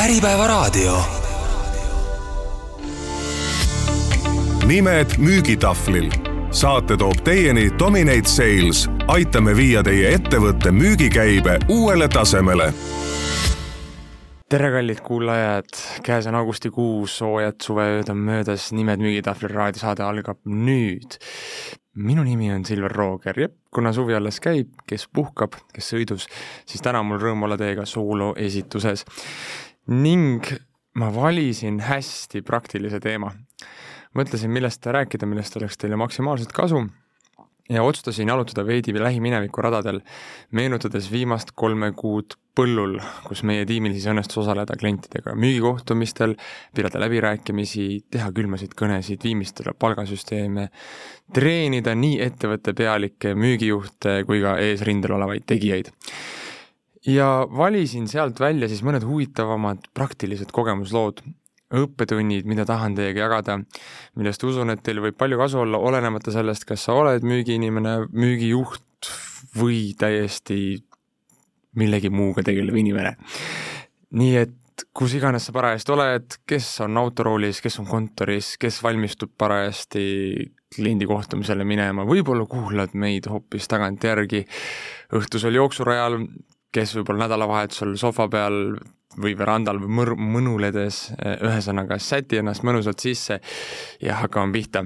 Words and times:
Äripäevaraadio. 0.00 0.98
nimed 4.66 5.06
müügitahvlil. 5.18 6.10
saate 6.50 6.96
toob 6.96 7.20
teieni 7.24 7.70
Dominate 7.78 8.28
Sales. 8.28 8.88
aitame 9.06 9.56
viia 9.56 9.82
teie 9.82 10.14
ettevõtte 10.14 10.72
müügikäibe 10.72 11.58
uuele 11.68 12.08
tasemele 12.08 12.72
tere, 14.48 14.70
kallid 14.72 15.00
kuulajad, 15.04 15.68
käes 16.02 16.26
on 16.26 16.34
augustikuu, 16.34 17.06
soojad 17.06 17.60
suveööd 17.62 18.08
on 18.08 18.24
möödas, 18.24 18.72
Nimed 18.72 19.04
müügitahvlil 19.04 19.52
raadiosaade 19.52 20.02
algab 20.02 20.38
nüüd. 20.48 21.20
minu 21.94 22.22
nimi 22.24 22.52
on 22.54 22.64
Silver 22.64 22.90
Rooger 22.90 23.40
ja 23.40 23.48
kuna 23.74 23.92
suvi 23.92 24.14
alles 24.14 24.40
käib, 24.40 24.68
kes 24.88 25.08
puhkab, 25.12 25.52
kes 25.74 25.92
sõidus, 25.92 26.26
siis 26.66 26.80
täna 26.80 27.00
on 27.00 27.06
mul 27.06 27.20
rõõm 27.20 27.42
olla 27.44 27.58
teiega 27.58 27.84
sooloesituses. 27.84 29.04
Ning 29.90 30.46
ma 30.94 31.10
valisin 31.14 31.80
hästi 31.82 32.42
praktilise 32.46 33.00
teema. 33.00 33.32
mõtlesin, 34.14 34.50
millest 34.50 34.86
rääkida, 34.86 35.26
millest 35.26 35.56
oleks 35.56 35.78
teile 35.78 35.96
maksimaalselt 35.96 36.52
kasu 36.52 36.80
ja 37.70 37.82
otsustasin 37.82 38.28
jalutada 38.28 38.66
veidi 38.66 38.94
lähimineviku 38.98 39.62
radadel, 39.62 40.00
meenutades 40.50 41.10
viimast 41.12 41.52
kolme 41.54 41.92
kuud 41.92 42.34
põllul, 42.58 42.98
kus 43.24 43.44
meie 43.46 43.62
tiimil 43.66 43.94
siis 43.94 44.08
õnnestus 44.10 44.42
osaleda 44.42 44.74
klientidega 44.78 45.36
müügikohtumistel, 45.38 46.34
pidada 46.74 47.00
läbirääkimisi, 47.04 47.86
teha 48.10 48.32
külmasid 48.34 48.74
kõnesid, 48.78 49.22
viimistleda 49.24 49.74
palgasüsteeme, 49.78 50.68
treenida 51.34 51.94
nii 51.94 52.18
ettevõtte 52.26 52.74
pealikke, 52.74 53.34
müügijuhte 53.38 54.20
kui 54.26 54.42
ka 54.42 54.58
eesrindel 54.58 55.14
olevaid 55.20 55.46
tegijaid. 55.46 55.94
Ja 57.06 57.28
valisin 57.56 58.08
sealt 58.08 58.40
välja 58.40 58.68
siis 58.68 58.82
mõned 58.86 59.04
huvitavamad 59.06 59.90
praktilised 59.96 60.52
kogemuslood, 60.52 61.22
õppetunnid, 61.70 62.48
mida 62.50 62.66
tahan 62.66 62.96
teiega 62.98 63.26
jagada, 63.28 63.60
millest 64.18 64.42
usun, 64.44 64.72
et 64.74 64.82
teil 64.82 65.00
võib 65.02 65.16
palju 65.18 65.38
kasu 65.38 65.62
olla, 65.62 65.78
olenemata 65.78 66.34
sellest, 66.34 66.66
kas 66.68 66.88
sa 66.88 66.96
oled 66.98 67.26
müügiinimene, 67.26 68.10
müügijuht 68.10 69.10
või 69.56 69.92
täiesti 69.98 70.80
millegi 71.78 72.10
muuga 72.10 72.42
tegelev 72.46 72.76
inimene. 72.76 73.14
nii 74.10 74.34
et 74.36 74.56
kus 74.96 75.14
iganes 75.14 75.44
sa 75.46 75.52
parajasti 75.54 75.92
oled, 75.94 76.36
kes 76.48 76.68
on 76.82 76.98
autoroolis, 76.98 77.60
kes 77.62 77.78
on 77.82 77.86
kontoris, 77.86 78.56
kes 78.60 78.80
valmistub 78.82 79.32
parajasti 79.38 80.02
kliendi 80.74 81.06
kohtumisele 81.06 81.64
minema, 81.66 82.06
võib-olla 82.08 82.46
kuulad 82.50 82.94
meid 82.98 83.28
hoopis 83.30 83.68
tagantjärgi 83.70 84.44
õhtusel 85.18 85.58
jooksurajal, 85.58 86.18
kes 86.74 86.94
võib-olla 86.96 87.26
nädalavahetusel 87.26 87.96
sohva 88.00 88.28
peal 88.30 88.58
või 89.20 89.34
verandal 89.38 89.80
või 89.82 89.90
mõr-, 90.00 90.16
mõnuledes, 90.18 91.08
ühesõnaga 91.42 91.98
säti 91.98 92.38
ennast 92.40 92.64
mõnusalt 92.66 93.02
sisse 93.02 93.40
ja 94.02 94.20
hakkame 94.22 94.54
pihta. 94.54 94.84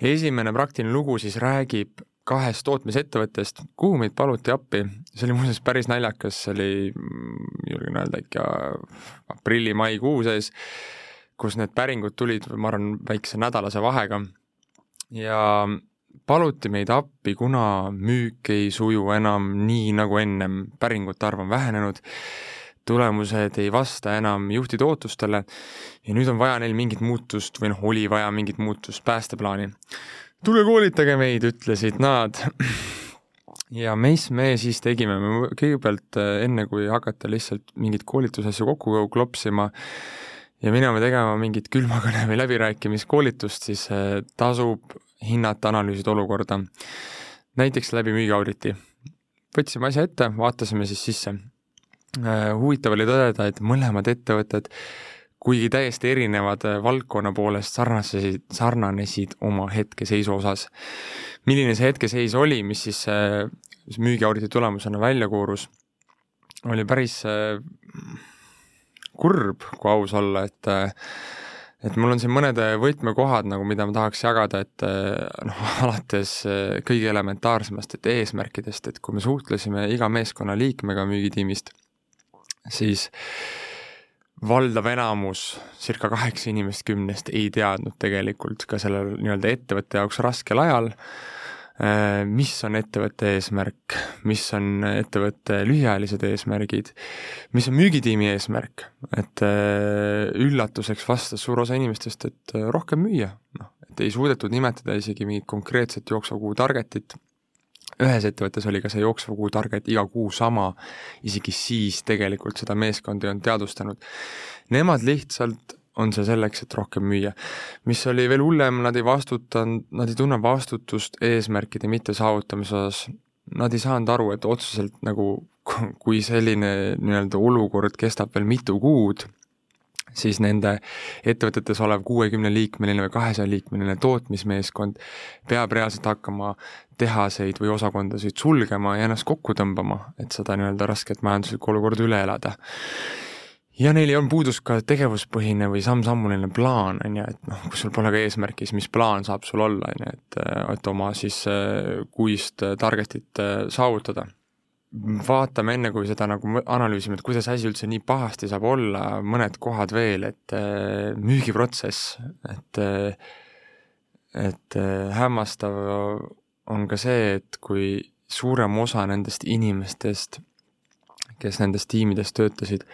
esimene 0.00 0.52
praktiline 0.52 0.92
lugu 0.92 1.18
siis 1.18 1.36
räägib 1.36 2.02
kahest 2.26 2.64
tootmisettevõttest, 2.66 3.62
kuhu 3.78 4.00
meid 4.00 4.14
paluti 4.18 4.50
appi, 4.50 4.82
see 5.14 5.28
oli 5.28 5.36
muuseas 5.38 5.60
päris 5.62 5.86
naljakas, 5.88 6.40
see 6.42 6.52
oli, 6.52 6.70
julgen 7.70 8.00
öelda, 8.00 8.18
ikka 8.24 8.46
aprilli-maikuu 9.36 10.24
sees, 10.26 10.50
kus 11.38 11.56
need 11.60 11.70
päringud 11.76 12.16
tulid, 12.18 12.48
ma 12.56 12.72
arvan, 12.72 12.96
väikse 13.08 13.38
nädalase 13.38 13.82
vahega 13.84 14.24
ja 15.14 15.38
paluti 16.26 16.70
meid 16.72 16.90
appi, 16.90 17.34
kuna 17.34 17.90
müük 17.92 18.50
ei 18.54 18.70
suju 18.74 19.10
enam 19.16 19.52
nii 19.66 19.92
nagu 19.98 20.18
ennem, 20.22 20.66
päringute 20.80 21.26
arv 21.26 21.44
on 21.44 21.50
vähenenud 21.52 22.02
tulemused 22.86 23.58
ei 23.58 23.72
vasta 23.72 24.14
enam 24.16 24.50
juhtide 24.54 24.86
ootustele 24.86 25.42
ja 26.06 26.14
nüüd 26.14 26.28
on 26.30 26.38
vaja 26.38 26.60
neil 26.62 26.74
mingit 26.78 27.02
muutust 27.02 27.58
või 27.62 27.72
noh, 27.72 27.82
oli 27.90 28.04
vaja 28.10 28.28
mingit 28.34 28.60
muutust 28.62 29.04
päästeplaani. 29.04 29.72
tule 30.44 30.62
koolitage 30.64 31.16
meid, 31.18 31.44
ütlesid 31.48 31.98
nad. 32.02 32.38
ja 33.82 33.96
mis 33.98 34.28
me 34.30 34.52
siis 34.60 34.80
tegime, 34.84 35.18
me 35.18 35.50
kõigepealt 35.58 36.20
enne, 36.44 36.68
kui 36.70 36.86
hakata 36.90 37.30
lihtsalt 37.30 37.74
mingeid 37.74 38.06
koolitusasju 38.06 38.68
kokku 38.70 39.08
klopsima 39.10 39.70
ja 40.62 40.72
minema 40.72 41.00
tegema 41.00 41.36
mingit 41.40 41.68
külmakõne 41.72 42.26
või 42.30 42.38
läbirääkimiskoolitust, 42.42 43.68
siis 43.70 43.88
eh, 43.90 44.22
tasub 44.36 44.96
hinnata, 45.26 45.68
analüüsida 45.72 46.10
olukorda. 46.12 46.60
näiteks 47.56 47.92
läbi 47.92 48.12
müügiauditi. 48.12 48.76
võtsime 49.56 49.88
asja 49.88 50.02
ette, 50.02 50.32
vaatasime 50.36 50.86
siis 50.86 51.04
sisse 51.04 51.38
Äh, 52.16 52.54
huvitav 52.56 52.94
oli 52.96 53.04
tõdeda, 53.04 53.48
et 53.50 53.58
mõlemad 53.60 54.06
ettevõtted, 54.08 54.70
kuigi 55.42 55.68
täiesti 55.72 56.08
erinevad 56.14 56.64
äh, 56.64 56.78
valdkonna 56.84 57.32
poolest, 57.36 57.76
sarnasesid, 57.76 58.46
sarnanesid 58.56 59.36
oma 59.44 59.66
hetkeseisu 59.72 60.38
osas. 60.38 60.66
milline 61.46 61.74
see 61.76 61.90
hetkeseis 61.90 62.34
oli, 62.34 62.62
mis 62.66 62.86
siis 62.88 63.98
müügiauditi 64.02 64.48
tulemusena 64.50 64.98
välja 65.00 65.28
koorus, 65.28 65.68
oli 66.64 66.84
päris 66.84 67.20
kurb, 69.18 69.66
kui 69.80 69.90
aus 69.92 70.14
olla, 70.16 70.46
et 70.46 70.70
et 71.86 71.96
mul 72.00 72.14
on 72.14 72.18
siin 72.18 72.32
mõned 72.32 72.58
võtmekohad 72.82 73.46
nagu, 73.50 73.66
mida 73.68 73.84
ma 73.86 73.94
tahaks 73.94 74.24
jagada, 74.24 74.62
et 74.64 74.86
noh, 75.46 75.60
alates 75.86 76.38
kõige 76.88 77.10
elementaarsemast, 77.12 77.98
et 77.98 78.10
eesmärkidest, 78.14 78.90
et 78.90 79.00
kui 79.04 79.14
me 79.14 79.22
suhtlesime 79.22 79.86
iga 79.94 80.08
meeskonna 80.10 80.56
liikmega 80.58 81.04
müügitiimist 81.06 81.70
siis 82.72 83.06
valdav 84.46 84.88
enamus, 84.90 85.54
circa 85.80 86.10
kaheksa 86.12 86.50
inimest 86.50 86.84
kümnest 86.88 87.30
ei 87.32 87.48
teadnud 87.54 87.94
tegelikult 88.02 88.66
ka 88.68 88.80
sellel 88.82 89.14
nii-öelda 89.20 89.52
ettevõtte 89.54 90.00
jaoks 90.02 90.20
raskel 90.24 90.60
ajal, 90.64 90.90
äh, 90.90 91.36
mis 92.24 92.52
on 92.64 92.78
ettevõtte 92.78 93.34
eesmärk, 93.36 93.96
mis 94.24 94.44
on 94.56 94.86
ettevõtte 94.88 95.58
lühiajalised 95.68 96.22
eesmärgid, 96.24 96.92
mis 97.52 97.68
on 97.68 97.76
müügitiimi 97.76 98.30
eesmärk, 98.30 98.86
et 99.12 99.44
äh, 99.44 100.32
üllatuseks 100.40 101.04
vastas 101.08 101.44
suur 101.44 101.60
osa 101.66 101.76
inimestest, 101.76 102.28
et 102.30 102.56
äh, 102.56 102.64
rohkem 102.72 103.04
müüa, 103.04 103.28
noh, 103.60 103.70
et 103.90 104.00
ei 104.06 104.14
suudetud 104.14 104.54
nimetada 104.54 104.96
isegi 104.96 105.28
mingit 105.28 105.44
konkreetset 105.52 106.08
jooksva 106.08 106.40
kuu 106.40 106.56
target'it. 106.56 107.18
Ühes 108.02 108.24
ettevõttes 108.28 108.64
oli 108.68 108.80
ka 108.84 108.90
see 108.92 109.04
jooksva 109.04 109.36
kuu 109.36 109.52
target 109.52 109.86
iga 109.92 110.02
kuu 110.08 110.30
sama, 110.34 110.70
isegi 111.28 111.52
siis 111.54 112.02
tegelikult 112.08 112.60
seda 112.60 112.76
meeskond 112.76 113.24
ei 113.24 113.30
olnud 113.30 113.44
teadvustanud. 113.44 114.00
Nemad 114.72 115.04
lihtsalt 115.06 115.76
on 115.96 116.12
see 116.12 116.26
selleks, 116.28 116.62
et 116.64 116.74
rohkem 116.76 117.06
müüa. 117.08 117.32
mis 117.84 118.06
oli 118.06 118.28
veel 118.28 118.44
hullem, 118.44 118.82
nad 118.84 118.96
ei 118.96 119.04
vastutanud, 119.04 119.86
nad 119.96 120.08
ei 120.12 120.18
tunne 120.18 120.38
vastutust 120.42 121.16
eesmärkide 121.24 121.88
mittesaavutamise 121.88 122.76
osas, 122.76 123.06
nad 123.56 123.72
ei 123.72 123.80
saanud 123.82 124.12
aru, 124.12 124.30
et 124.34 124.44
otseselt 124.44 125.00
nagu 125.06 125.46
kui 126.02 126.20
selline 126.22 126.70
nii-öelda 127.00 127.40
olukord 127.42 127.96
kestab 127.98 128.34
veel 128.34 128.46
mitu 128.46 128.78
kuud, 128.82 129.26
siis 130.16 130.38
nende 130.40 130.76
ettevõtetes 131.26 131.80
olev 131.84 132.04
kuuekümneliikmeline 132.06 133.04
või 133.04 133.12
kahesajaliikmeline 133.12 133.96
tootmismeeskond 134.00 135.00
peab 135.48 135.74
reaalselt 135.76 136.06
hakkama 136.08 136.54
tehaseid 137.00 137.60
või 137.60 137.74
osakondasid 137.74 138.38
sulgema 138.40 138.96
ja 138.96 139.08
ennast 139.08 139.26
kokku 139.28 139.56
tõmbama, 139.58 140.00
et 140.20 140.32
seda 140.32 140.56
nii-öelda 140.56 140.88
rasket 140.88 141.24
majanduslikku 141.26 141.72
olukorda 141.74 142.06
üle 142.06 142.22
elada 142.24 142.54
ja 143.78 143.92
neil 143.92 144.14
on 144.18 144.28
puudus 144.32 144.62
ka 144.64 144.78
tegevuspõhine 144.86 145.68
või 145.72 145.82
samm-sammuline 145.84 146.48
plaan, 146.54 147.00
on 147.04 147.18
ju, 147.20 147.26
et 147.28 147.50
noh, 147.50 147.66
kui 147.68 147.80
sul 147.80 147.92
pole 147.94 148.12
ka 148.14 148.22
eesmärki, 148.22 148.64
siis 148.64 148.76
mis 148.78 148.88
plaan 148.92 149.26
saab 149.26 149.44
sul 149.48 149.64
olla, 149.66 149.92
on 149.92 150.06
ju, 150.06 150.14
et, 150.16 150.40
et 150.72 150.90
oma 150.92 151.12
siis 151.16 151.42
kuist 152.14 152.64
target'it 152.80 153.42
saavutada. 153.74 154.26
Vaatame 155.26 155.74
enne, 155.76 155.90
kui 155.92 156.06
seda 156.08 156.28
nagu 156.30 156.60
analüüsime, 156.62 157.18
et 157.18 157.24
kuidas 157.26 157.50
asi 157.52 157.66
üldse 157.68 157.88
nii 157.90 158.00
pahasti 158.06 158.48
saab 158.48 158.64
olla, 158.64 159.18
mõned 159.20 159.58
kohad 159.60 159.92
veel, 159.92 160.24
et 160.30 160.54
äh, 160.56 161.10
müügiprotsess, 161.20 162.16
et 162.48 162.80
äh, 162.80 163.34
et 164.36 164.76
äh, 164.76 165.12
hämmastav 165.16 165.76
on 166.66 166.86
ka 166.88 166.98
see, 167.00 167.36
et 167.38 167.58
kui 167.60 167.98
suurem 168.28 168.78
osa 168.78 169.04
nendest 169.08 169.44
inimestest, 169.48 170.40
kes 171.42 171.60
nendes 171.62 171.86
tiimides 171.90 172.32
töötasid, 172.36 172.86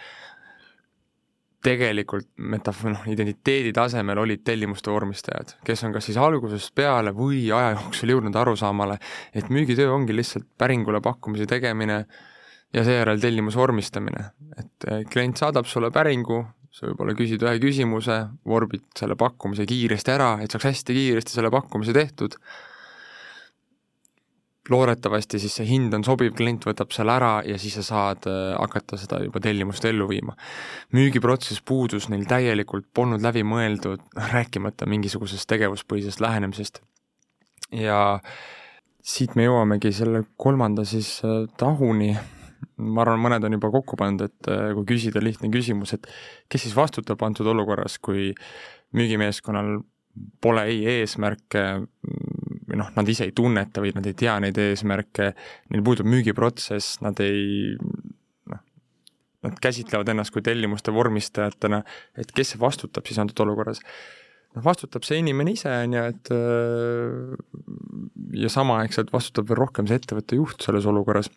tegelikult 1.63 2.29
metaf-, 2.53 2.83
noh, 2.91 3.05
identiteedi 3.11 3.73
tasemel 3.77 4.19
olid 4.25 4.43
tellimuste 4.47 4.91
vormistajad, 4.91 5.57
kes 5.67 5.85
on 5.87 5.95
kas 5.95 6.09
siis 6.09 6.19
algusest 6.21 6.75
peale 6.75 7.15
või 7.17 7.45
aja 7.55 7.77
jooksul 7.77 8.15
jõudnud 8.17 8.37
arusaamale, 8.39 8.99
et 9.35 9.51
müügitöö 9.53 9.93
ongi 9.95 10.17
lihtsalt 10.17 10.49
päringule 10.59 11.03
pakkumise 11.05 11.47
tegemine 11.51 12.03
ja 12.73 12.85
seejärel 12.87 13.21
tellimuse 13.23 13.61
vormistamine. 13.61 14.33
et 14.59 14.89
eh, 14.91 15.05
klient 15.13 15.39
saadab 15.39 15.67
sulle 15.67 15.91
päringu, 15.95 16.43
sa 16.73 16.89
võib-olla 16.89 17.15
küsid 17.17 17.43
ühe 17.45 17.59
küsimuse, 17.61 18.19
vorbid 18.49 18.85
selle 18.99 19.17
pakkumise 19.17 19.67
kiiresti 19.69 20.13
ära, 20.15 20.35
et 20.43 20.51
saaks 20.51 20.71
hästi 20.71 20.97
kiiresti 20.97 21.37
selle 21.37 21.51
pakkumise 21.53 21.95
tehtud 21.97 22.39
loodetavasti 24.71 25.41
siis 25.43 25.57
see 25.59 25.67
hind 25.67 25.95
on 25.97 26.05
sobiv, 26.07 26.35
klient 26.39 26.65
võtab 26.69 26.93
selle 26.95 27.15
ära 27.17 27.33
ja 27.47 27.59
siis 27.59 27.75
sa 27.81 27.85
saad 27.87 28.29
äh, 28.31 28.53
hakata 28.55 28.99
seda 29.01 29.19
juba 29.25 29.43
tellimust 29.43 29.85
ellu 29.89 30.07
viima. 30.11 30.37
müügiprotsess 30.95 31.65
puudus 31.67 32.09
neil 32.13 32.25
täielikult, 32.31 32.87
polnud 32.95 33.25
läbi 33.25 33.43
mõeldud, 33.47 34.05
rääkimata 34.33 34.87
mingisugusest 34.91 35.49
tegevuspõhisest 35.51 36.23
lähenemisest. 36.23 36.83
ja 37.73 38.21
siit 39.03 39.35
me 39.35 39.49
jõuamegi 39.49 39.91
selle 39.97 40.23
kolmanda 40.37 40.87
siis 40.87 41.17
äh, 41.27 41.43
tahuni, 41.59 42.13
ma 42.79 43.03
arvan, 43.03 43.23
mõned 43.25 43.49
on 43.49 43.59
juba 43.59 43.73
kokku 43.75 43.99
pannud, 43.99 44.29
et 44.31 44.53
äh, 44.53 44.69
kui 44.79 44.87
küsida 44.95 45.23
lihtne 45.23 45.51
küsimus, 45.51 45.97
et 45.97 46.07
kes 46.49 46.69
siis 46.69 46.79
vastutab 46.79 47.23
antud 47.27 47.51
olukorras, 47.51 47.99
kui 47.99 48.31
müügimeeskonnal 48.95 49.81
pole 50.45 50.65
ei 50.69 50.83
eesmärke 50.99 51.63
või 52.73 52.81
noh, 52.81 52.89
nad 52.97 53.09
ise 53.13 53.29
ei 53.29 53.35
tunneta 53.37 53.85
või 53.85 53.93
nad 53.97 54.07
ei 54.09 54.17
tea 54.19 54.39
neid 54.41 54.59
eesmärke, 54.59 55.33
neil 55.73 55.85
puudub 55.85 56.09
müügiprotsess, 56.09 57.03
nad 57.05 57.21
ei 57.21 57.77
noh, 57.77 58.63
nad 59.45 59.61
käsitlevad 59.63 60.09
ennast 60.15 60.33
kui 60.33 60.45
tellimuste 60.45 60.95
vormistajatena, 60.97 61.83
et 62.17 62.33
kes 62.33 62.57
vastutab 62.61 63.09
siis 63.09 63.21
antud 63.23 63.45
olukorras. 63.45 63.83
noh, 64.57 64.65
vastutab 64.65 65.05
see 65.05 65.21
inimene 65.21 65.53
ise, 65.53 65.71
on 65.85 65.99
ju, 65.99 66.09
et 66.15 66.33
ja 68.43 68.53
samaaegselt 68.53 69.13
vastutab 69.13 69.53
veel 69.53 69.61
rohkem 69.61 69.89
see 69.89 70.01
ettevõtte 70.01 70.41
juht 70.41 70.65
selles 70.65 70.89
olukorras 70.89 71.31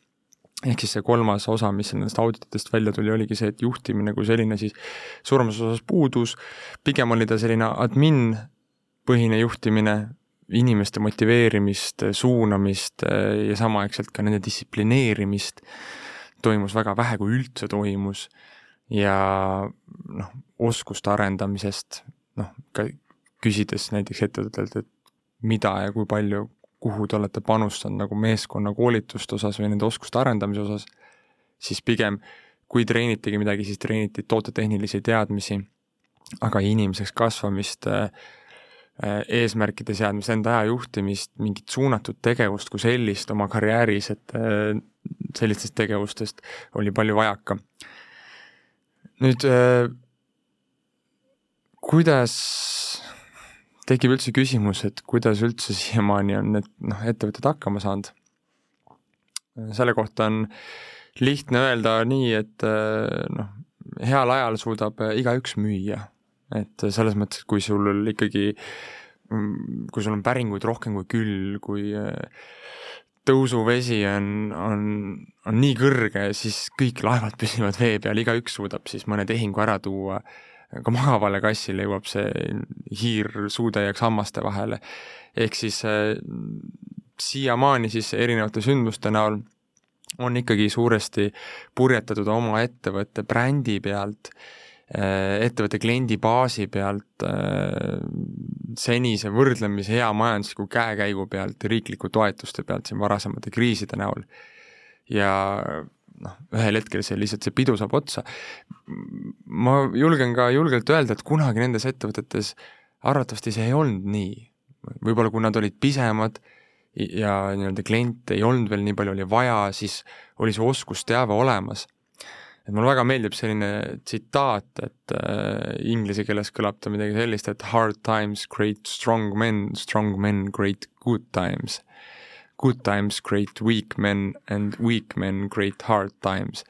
ehk 0.66 0.82
siis 0.82 0.96
see 0.96 1.04
kolmas 1.06 1.46
osa, 1.52 1.70
mis 1.76 1.92
nendest 1.94 2.18
audititest 2.22 2.72
välja 2.74 2.94
tuli, 2.96 3.12
oligi 3.12 3.36
see, 3.38 3.52
et 3.52 3.62
juhtimine 3.62 4.16
kui 4.16 4.26
selline 4.26 4.56
siis 4.58 4.74
suuremas 5.28 5.60
osas 5.62 5.84
puudus, 5.86 6.34
pigem 6.84 7.12
oli 7.12 7.28
ta 7.30 7.38
selline 7.38 7.68
admin 7.84 8.38
põhine 9.06 9.38
juhtimine, 9.44 9.96
inimeste 10.54 11.00
motiveerimist, 11.00 12.04
suunamist 12.12 13.06
eh, 13.08 13.48
ja 13.50 13.58
samaaegselt 13.60 14.12
ka 14.14 14.26
nende 14.26 14.42
distsiplineerimist 14.46 15.62
toimus 16.46 16.76
väga 16.78 16.94
vähe, 16.98 17.18
kui 17.18 17.34
üldse 17.40 17.70
toimus. 17.72 18.30
ja 18.90 19.16
noh, 20.14 20.28
oskuste 20.62 21.10
arendamisest, 21.10 22.04
noh, 22.38 22.52
ka 22.70 22.84
küsides 23.42 23.88
näiteks 23.96 24.22
ettevõtetelt, 24.28 24.76
et 24.84 25.24
mida 25.42 25.72
ja 25.82 25.94
kui 25.94 26.06
palju, 26.06 26.44
kuhu 26.86 27.08
te 27.10 27.18
olete 27.18 27.42
panustanud 27.42 28.04
nagu 28.04 28.16
meeskonna 28.16 28.76
koolituste 28.78 29.40
osas 29.40 29.58
või 29.58 29.72
nende 29.72 29.88
oskuste 29.88 30.22
arendamise 30.22 30.62
osas, 30.62 30.86
siis 31.58 31.82
pigem 31.82 32.20
kui 32.70 32.86
treenitigi 32.86 33.42
midagi, 33.42 33.66
siis 33.66 33.82
treeniti 33.82 34.22
tootetehnilisi 34.22 35.02
teadmisi, 35.02 35.58
aga 36.46 36.62
inimeseks 36.62 37.14
kasvamist 37.18 37.90
Äh, 37.90 38.10
eesmärkide 39.04 39.96
seadmist, 39.96 40.32
enda 40.32 40.54
aja 40.56 40.70
juhtimist, 40.70 41.34
mingit 41.44 41.72
suunatud 41.72 42.16
tegevust 42.24 42.70
kui 42.72 42.80
sellist 42.80 43.32
oma 43.34 43.50
karjääris, 43.52 44.12
et 44.14 44.36
äh, 44.40 44.78
sellistest 45.36 45.76
tegevustest 45.76 46.40
oli 46.80 46.94
palju 46.96 47.18
vajaka. 47.18 47.58
nüüd 49.26 49.46
äh, 49.48 49.90
kuidas 51.84 52.38
tekib 53.88 54.16
üldse 54.16 54.32
küsimus, 54.36 54.86
et 54.88 55.04
kuidas 55.06 55.44
üldse 55.44 55.76
siiamaani 55.76 56.40
on 56.40 56.56
need 56.56 56.72
noh, 56.80 57.04
ettevõtted 57.04 57.52
hakkama 57.52 57.84
saanud? 57.84 58.14
selle 59.76 59.94
kohta 59.96 60.26
on 60.28 60.42
lihtne 61.24 61.62
öelda 61.64 62.02
nii, 62.04 62.32
et 62.36 62.66
noh, 63.32 63.54
heal 64.04 64.34
ajal 64.36 64.58
suudab 64.60 65.00
igaüks 65.16 65.56
müüa 65.56 66.02
et 66.56 66.88
selles 66.94 67.18
mõttes, 67.20 67.44
et 67.44 67.50
kui 67.50 67.64
sul 67.64 68.06
ikkagi, 68.12 68.52
mm, 69.32 69.90
kui 69.94 70.06
sul 70.06 70.16
on 70.16 70.24
päringuid 70.26 70.66
rohkem 70.68 70.98
kui 71.00 71.10
küll, 71.16 71.60
kui 71.64 71.92
äh, 71.98 72.42
tõusuvesi 73.26 74.02
on, 74.10 74.28
on, 74.54 74.84
on 75.50 75.58
nii 75.62 75.78
kõrge, 75.80 76.28
siis 76.38 76.68
kõik 76.80 77.04
laevad 77.06 77.38
püsivad 77.42 77.78
vee 77.80 78.00
peal, 78.04 78.22
igaüks 78.22 78.60
suudab 78.60 78.92
siis 78.92 79.08
mõne 79.12 79.26
tehingu 79.30 79.64
ära 79.66 79.80
tuua, 79.84 80.22
ka 80.76 80.92
magavale 80.94 81.40
kassile 81.44 81.86
jõuab 81.86 82.08
see 82.10 82.30
hiir 83.02 83.30
suutäieks 83.54 84.02
hammaste 84.04 84.44
vahele. 84.44 84.82
ehk 85.36 85.56
siis 85.56 85.82
äh, 85.88 86.16
siiamaani 87.22 87.90
siis 87.90 88.14
erinevate 88.14 88.62
sündmuste 88.62 89.12
näol 89.12 89.40
on 90.20 90.38
ikkagi 90.38 90.68
suuresti 90.70 91.30
purjetatud 91.76 92.28
oma 92.32 92.62
ettevõtte 92.64 93.24
brändi 93.28 93.80
pealt 93.84 94.32
äh, 94.32 94.65
ettevõtte 94.86 95.80
kliendi 95.82 96.20
baasi 96.22 96.68
pealt, 96.70 97.24
äh, 97.26 97.98
senise 98.78 99.32
võrdlemisi 99.34 99.96
hea 99.96 100.12
majandusliku 100.14 100.68
käekäigu 100.70 101.26
pealt 101.32 101.64
ja 101.64 101.72
riikliku 101.72 102.12
toetuste 102.14 102.64
pealt 102.64 102.86
siin 102.86 103.02
varasemate 103.02 103.50
kriiside 103.50 103.98
näol. 103.98 104.28
ja 105.10 105.32
noh, 106.22 106.38
ühel 106.54 106.80
hetkel 106.80 107.04
see 107.06 107.18
lihtsalt, 107.18 107.46
see 107.46 107.56
pidu 107.56 107.76
saab 107.78 107.94
otsa. 107.98 108.24
ma 109.46 109.90
julgen 109.94 110.36
ka 110.38 110.52
julgelt 110.54 110.90
öelda, 110.90 111.18
et 111.18 111.26
kunagi 111.26 111.66
nendes 111.66 111.86
ettevõtetes 111.90 112.54
arvatavasti 113.02 113.56
see 113.58 113.66
ei 113.66 113.74
olnud 113.74 114.06
nii. 114.06 114.52
võib-olla 115.02 115.34
kui 115.34 115.42
nad 115.42 115.58
olid 115.58 115.80
pisemad 115.82 116.38
ja 116.96 117.56
nii-öelda 117.58 117.84
kliente 117.84 118.38
ei 118.38 118.46
olnud 118.46 118.70
veel 118.70 118.86
nii 118.86 118.94
palju, 118.94 119.18
oli 119.18 119.26
vaja, 119.30 119.72
siis 119.74 120.04
oli 120.40 120.54
see 120.54 120.64
oskusteave 120.64 121.34
olemas 121.34 121.88
et 122.66 122.74
mulle 122.74 122.90
väga 122.90 123.06
meeldib 123.06 123.36
selline 123.38 123.70
tsitaat, 124.10 124.82
et 124.82 125.14
äh, 125.14 125.76
inglise 125.86 126.26
keeles 126.26 126.50
kõlab 126.56 126.80
ta 126.82 126.90
midagi 126.90 127.14
sellist, 127.18 127.50
et 127.52 127.68
hard 127.72 128.02
times 128.08 128.48
create 128.50 128.90
strong 128.90 129.36
men, 129.38 129.68
strong 129.78 130.16
men 130.22 130.48
create 130.56 130.90
good 131.06 131.28
times. 131.36 131.82
Good 132.58 132.82
times 132.88 133.20
create 133.22 133.62
weak 133.62 133.98
men 134.02 134.34
and 134.48 134.80
weak 134.80 135.18
men 135.18 135.50
create 135.50 135.86
hard 135.86 136.16
times. 136.26 136.66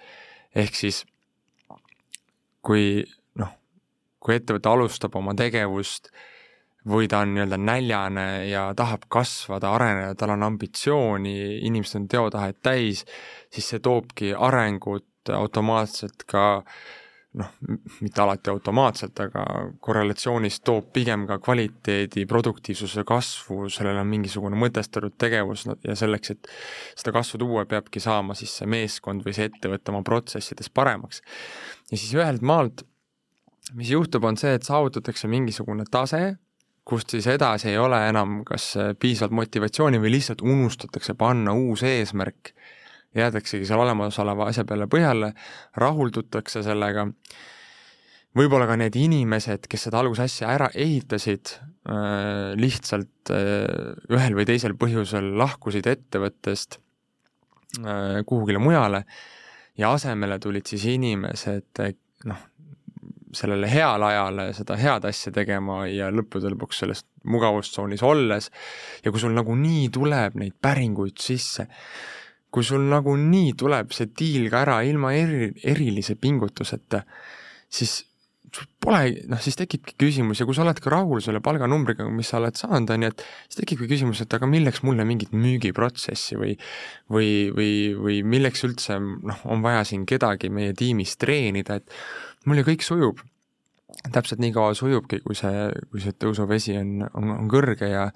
ehk 0.55 0.71
siis 0.71 1.01
kui 2.63 3.03
noh, 3.35 3.49
kui 4.23 4.37
ettevõte 4.37 4.71
alustab 4.71 5.17
oma 5.19 5.33
tegevust 5.35 6.07
või 6.87 7.09
ta 7.11 7.23
on 7.25 7.33
nii-öelda 7.35 7.57
näljane 7.59 8.27
ja 8.47 8.69
tahab 8.77 9.07
kasvada, 9.11 9.73
areneda, 9.75 10.13
tal 10.15 10.35
on 10.35 10.45
ambitsiooni, 10.47 11.35
inimesed 11.67 11.99
on 11.99 12.07
teotahet 12.07 12.61
täis, 12.63 13.03
siis 13.51 13.67
see 13.73 13.83
toobki 13.83 14.31
arengut 14.31 15.07
automaatselt 15.33 16.25
ka 16.29 16.45
noh, 17.39 17.51
mitte 18.01 18.21
alati 18.21 18.51
automaatselt, 18.51 19.19
aga 19.25 19.43
korrelatsioonis 19.83 20.59
toob 20.65 20.91
pigem 20.95 21.25
ka 21.29 21.37
kvaliteedi, 21.43 22.25
produktiivsuse 22.29 23.03
kasvu, 23.07 23.69
sellel 23.73 23.99
on 24.01 24.09
mingisugune 24.09 24.59
mõtestatud 24.59 25.17
tegevus 25.21 25.65
ja 25.67 25.97
selleks, 25.99 26.35
et 26.35 26.49
seda 26.95 27.15
kasvu 27.15 27.41
tuua, 27.43 27.65
peabki 27.69 28.03
saama 28.03 28.37
siis 28.37 28.55
see 28.59 28.69
meeskond 28.71 29.25
või 29.25 29.35
see 29.35 29.49
ettevõte 29.51 29.93
oma 29.93 30.03
protsessides 30.07 30.71
paremaks. 30.71 31.21
ja 31.91 31.97
siis 31.97 32.13
ühelt 32.15 32.45
maalt, 32.45 32.85
mis 33.73 33.91
juhtub, 33.91 34.23
on 34.23 34.37
see, 34.37 34.55
et 34.55 34.63
saavutatakse 34.63 35.27
mingisugune 35.31 35.87
tase, 35.91 36.37
kust 36.85 37.15
siis 37.15 37.27
edasi 37.27 37.71
ei 37.71 37.77
ole 37.81 37.97
enam 38.09 38.43
kas 38.45 38.75
piisavalt 39.01 39.33
motivatsiooni 39.41 39.99
või 40.01 40.13
lihtsalt 40.19 40.43
unustatakse 40.45 41.15
panna 41.17 41.55
uus 41.57 41.81
eesmärk 41.83 42.53
jäädaksegi 43.15 43.67
seal 43.67 43.81
olemasoleva 43.83 44.49
asja 44.51 44.65
peale 44.67 44.87
põhjale, 44.91 45.31
rahuldutakse 45.81 46.63
sellega, 46.65 47.07
võib-olla 48.35 48.67
ka 48.69 48.77
need 48.79 48.97
inimesed, 48.99 49.69
kes 49.71 49.87
seda 49.87 50.01
algusasja 50.03 50.51
ära 50.55 50.69
ehitasid, 50.73 51.55
äh, 51.89 52.55
lihtsalt 52.59 53.33
äh, 53.33 53.93
ühel 54.11 54.39
või 54.39 54.47
teisel 54.49 54.75
põhjusel 54.79 55.31
lahkusid 55.39 55.87
ettevõttest 55.91 56.79
äh, 56.79 58.21
kuhugile 58.27 58.59
mujale 58.63 59.05
ja 59.79 59.93
asemele 59.95 60.39
tulid 60.43 60.67
siis 60.67 60.85
inimesed 60.95 61.83
noh, 62.25 62.43
sellele 63.35 63.69
heale 63.69 64.05
ajale 64.05 64.47
seda 64.55 64.77
head 64.79 65.05
asja 65.09 65.31
tegema 65.35 65.83
ja 65.89 66.09
lõppude 66.13 66.51
lõpuks 66.53 66.81
selles 66.83 67.03
mugavustsoonis 67.27 68.03
olles 68.05 68.49
ja 69.03 69.11
kui 69.11 69.21
sul 69.21 69.35
nagunii 69.35 69.89
tuleb 69.93 70.37
neid 70.39 70.55
päringuid 70.61 71.19
sisse, 71.21 71.67
kui 72.55 72.63
sul 72.63 72.87
nagunii 72.87 73.55
tuleb 73.59 73.91
see 73.95 74.13
diil 74.15 74.47
ka 74.51 74.63
ära 74.63 74.81
ilma 74.87 75.11
eri, 75.17 75.49
erilise 75.67 76.15
pingutuseta, 76.15 77.01
siis 77.67 77.97
sul 78.55 78.67
pole, 78.79 79.25
noh 79.27 79.41
siis 79.43 79.57
tekibki 79.59 79.97
küsimus 79.99 80.39
ja 80.39 80.47
kui 80.47 80.55
sa 80.55 80.63
oled 80.63 80.79
ka 80.79 80.91
rahul 80.93 81.19
selle 81.23 81.41
palganumbriga, 81.43 82.07
mis 82.07 82.29
sa 82.31 82.39
oled 82.39 82.55
saanud, 82.55 82.91
on 82.95 83.05
ju, 83.05 83.11
et 83.11 83.23
siis 83.49 83.59
tekibki 83.59 83.89
küsimus, 83.91 84.21
et 84.23 84.35
aga 84.37 84.47
milleks 84.49 84.83
mulle 84.87 85.03
mingit 85.07 85.33
müügiprotsessi 85.35 86.39
või 86.39 86.55
või, 87.11 87.29
või, 87.55 87.71
või 87.99 88.19
milleks 88.35 88.63
üldse 88.67 88.99
noh, 89.03 89.41
on 89.51 89.63
vaja 89.65 89.83
siin 89.89 90.05
kedagi 90.07 90.51
meie 90.53 90.75
tiimis 90.77 91.17
treenida, 91.19 91.81
et 91.81 92.45
mul 92.47 92.61
ju 92.61 92.69
kõik 92.71 92.85
sujub. 92.85 93.23
täpselt 94.11 94.41
nii 94.43 94.51
kaua 94.53 94.73
sujubki, 94.75 95.21
kui 95.23 95.35
see, 95.35 95.67
kui 95.91 96.01
see 96.03 96.13
tõusuvesi 96.19 96.75
on, 96.79 97.09
on, 97.15 97.29
on 97.39 97.51
kõrge 97.51 97.87
ja 97.89 98.09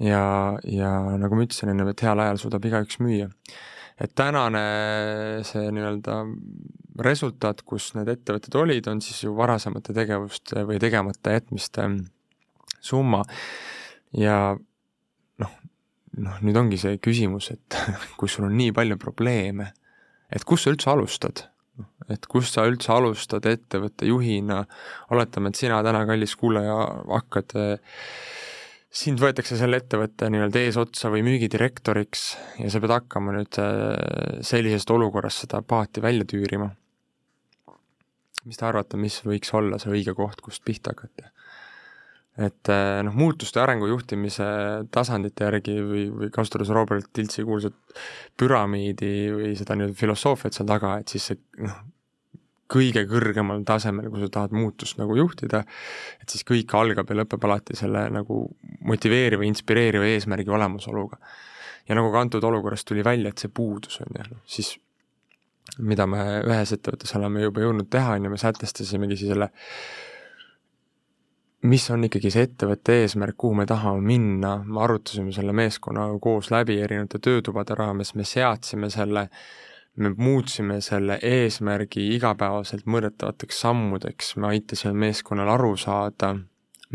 ja, 0.00 0.24
ja 0.64 0.92
nagu 1.20 1.36
ma 1.36 1.46
ütlesin 1.46 1.72
enne, 1.72 1.86
et 1.90 2.04
heal 2.04 2.22
ajal 2.22 2.40
suudab 2.40 2.64
igaüks 2.68 3.00
müüa. 3.02 3.28
et 4.02 4.14
tänane 4.18 4.62
see 5.46 5.68
nii-öelda 5.70 6.16
resultaat, 7.04 7.62
kus 7.62 7.92
need 7.96 8.08
ettevõtted 8.12 8.56
olid, 8.58 8.88
on 8.88 9.00
siis 9.04 9.22
ju 9.24 9.34
varasemate 9.36 9.94
tegevuste 9.96 10.64
või 10.68 10.80
tegemata 10.82 11.36
jätmiste 11.36 11.86
summa 12.82 13.22
ja 14.16 14.56
noh, 15.40 15.54
noh, 16.18 16.42
nüüd 16.42 16.58
ongi 16.58 16.80
see 16.80 16.98
küsimus, 17.02 17.52
et 17.54 17.78
kui 18.18 18.30
sul 18.32 18.48
on 18.48 18.56
nii 18.58 18.74
palju 18.76 18.98
probleeme, 19.00 19.72
et 20.32 20.44
kust 20.48 20.66
sa 20.66 20.74
üldse 20.74 20.92
alustad? 20.92 21.48
et 22.12 22.26
kust 22.28 22.56
sa 22.56 22.66
üldse 22.68 22.90
alustad 22.92 23.46
ettevõtte 23.48 24.04
juhina, 24.04 24.58
oletame, 25.14 25.48
et 25.48 25.56
sina 25.56 25.78
täna, 25.86 26.02
kallis 26.08 26.34
kuulaja, 26.36 26.74
hakkad 27.08 27.54
sind 28.92 29.22
võetakse 29.22 29.56
selle 29.56 29.80
ettevõtte 29.80 30.28
nii-öelda 30.28 30.62
eesotsa 30.66 31.08
või 31.12 31.22
müügidirektoriks 31.24 32.24
ja 32.60 32.70
sa 32.72 32.80
pead 32.82 32.92
hakkama 32.92 33.32
nüüd 33.38 33.60
sellisest 34.44 34.92
olukorrast 34.92 35.46
seda 35.46 35.62
paati 35.64 36.04
välja 36.04 36.28
tüürima. 36.28 36.68
mis 38.44 38.58
te 38.58 38.66
arvate, 38.66 38.98
mis 39.00 39.20
võiks 39.24 39.54
olla 39.54 39.78
see 39.78 39.94
õige 39.94 40.14
koht, 40.18 40.42
kust 40.44 40.64
pihta 40.64 40.92
hakata? 40.92 41.32
et 42.40 42.68
eh, 42.72 42.98
noh, 43.04 43.14
muutuste 43.16 43.60
arengu 43.60 43.88
juhtimise 43.90 44.44
tasandite 44.94 45.44
järgi 45.44 45.74
või, 45.84 46.04
või 46.16 46.30
kasutades 46.32 46.70
Robert 46.72 47.10
Tiltsi 47.12 47.44
kuulsat 47.44 47.76
püramiidi 48.40 49.12
või 49.34 49.52
seda 49.58 49.76
nii-öelda 49.76 49.98
filosoofiat 49.98 50.56
seal 50.56 50.68
taga, 50.70 50.94
et 51.02 51.12
siis 51.12 51.28
see 51.28 51.40
noh, 51.60 51.82
kõige 52.72 53.04
kõrgemal 53.10 53.62
tasemel, 53.68 54.08
kui 54.10 54.22
sa 54.22 54.30
tahad 54.32 54.54
muutust 54.56 55.00
nagu 55.00 55.16
juhtida, 55.18 55.62
et 56.22 56.32
siis 56.32 56.46
kõik 56.48 56.72
algab 56.78 57.10
ja 57.10 57.18
lõpeb 57.20 57.48
alati 57.48 57.76
selle 57.78 58.06
nagu 58.14 58.44
motiveeriva, 58.88 59.46
inspireeriva 59.48 60.08
eesmärgi 60.14 60.50
olemasoluga. 60.50 61.18
ja 61.88 61.94
nagu 61.98 62.12
ka 62.12 62.20
antud 62.20 62.44
olukorras 62.44 62.84
tuli 62.84 63.04
välja, 63.04 63.32
et 63.32 63.38
see 63.42 63.50
puudus 63.50 64.00
on 64.00 64.18
ju, 64.18 64.38
siis 64.46 64.76
mida 65.78 66.06
me 66.06 66.22
ühes 66.44 66.72
ettevõttes 66.74 67.14
oleme 67.18 67.42
juba 67.42 67.64
jõudnud 67.64 67.90
teha, 67.90 68.16
on 68.16 68.24
ju, 68.24 68.30
me 68.30 68.38
sätestasimegi 68.38 69.16
siis 69.16 69.34
selle 69.34 69.50
mis 71.62 71.84
on 71.94 72.06
ikkagi 72.06 72.30
see 72.34 72.46
ettevõtte 72.48 72.96
eesmärk, 73.02 73.36
kuhu 73.38 73.54
me 73.60 73.66
tahame 73.70 74.02
minna, 74.06 74.56
me 74.66 74.82
arutasime 74.82 75.32
selle 75.34 75.54
meeskonnaga 75.54 76.18
koos 76.22 76.50
läbi 76.50 76.80
erinevate 76.82 77.20
töötubade 77.22 77.76
raames, 77.78 78.14
me 78.18 78.26
seadsime 78.26 78.90
selle, 78.90 79.28
me 79.96 80.14
muutsime 80.16 80.80
selle 80.80 81.18
eesmärgi 81.22 82.06
igapäevaselt 82.16 82.86
mõõdetavateks 82.88 83.60
sammudeks, 83.64 84.36
me 84.40 84.52
aitasime 84.54 84.94
meeskonnal 85.06 85.52
aru 85.52 85.74
saada, 85.76 86.34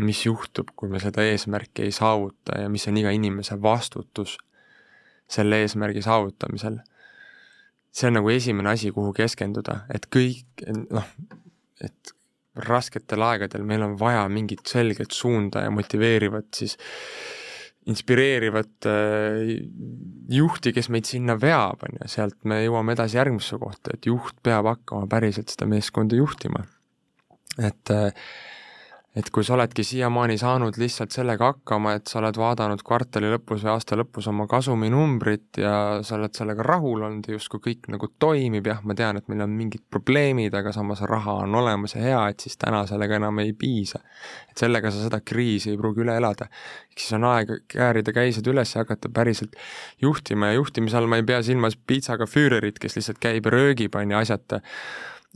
mis 0.02 0.24
juhtub, 0.26 0.72
kui 0.76 0.90
me 0.90 1.00
seda 1.02 1.22
eesmärki 1.26 1.86
ei 1.86 1.94
saavuta 1.94 2.60
ja 2.62 2.68
mis 2.70 2.86
on 2.90 2.98
iga 2.98 3.10
inimese 3.14 3.58
vastutus 3.62 4.36
selle 5.28 5.62
eesmärgi 5.62 6.02
saavutamisel. 6.02 6.78
see 7.92 8.06
on 8.06 8.18
nagu 8.18 8.28
esimene 8.30 8.70
asi, 8.70 8.90
kuhu 8.94 9.12
keskenduda, 9.16 9.80
et 9.94 10.06
kõik, 10.12 10.62
noh, 10.92 11.06
et 11.82 12.12
rasketel 12.68 13.22
aegadel 13.22 13.64
meil 13.66 13.82
on 13.82 13.96
vaja 13.98 14.26
mingit 14.28 14.66
selget 14.66 15.14
suunda 15.14 15.62
ja 15.64 15.70
motiveerivat 15.70 16.46
siis 16.54 16.76
inspireerivat 17.88 18.88
äh, 18.88 19.54
juhti, 20.32 20.74
kes 20.76 20.90
meid 20.92 21.08
sinna 21.08 21.38
veab, 21.40 21.86
on 21.86 21.96
ju, 22.00 22.10
sealt 22.12 22.36
me 22.48 22.60
jõuame 22.64 22.94
edasi 22.96 23.18
järgmisse 23.18 23.58
kohta, 23.60 23.94
et 23.94 24.08
juht 24.10 24.36
peab 24.44 24.68
hakkama 24.68 25.08
päriselt 25.10 25.54
seda 25.54 25.68
meeskonda 25.70 26.18
juhtima. 26.18 26.64
et 27.58 27.90
äh, 27.90 28.12
et 29.18 29.30
kui 29.34 29.42
sa 29.44 29.56
oledki 29.56 29.82
siiamaani 29.82 30.36
saanud 30.38 30.76
lihtsalt 30.78 31.14
sellega 31.14 31.50
hakkama, 31.50 31.96
et 31.98 32.10
sa 32.10 32.20
oled 32.20 32.36
vaadanud 32.38 32.82
kvartali 32.86 33.30
lõpus 33.32 33.64
või 33.64 33.72
aasta 33.72 33.96
lõpus 33.98 34.28
oma 34.30 34.46
kasuminumbrit 34.50 35.58
ja 35.62 35.72
sa 36.06 36.14
oled 36.18 36.36
sellega 36.38 36.62
rahul 36.66 37.02
olnud 37.08 37.26
ja 37.26 37.34
justkui 37.34 37.62
kõik 37.64 37.88
nagu 37.90 38.10
toimib, 38.22 38.68
jah, 38.70 38.84
ma 38.86 38.94
tean, 38.98 39.18
et 39.18 39.26
meil 39.32 39.42
on 39.42 39.56
mingid 39.58 39.82
probleemid, 39.90 40.54
aga 40.54 40.72
samas 40.76 41.02
raha 41.10 41.40
on 41.42 41.58
olemas 41.58 41.96
ja 41.96 42.04
hea, 42.04 42.22
et 42.30 42.46
siis 42.46 42.58
täna 42.60 42.84
sellega 42.90 43.18
enam 43.18 43.42
ei 43.42 43.52
piisa. 43.58 44.00
et 44.50 44.58
sellega 44.58 44.90
sa 44.94 45.02
seda 45.02 45.20
kriisi 45.20 45.72
ei 45.72 45.80
pruugi 45.80 46.04
üle 46.06 46.14
elada. 46.16 46.46
ehk 46.92 47.02
siis 47.02 47.18
on 47.18 47.26
aeg 47.32 47.54
käärida 47.74 48.14
käised 48.14 48.46
üles 48.46 48.74
ja 48.74 48.84
hakata 48.84 49.08
päriselt 49.08 49.58
juhtima 50.02 50.52
ja 50.52 50.60
juhtimise 50.60 50.96
all 50.96 51.10
ma 51.10 51.18
ei 51.18 51.26
pea 51.26 51.42
silmas 51.42 51.76
piitsaga 51.76 52.26
füürerit, 52.26 52.78
kes 52.78 52.96
lihtsalt 52.96 53.18
käib 53.18 53.46
ja 53.46 53.50
röögib, 53.50 53.94
on 53.98 54.14
ju, 54.14 54.18
asjata 54.18 54.62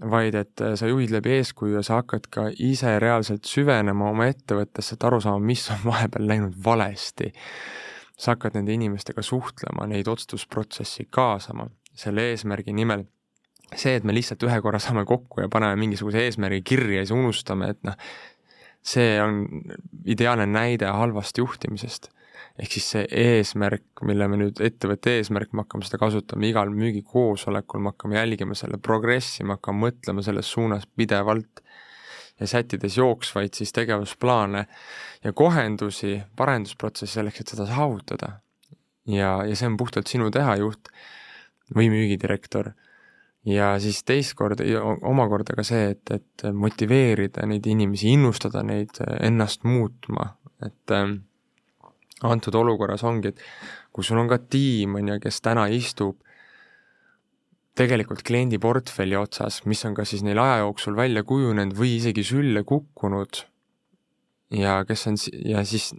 vaid 0.01 0.35
et 0.35 0.61
äh, 0.61 0.75
sa 0.79 0.89
juhid 0.89 1.13
läbi 1.13 1.37
eeskuju 1.39 1.77
ja 1.77 1.83
sa 1.85 2.01
hakkad 2.01 2.29
ka 2.33 2.47
ise 2.65 2.95
reaalselt 3.03 3.49
süvenema 3.49 4.09
oma 4.11 4.29
ettevõttesse, 4.31 4.97
et 4.97 5.07
aru 5.09 5.21
saama, 5.21 5.43
mis 5.45 5.67
on 5.75 5.83
vahepeal 5.91 6.29
läinud 6.29 6.57
valesti. 6.65 7.33
sa 8.17 8.37
hakkad 8.37 8.55
nende 8.55 8.73
inimestega 8.73 9.23
suhtlema, 9.25 9.87
neid 9.91 10.07
otsustusprotsessi 10.09 11.09
kaasama 11.11 11.67
selle 11.95 12.29
eesmärgi 12.31 12.73
nimel. 12.73 13.05
see, 13.75 13.97
et 13.97 14.05
me 14.05 14.13
lihtsalt 14.13 14.43
ühe 14.45 14.61
korra 14.61 14.79
saame 14.79 15.05
kokku 15.09 15.41
ja 15.41 15.49
paneme 15.49 15.77
mingisuguse 15.81 16.21
eesmärgi 16.27 16.61
kirja 16.63 17.01
ja 17.01 17.07
siis 17.07 17.17
unustame, 17.17 17.71
et 17.73 17.79
noh, 17.89 17.97
see 18.85 19.17
on 19.23 19.47
ideaalne 20.05 20.47
näide 20.47 20.91
halvast 20.93 21.39
juhtimisest 21.39 22.11
ehk 22.61 22.75
siis 22.77 22.89
see 22.95 23.07
eesmärk, 23.23 24.03
mille 24.09 24.29
me 24.29 24.39
nüüd, 24.41 24.61
ettevõtte 24.65 25.17
eesmärk, 25.19 25.53
me 25.53 25.65
hakkame 25.65 25.87
seda 25.87 26.01
kasutama 26.03 26.49
igal 26.49 26.73
müügikoosolekul, 26.75 27.83
me 27.83 27.93
hakkame 27.95 28.19
jälgima 28.19 28.57
selle 28.59 28.81
progressi, 28.83 29.47
me 29.47 29.57
hakkame 29.57 29.89
mõtlema 29.89 30.25
selles 30.25 30.51
suunas 30.53 30.87
pidevalt 30.97 31.63
ja 32.41 32.47
sättides 32.47 32.97
jooksvaid 32.99 33.55
siis 33.55 33.73
tegevusplaane 33.73 34.67
ja 35.25 35.33
kohendusi, 35.33 36.21
parendusprotsessi 36.37 37.21
selleks, 37.21 37.41
et 37.41 37.53
seda 37.55 37.67
saavutada. 37.71 38.39
ja, 39.07 39.43
ja 39.47 39.57
see 39.57 39.67
on 39.67 39.77
puhtalt 39.77 40.07
sinu 40.11 40.31
teha, 40.31 40.57
juht 40.61 40.91
või 41.75 41.91
müügidirektor. 41.93 42.73
ja 43.47 43.75
siis 43.83 44.05
teist 44.05 44.35
korda, 44.39 44.65
omakorda 45.03 45.57
ka 45.59 45.65
see, 45.67 45.91
et, 45.97 46.11
et 46.11 46.47
motiveerida 46.55 47.47
neid 47.47 47.67
inimesi, 47.67 48.13
innustada 48.15 48.63
neid 48.63 49.01
ennast 49.21 49.65
muutma, 49.65 50.37
et 50.63 50.95
äh, 50.95 51.17
antud 52.29 52.55
olukorras 52.55 53.05
ongi, 53.07 53.33
et 53.33 53.41
kui 53.93 54.05
sul 54.07 54.21
on 54.23 54.31
ka 54.31 54.39
tiim, 54.39 54.97
on 55.01 55.15
ju, 55.15 55.19
kes 55.23 55.41
täna 55.45 55.67
istub 55.73 56.19
tegelikult 57.79 58.21
kliendi 58.27 58.59
portfelli 58.61 59.17
otsas, 59.17 59.63
mis 59.69 59.81
on 59.89 59.95
ka 59.97 60.05
siis 60.09 60.25
neil 60.27 60.41
aja 60.43 60.61
jooksul 60.61 60.97
välja 60.97 61.25
kujunenud 61.25 61.77
või 61.77 61.97
isegi 61.97 62.25
sülle 62.27 62.65
kukkunud 62.69 63.47
ja 64.53 64.83
kes 64.89 65.07
on, 65.09 65.17
ja 65.49 65.65
siis 65.65 65.91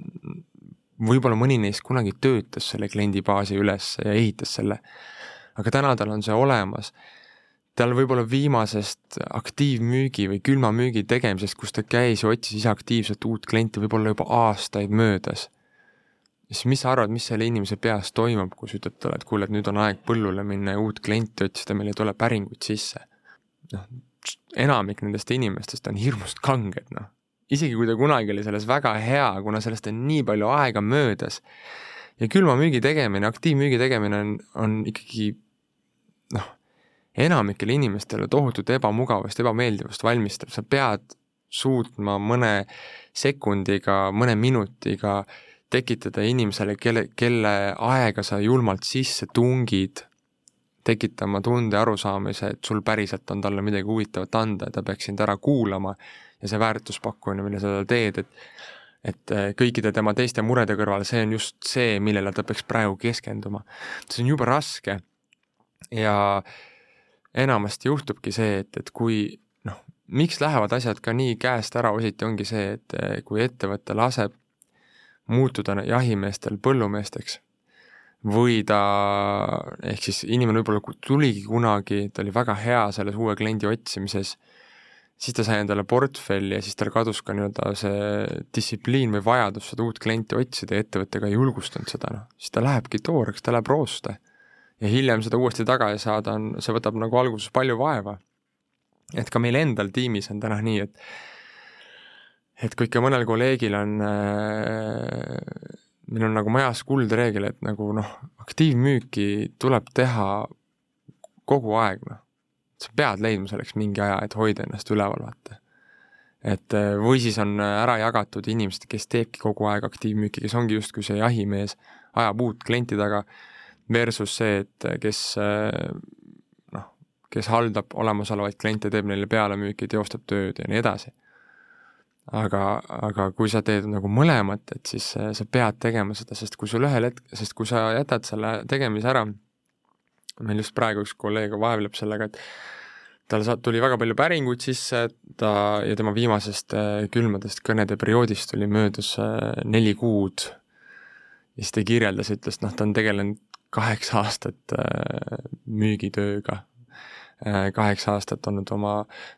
võib-olla 1.02 1.38
mõni 1.40 1.58
neist 1.64 1.82
kunagi 1.86 2.14
töötas 2.22 2.70
selle 2.74 2.90
kliendibaasi 2.92 3.58
üles 3.58 3.96
ja 4.04 4.14
ehitas 4.14 4.54
selle, 4.60 4.80
aga 5.58 5.74
täna 5.74 5.96
tal 5.98 6.14
on 6.14 6.22
see 6.26 6.36
olemas, 6.38 6.94
tal 7.74 7.96
võib-olla 7.98 8.26
viimasest 8.30 9.18
aktiivmüügi 9.34 10.30
või 10.30 10.44
külmamüügi 10.46 11.08
tegemisest, 11.10 11.58
kus 11.58 11.74
ta 11.74 11.82
käis 11.82 12.22
ja 12.22 12.30
otsis 12.30 12.62
ise 12.62 12.70
aktiivselt 12.70 13.26
uut 13.26 13.50
klienti, 13.50 13.82
võib-olla 13.82 14.14
juba 14.14 14.30
aastaid 14.46 14.94
möödas 14.94 15.50
siis 16.54 16.70
mis 16.70 16.84
sa 16.84 16.92
arvad, 16.94 17.12
mis 17.14 17.26
selle 17.30 17.48
inimese 17.50 17.78
peas 17.82 18.12
toimub, 18.16 18.54
kui 18.58 18.70
sa 18.70 18.78
ütled 18.80 18.98
talle, 19.02 19.18
et 19.20 19.26
kuule, 19.28 19.48
et 19.48 19.54
nüüd 19.54 19.68
on 19.72 19.80
aeg 19.84 20.02
põllule 20.08 20.46
minna 20.48 20.76
ja 20.76 20.82
uut 20.82 21.02
klienti 21.04 21.48
otsida, 21.48 21.76
meil 21.78 21.92
ei 21.92 21.98
tule 21.98 22.14
päringuid 22.18 22.62
sisse. 22.66 23.02
noh, 23.74 23.86
enamik 24.60 25.02
nendest 25.02 25.32
inimestest 25.34 25.88
on 25.90 25.98
hirmust 25.98 26.42
kanged, 26.46 26.92
noh. 26.94 27.08
isegi 27.54 27.76
kui 27.78 27.88
ta 27.90 27.96
kunagi 27.98 28.34
oli 28.34 28.44
selles 28.46 28.68
väga 28.70 28.94
hea, 29.02 29.30
kuna 29.46 29.62
sellest 29.64 29.90
on 29.90 30.04
nii 30.08 30.26
palju 30.28 30.52
aega 30.54 30.84
möödas 30.84 31.42
ja 32.22 32.30
külmamüügi 32.30 32.82
tegemine, 32.84 33.28
aktiivmüügi 33.28 33.80
tegemine 33.82 34.20
on, 34.20 34.36
on 34.60 34.76
ikkagi 34.90 35.32
noh, 36.38 36.52
enamikele 37.26 37.80
inimestele 37.80 38.30
tohutut 38.32 38.70
ebamugavust, 38.78 39.42
ebameeldivust 39.42 40.06
valmistab, 40.06 40.54
sa 40.54 40.62
pead 40.62 41.18
suutma 41.54 42.20
mõne 42.22 42.54
sekundiga, 43.14 44.08
mõne 44.16 44.34
minutiga 44.40 45.20
äh, 45.22 45.42
tekitada 45.74 46.24
inimesele, 46.28 46.76
kelle, 46.80 47.08
kelle 47.18 47.54
aega 47.74 48.24
sa 48.26 48.40
julmalt 48.42 48.86
sisse 48.88 49.28
tungid, 49.34 50.04
tekitama 50.84 51.42
tunde, 51.42 51.78
arusaamise, 51.80 52.54
et 52.56 52.68
sul 52.68 52.84
päriselt 52.86 53.32
on 53.32 53.42
talle 53.42 53.64
midagi 53.64 53.88
huvitavat 53.88 54.36
anda 54.36 54.68
ja 54.68 54.76
ta 54.78 54.84
peaks 54.84 55.08
sind 55.10 55.24
ära 55.24 55.38
kuulama 55.40 55.96
ja 56.42 56.52
see 56.52 56.60
väärtuspakkumine, 56.60 57.46
mille 57.46 57.62
sa 57.64 57.72
talle 57.72 57.90
teed, 57.90 58.24
et 58.24 58.48
et 59.04 59.32
äh, 59.36 59.50
kõikide 59.60 59.92
tema 59.92 60.14
teiste 60.16 60.44
murede 60.46 60.78
kõrval, 60.80 61.04
see 61.04 61.26
on 61.26 61.34
just 61.36 61.58
see, 61.68 61.98
millele 62.00 62.32
ta 62.32 62.46
peaks 62.48 62.64
praegu 62.64 62.96
keskenduma. 63.00 63.64
see 64.08 64.24
on 64.24 64.30
jube 64.32 64.46
raske 64.48 65.00
ja 65.92 66.16
enamasti 67.36 67.90
juhtubki 67.90 68.32
see, 68.32 68.62
et, 68.64 68.78
et 68.80 68.92
kui 68.96 69.26
noh, 69.68 69.82
miks 70.08 70.40
lähevad 70.40 70.72
asjad 70.78 71.02
ka 71.04 71.12
nii 71.14 71.36
käest 71.42 71.76
ära 71.76 71.92
ositi, 71.92 72.24
ongi 72.26 72.48
see, 72.48 72.78
et 72.78 72.96
äh, 73.00 73.18
kui 73.28 73.44
ettevõte 73.44 73.98
laseb 73.98 74.38
muutuda 75.32 75.84
jahimeestel 75.88 76.60
põllumeesteks. 76.62 77.40
või 78.24 78.62
ta, 78.64 78.78
ehk 79.84 80.06
siis 80.06 80.22
inimene 80.24 80.62
võib-olla 80.62 80.94
tuligi 81.04 81.42
kunagi, 81.44 82.06
ta 82.08 82.22
oli 82.24 82.32
väga 82.32 82.54
hea 82.56 82.84
selles 82.96 83.18
uue 83.20 83.34
kliendi 83.36 83.68
otsimises, 83.68 84.38
siis 85.20 85.36
ta 85.36 85.44
sai 85.44 85.60
endale 85.60 85.84
portfelli 85.84 86.56
ja 86.56 86.62
siis 86.64 86.78
tal 86.80 86.88
kadus 86.96 87.20
ka 87.20 87.36
nii-öelda 87.36 87.74
see 87.76 88.24
distsipliin 88.56 89.12
või 89.12 89.26
vajadus 89.26 89.74
seda 89.74 89.84
uut 89.84 90.00
klienti 90.00 90.40
otsida 90.40 90.78
ja 90.78 90.86
ettevõte 90.86 91.20
ka 91.20 91.28
ei 91.28 91.36
julgustanud 91.36 91.92
seda, 91.92 92.14
noh, 92.16 92.24
siis 92.38 92.56
ta 92.56 92.64
lähebki 92.64 93.04
tooreks, 93.04 93.44
ta 93.44 93.52
läheb 93.52 93.68
rooste. 93.68 94.16
ja 94.80 94.88
hiljem 94.88 95.22
seda 95.22 95.38
uuesti 95.38 95.68
tagasi 95.68 96.00
saada 96.06 96.38
on, 96.40 96.54
see 96.64 96.76
võtab 96.80 96.96
nagu 97.00 97.20
alguses 97.20 97.52
palju 97.52 97.76
vaeva. 97.78 98.18
et 99.14 99.30
ka 99.30 99.40
meil 99.40 99.60
endal 99.60 99.92
tiimis 99.92 100.32
on 100.32 100.40
täna 100.40 100.62
nii, 100.64 100.80
et 100.80 100.96
et 102.64 102.76
kui 102.78 102.88
ikka 102.88 103.02
mõnel 103.04 103.26
kolleegil 103.28 103.76
on 103.76 103.98
äh, 104.04 105.80
meil 106.14 106.28
on 106.28 106.38
nagu 106.38 106.54
majas 106.54 106.84
kuldreegel, 106.88 107.50
et 107.50 107.60
nagu 107.66 107.90
noh, 107.96 108.12
aktiivmüüki 108.44 109.56
tuleb 109.62 109.90
teha 109.96 110.30
kogu 111.50 111.76
aeg, 111.80 112.04
noh. 112.10 112.22
sa 112.80 112.92
pead 112.96 113.24
leidma 113.24 113.50
selleks 113.52 113.76
mingi 113.80 114.02
aja, 114.04 114.20
et 114.24 114.36
hoida 114.38 114.66
ennast 114.66 114.92
üleval, 114.92 115.26
vaata. 115.26 115.60
et 116.44 116.76
äh, 116.78 116.94
või 117.00 117.22
siis 117.24 117.40
on 117.44 117.58
ära 117.64 117.98
jagatud 118.02 118.48
inimesed, 118.52 118.88
kes 118.92 119.10
teebki 119.12 119.44
kogu 119.44 119.68
aeg 119.72 119.88
aktiivmüüki, 119.88 120.44
kes 120.46 120.56
ongi 120.60 120.80
justkui 120.80 121.04
see 121.04 121.20
jahimees, 121.20 121.76
ajab 122.16 122.46
uut 122.46 122.64
klienti 122.64 123.00
taga, 123.00 123.24
versus 123.92 124.38
see, 124.40 124.62
et 124.64 124.88
kes 125.04 125.20
noh, 126.72 126.86
kes 127.34 127.50
haldab 127.52 127.92
olemasolevaid 128.00 128.56
kliente, 128.62 128.92
teeb 128.94 129.10
neile 129.10 129.28
pealemüüki, 129.28 129.90
teostab 129.92 130.24
tööd 130.30 130.62
ja 130.62 130.70
nii 130.72 130.80
edasi 130.80 131.12
aga, 132.32 132.64
aga 133.10 133.30
kui 133.36 133.52
sa 133.52 133.64
teed 133.66 133.88
nagu 133.92 134.08
mõlemat, 134.08 134.76
et 134.76 134.94
siis 134.94 135.10
sa 135.16 135.46
pead 135.50 135.80
tegema 135.84 136.16
seda, 136.16 136.38
sest 136.40 136.56
kui 136.60 136.72
sul 136.72 136.88
ühel 136.88 137.10
hetkel, 137.10 137.26
sest 137.36 137.56
kui 137.58 137.68
sa 137.70 137.90
jätad 137.98 138.28
selle 138.28 138.54
tegemise 138.70 139.12
ära, 139.12 139.26
meil 140.42 140.62
just 140.64 140.76
praegu 140.78 141.04
üks 141.04 141.14
kolleeg 141.20 141.54
vaevleb 141.60 141.98
sellega, 141.98 142.30
et 142.32 142.40
tal 143.32 143.46
sa-, 143.46 143.58
tuli 143.62 143.82
väga 143.84 143.98
palju 144.02 144.18
päringuid 144.18 144.64
sisse, 144.64 145.06
ta 145.40 145.54
ja 145.86 145.96
tema 146.00 146.14
viimasest 146.16 146.76
äh, 146.78 147.06
külmadest 147.14 147.64
kõnede 147.66 147.98
perioodist 148.00 148.52
tuli 148.54 148.68
möödus 148.72 149.16
äh, 149.22 149.64
neli 149.66 149.96
kuud. 150.00 150.48
ja 151.54 151.64
siis 151.64 151.74
ta 151.76 151.84
kirjeldas, 151.86 152.32
ütles, 152.34 152.62
noh, 152.64 152.74
ta 152.74 152.88
on 152.88 152.94
tegelenud 152.96 153.42
kaheksa 153.74 154.22
aastat 154.22 154.76
äh, 154.78 155.44
müügitööga 155.66 156.64
kaheksa 157.76 158.18
aastat 158.18 158.48
olnud 158.48 158.72
oma 158.72 158.96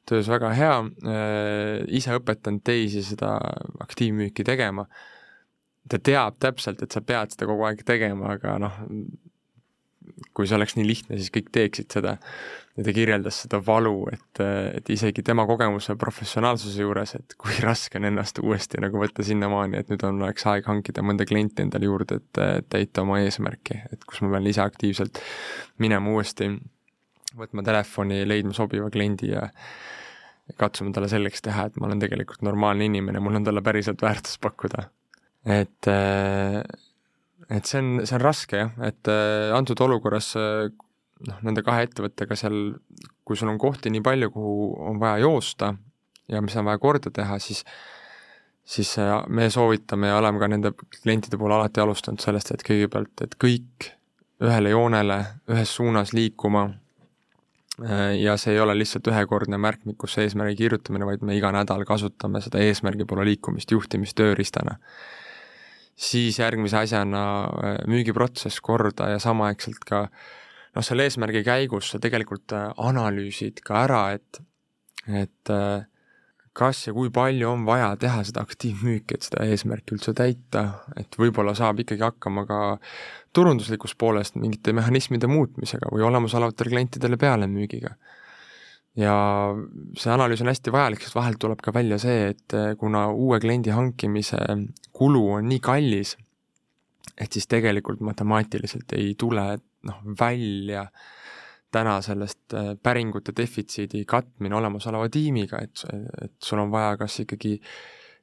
töös 0.09 0.29
väga 0.29 0.51
hea, 0.55 0.77
äh, 1.05 1.83
ise 1.87 2.17
õpetanud 2.19 2.63
teisi 2.65 3.03
seda 3.05 3.35
aktiivmüüki 3.85 4.45
tegema. 4.45 4.87
ta 5.89 5.99
teab 6.01 6.39
täpselt, 6.41 6.81
et 6.81 6.91
sa 6.91 7.01
pead 7.05 7.29
seda 7.29 7.45
kogu 7.45 7.61
aeg 7.67 7.83
tegema, 7.85 8.31
aga 8.33 8.55
noh, 8.57 8.77
kui 10.33 10.47
see 10.49 10.57
oleks 10.57 10.73
nii 10.77 10.85
lihtne, 10.87 11.19
siis 11.19 11.29
kõik 11.33 11.51
teeksid 11.53 11.93
seda. 11.93 12.15
ja 12.75 12.83
ta 12.83 12.91
kirjeldas 12.91 13.37
seda 13.43 13.59
valu, 13.63 14.07
et, 14.11 14.41
et 14.79 14.89
isegi 14.91 15.23
tema 15.23 15.45
kogemuse 15.47 15.95
professionaalsuse 15.95 16.81
juures, 16.81 17.13
et 17.15 17.35
kui 17.39 17.53
raske 17.63 17.99
on 18.01 18.09
ennast 18.09 18.41
uuesti 18.41 18.81
nagu 18.83 18.99
võtta 18.99 19.23
sinnamaani, 19.23 19.79
et 19.79 19.93
nüüd 19.93 20.03
on, 20.09 20.23
oleks 20.25 20.45
aeg 20.51 20.65
hankida 20.67 21.05
mõnda 21.05 21.27
klienti 21.29 21.63
endale 21.63 21.87
juurde, 21.87 22.19
et 22.19 22.69
täita 22.69 23.05
oma 23.05 23.21
eesmärki, 23.23 23.79
et 23.93 24.03
kus 24.09 24.25
ma 24.25 24.33
pean 24.33 24.49
ise 24.51 24.65
aktiivselt 24.65 25.21
minema 25.79 26.17
uuesti 26.17 26.49
võtma 27.39 27.63
telefoni, 27.65 28.23
leidma 28.27 28.55
sobiva 28.55 28.89
kliendi 28.93 29.31
ja 29.33 29.45
katsuma 30.59 30.93
talle 30.93 31.09
selgeks 31.09 31.41
teha, 31.45 31.67
et 31.69 31.77
ma 31.81 31.89
olen 31.89 32.01
tegelikult 32.01 32.43
normaalne 32.45 32.85
inimene, 32.89 33.21
mul 33.23 33.39
on 33.39 33.47
talle 33.47 33.63
päriselt 33.65 34.01
väärtust 34.05 34.41
pakkuda. 34.43 34.89
et, 35.45 35.87
äh, 35.87 36.61
et 37.49 37.65
see 37.65 37.81
on, 37.81 38.05
see 38.05 38.15
on 38.17 38.21
raske 38.21 38.61
jah, 38.61 38.71
et 38.85 39.09
äh, 39.11 39.53
antud 39.57 39.81
olukorras 39.81 40.31
äh, 40.39 40.69
noh, 41.29 41.41
nende 41.45 41.63
kahe 41.65 41.85
ettevõttega 41.85 42.37
seal, 42.37 42.77
kui 43.25 43.37
sul 43.37 43.49
on 43.49 43.59
kohti 43.61 43.91
nii 43.93 44.05
palju, 44.05 44.31
kuhu 44.33 44.71
on 44.89 45.01
vaja 45.01 45.25
joosta 45.25 45.75
ja 46.29 46.41
mis 46.41 46.55
on 46.57 46.65
vaja 46.65 46.81
korda 46.81 47.13
teha, 47.13 47.39
siis 47.39 47.65
siis 48.65 48.95
me 49.29 49.45
soovitame 49.53 50.09
ja 50.09 50.17
oleme 50.17 50.39
ka 50.41 50.47
nende 50.49 50.71
klientide 50.73 51.37
puhul 51.37 51.53
alati 51.53 51.83
alustanud 51.83 52.21
sellest, 52.21 52.49
et 52.49 52.63
kõigepealt, 52.65 53.13
et 53.21 53.35
kõik 53.37 53.91
ühele 54.41 54.71
joonele, 54.73 55.19
ühes 55.53 55.69
suunas 55.77 56.15
liikuma 56.17 56.65
ja 58.19 58.37
see 58.39 58.53
ei 58.55 58.61
ole 58.63 58.77
lihtsalt 58.77 59.07
ühekordne 59.11 59.57
märkmikusse 59.59 60.23
eesmärgi 60.23 60.55
kirjutamine, 60.63 61.07
vaid 61.09 61.25
me 61.27 61.35
iga 61.35 61.51
nädal 61.51 61.83
kasutame 61.87 62.39
seda 62.43 62.61
eesmärgi 62.63 63.07
poole 63.07 63.25
liikumist 63.27 63.71
juhtimistööriistana. 63.71 64.77
siis 65.95 66.39
järgmise 66.39 66.77
asjana 66.77 67.21
äh, 67.43 67.77
müügiprotsess 67.87 68.61
korda 68.61 69.09
ja 69.09 69.19
samaaegselt 69.19 69.83
ka 69.87 70.01
noh, 70.75 70.83
selle 70.83 71.03
eesmärgi 71.07 71.43
käigus 71.43 71.91
sa 71.91 71.99
tegelikult 71.99 72.51
äh, 72.51 72.71
analüüsid 72.77 73.61
ka 73.63 73.83
ära, 73.83 74.01
et, 74.15 74.41
et 75.07 75.53
kas 76.55 76.85
ja 76.87 76.93
kui 76.95 77.11
palju 77.13 77.49
on 77.51 77.65
vaja 77.67 77.93
teha 77.99 78.23
seda 78.27 78.43
aktiivmüüki, 78.45 79.17
et 79.17 79.27
seda 79.27 79.45
eesmärki 79.47 79.97
üldse 79.97 80.13
täita, 80.15 80.65
et 80.99 81.17
võib-olla 81.19 81.55
saab 81.57 81.81
ikkagi 81.83 82.05
hakkama 82.05 82.45
ka 82.47 82.59
turunduslikust 83.35 83.97
poolest 83.99 84.37
mingite 84.39 84.73
mehhanismide 84.75 85.29
muutmisega 85.31 85.91
või 85.93 86.05
olemasolevatele 86.07 86.73
klientidele 86.73 87.19
pealemüügiga. 87.21 87.95
ja 88.95 89.15
see 89.99 90.11
analüüs 90.13 90.41
on 90.41 90.51
hästi 90.51 90.71
vajalik, 90.71 91.03
sest 91.03 91.17
vahel 91.17 91.35
tuleb 91.39 91.59
ka 91.61 91.73
välja 91.75 91.99
see, 91.99 92.29
et 92.31 92.55
kuna 92.79 93.09
uue 93.11 93.39
kliendi 93.43 93.73
hankimise 93.75 94.39
kulu 94.95 95.25
on 95.39 95.49
nii 95.51 95.59
kallis, 95.59 96.15
et 97.17 97.31
siis 97.31 97.47
tegelikult 97.51 97.99
matemaatiliselt 97.99 98.95
ei 98.95 99.13
tule 99.19 99.49
noh, 99.85 99.99
välja 100.19 100.87
äh, 100.87 101.11
täna 101.75 101.99
sellest 102.03 102.55
äh, 102.55 102.73
päringute 102.83 103.33
defitsiidi 103.37 104.05
katmine 104.07 104.55
olemasoleva 104.55 105.09
tiimiga, 105.11 105.61
et, 105.63 105.83
et 106.23 106.35
sul 106.43 106.61
on 106.63 106.71
vaja 106.71 106.95
kas 107.01 107.19
ikkagi 107.25 107.57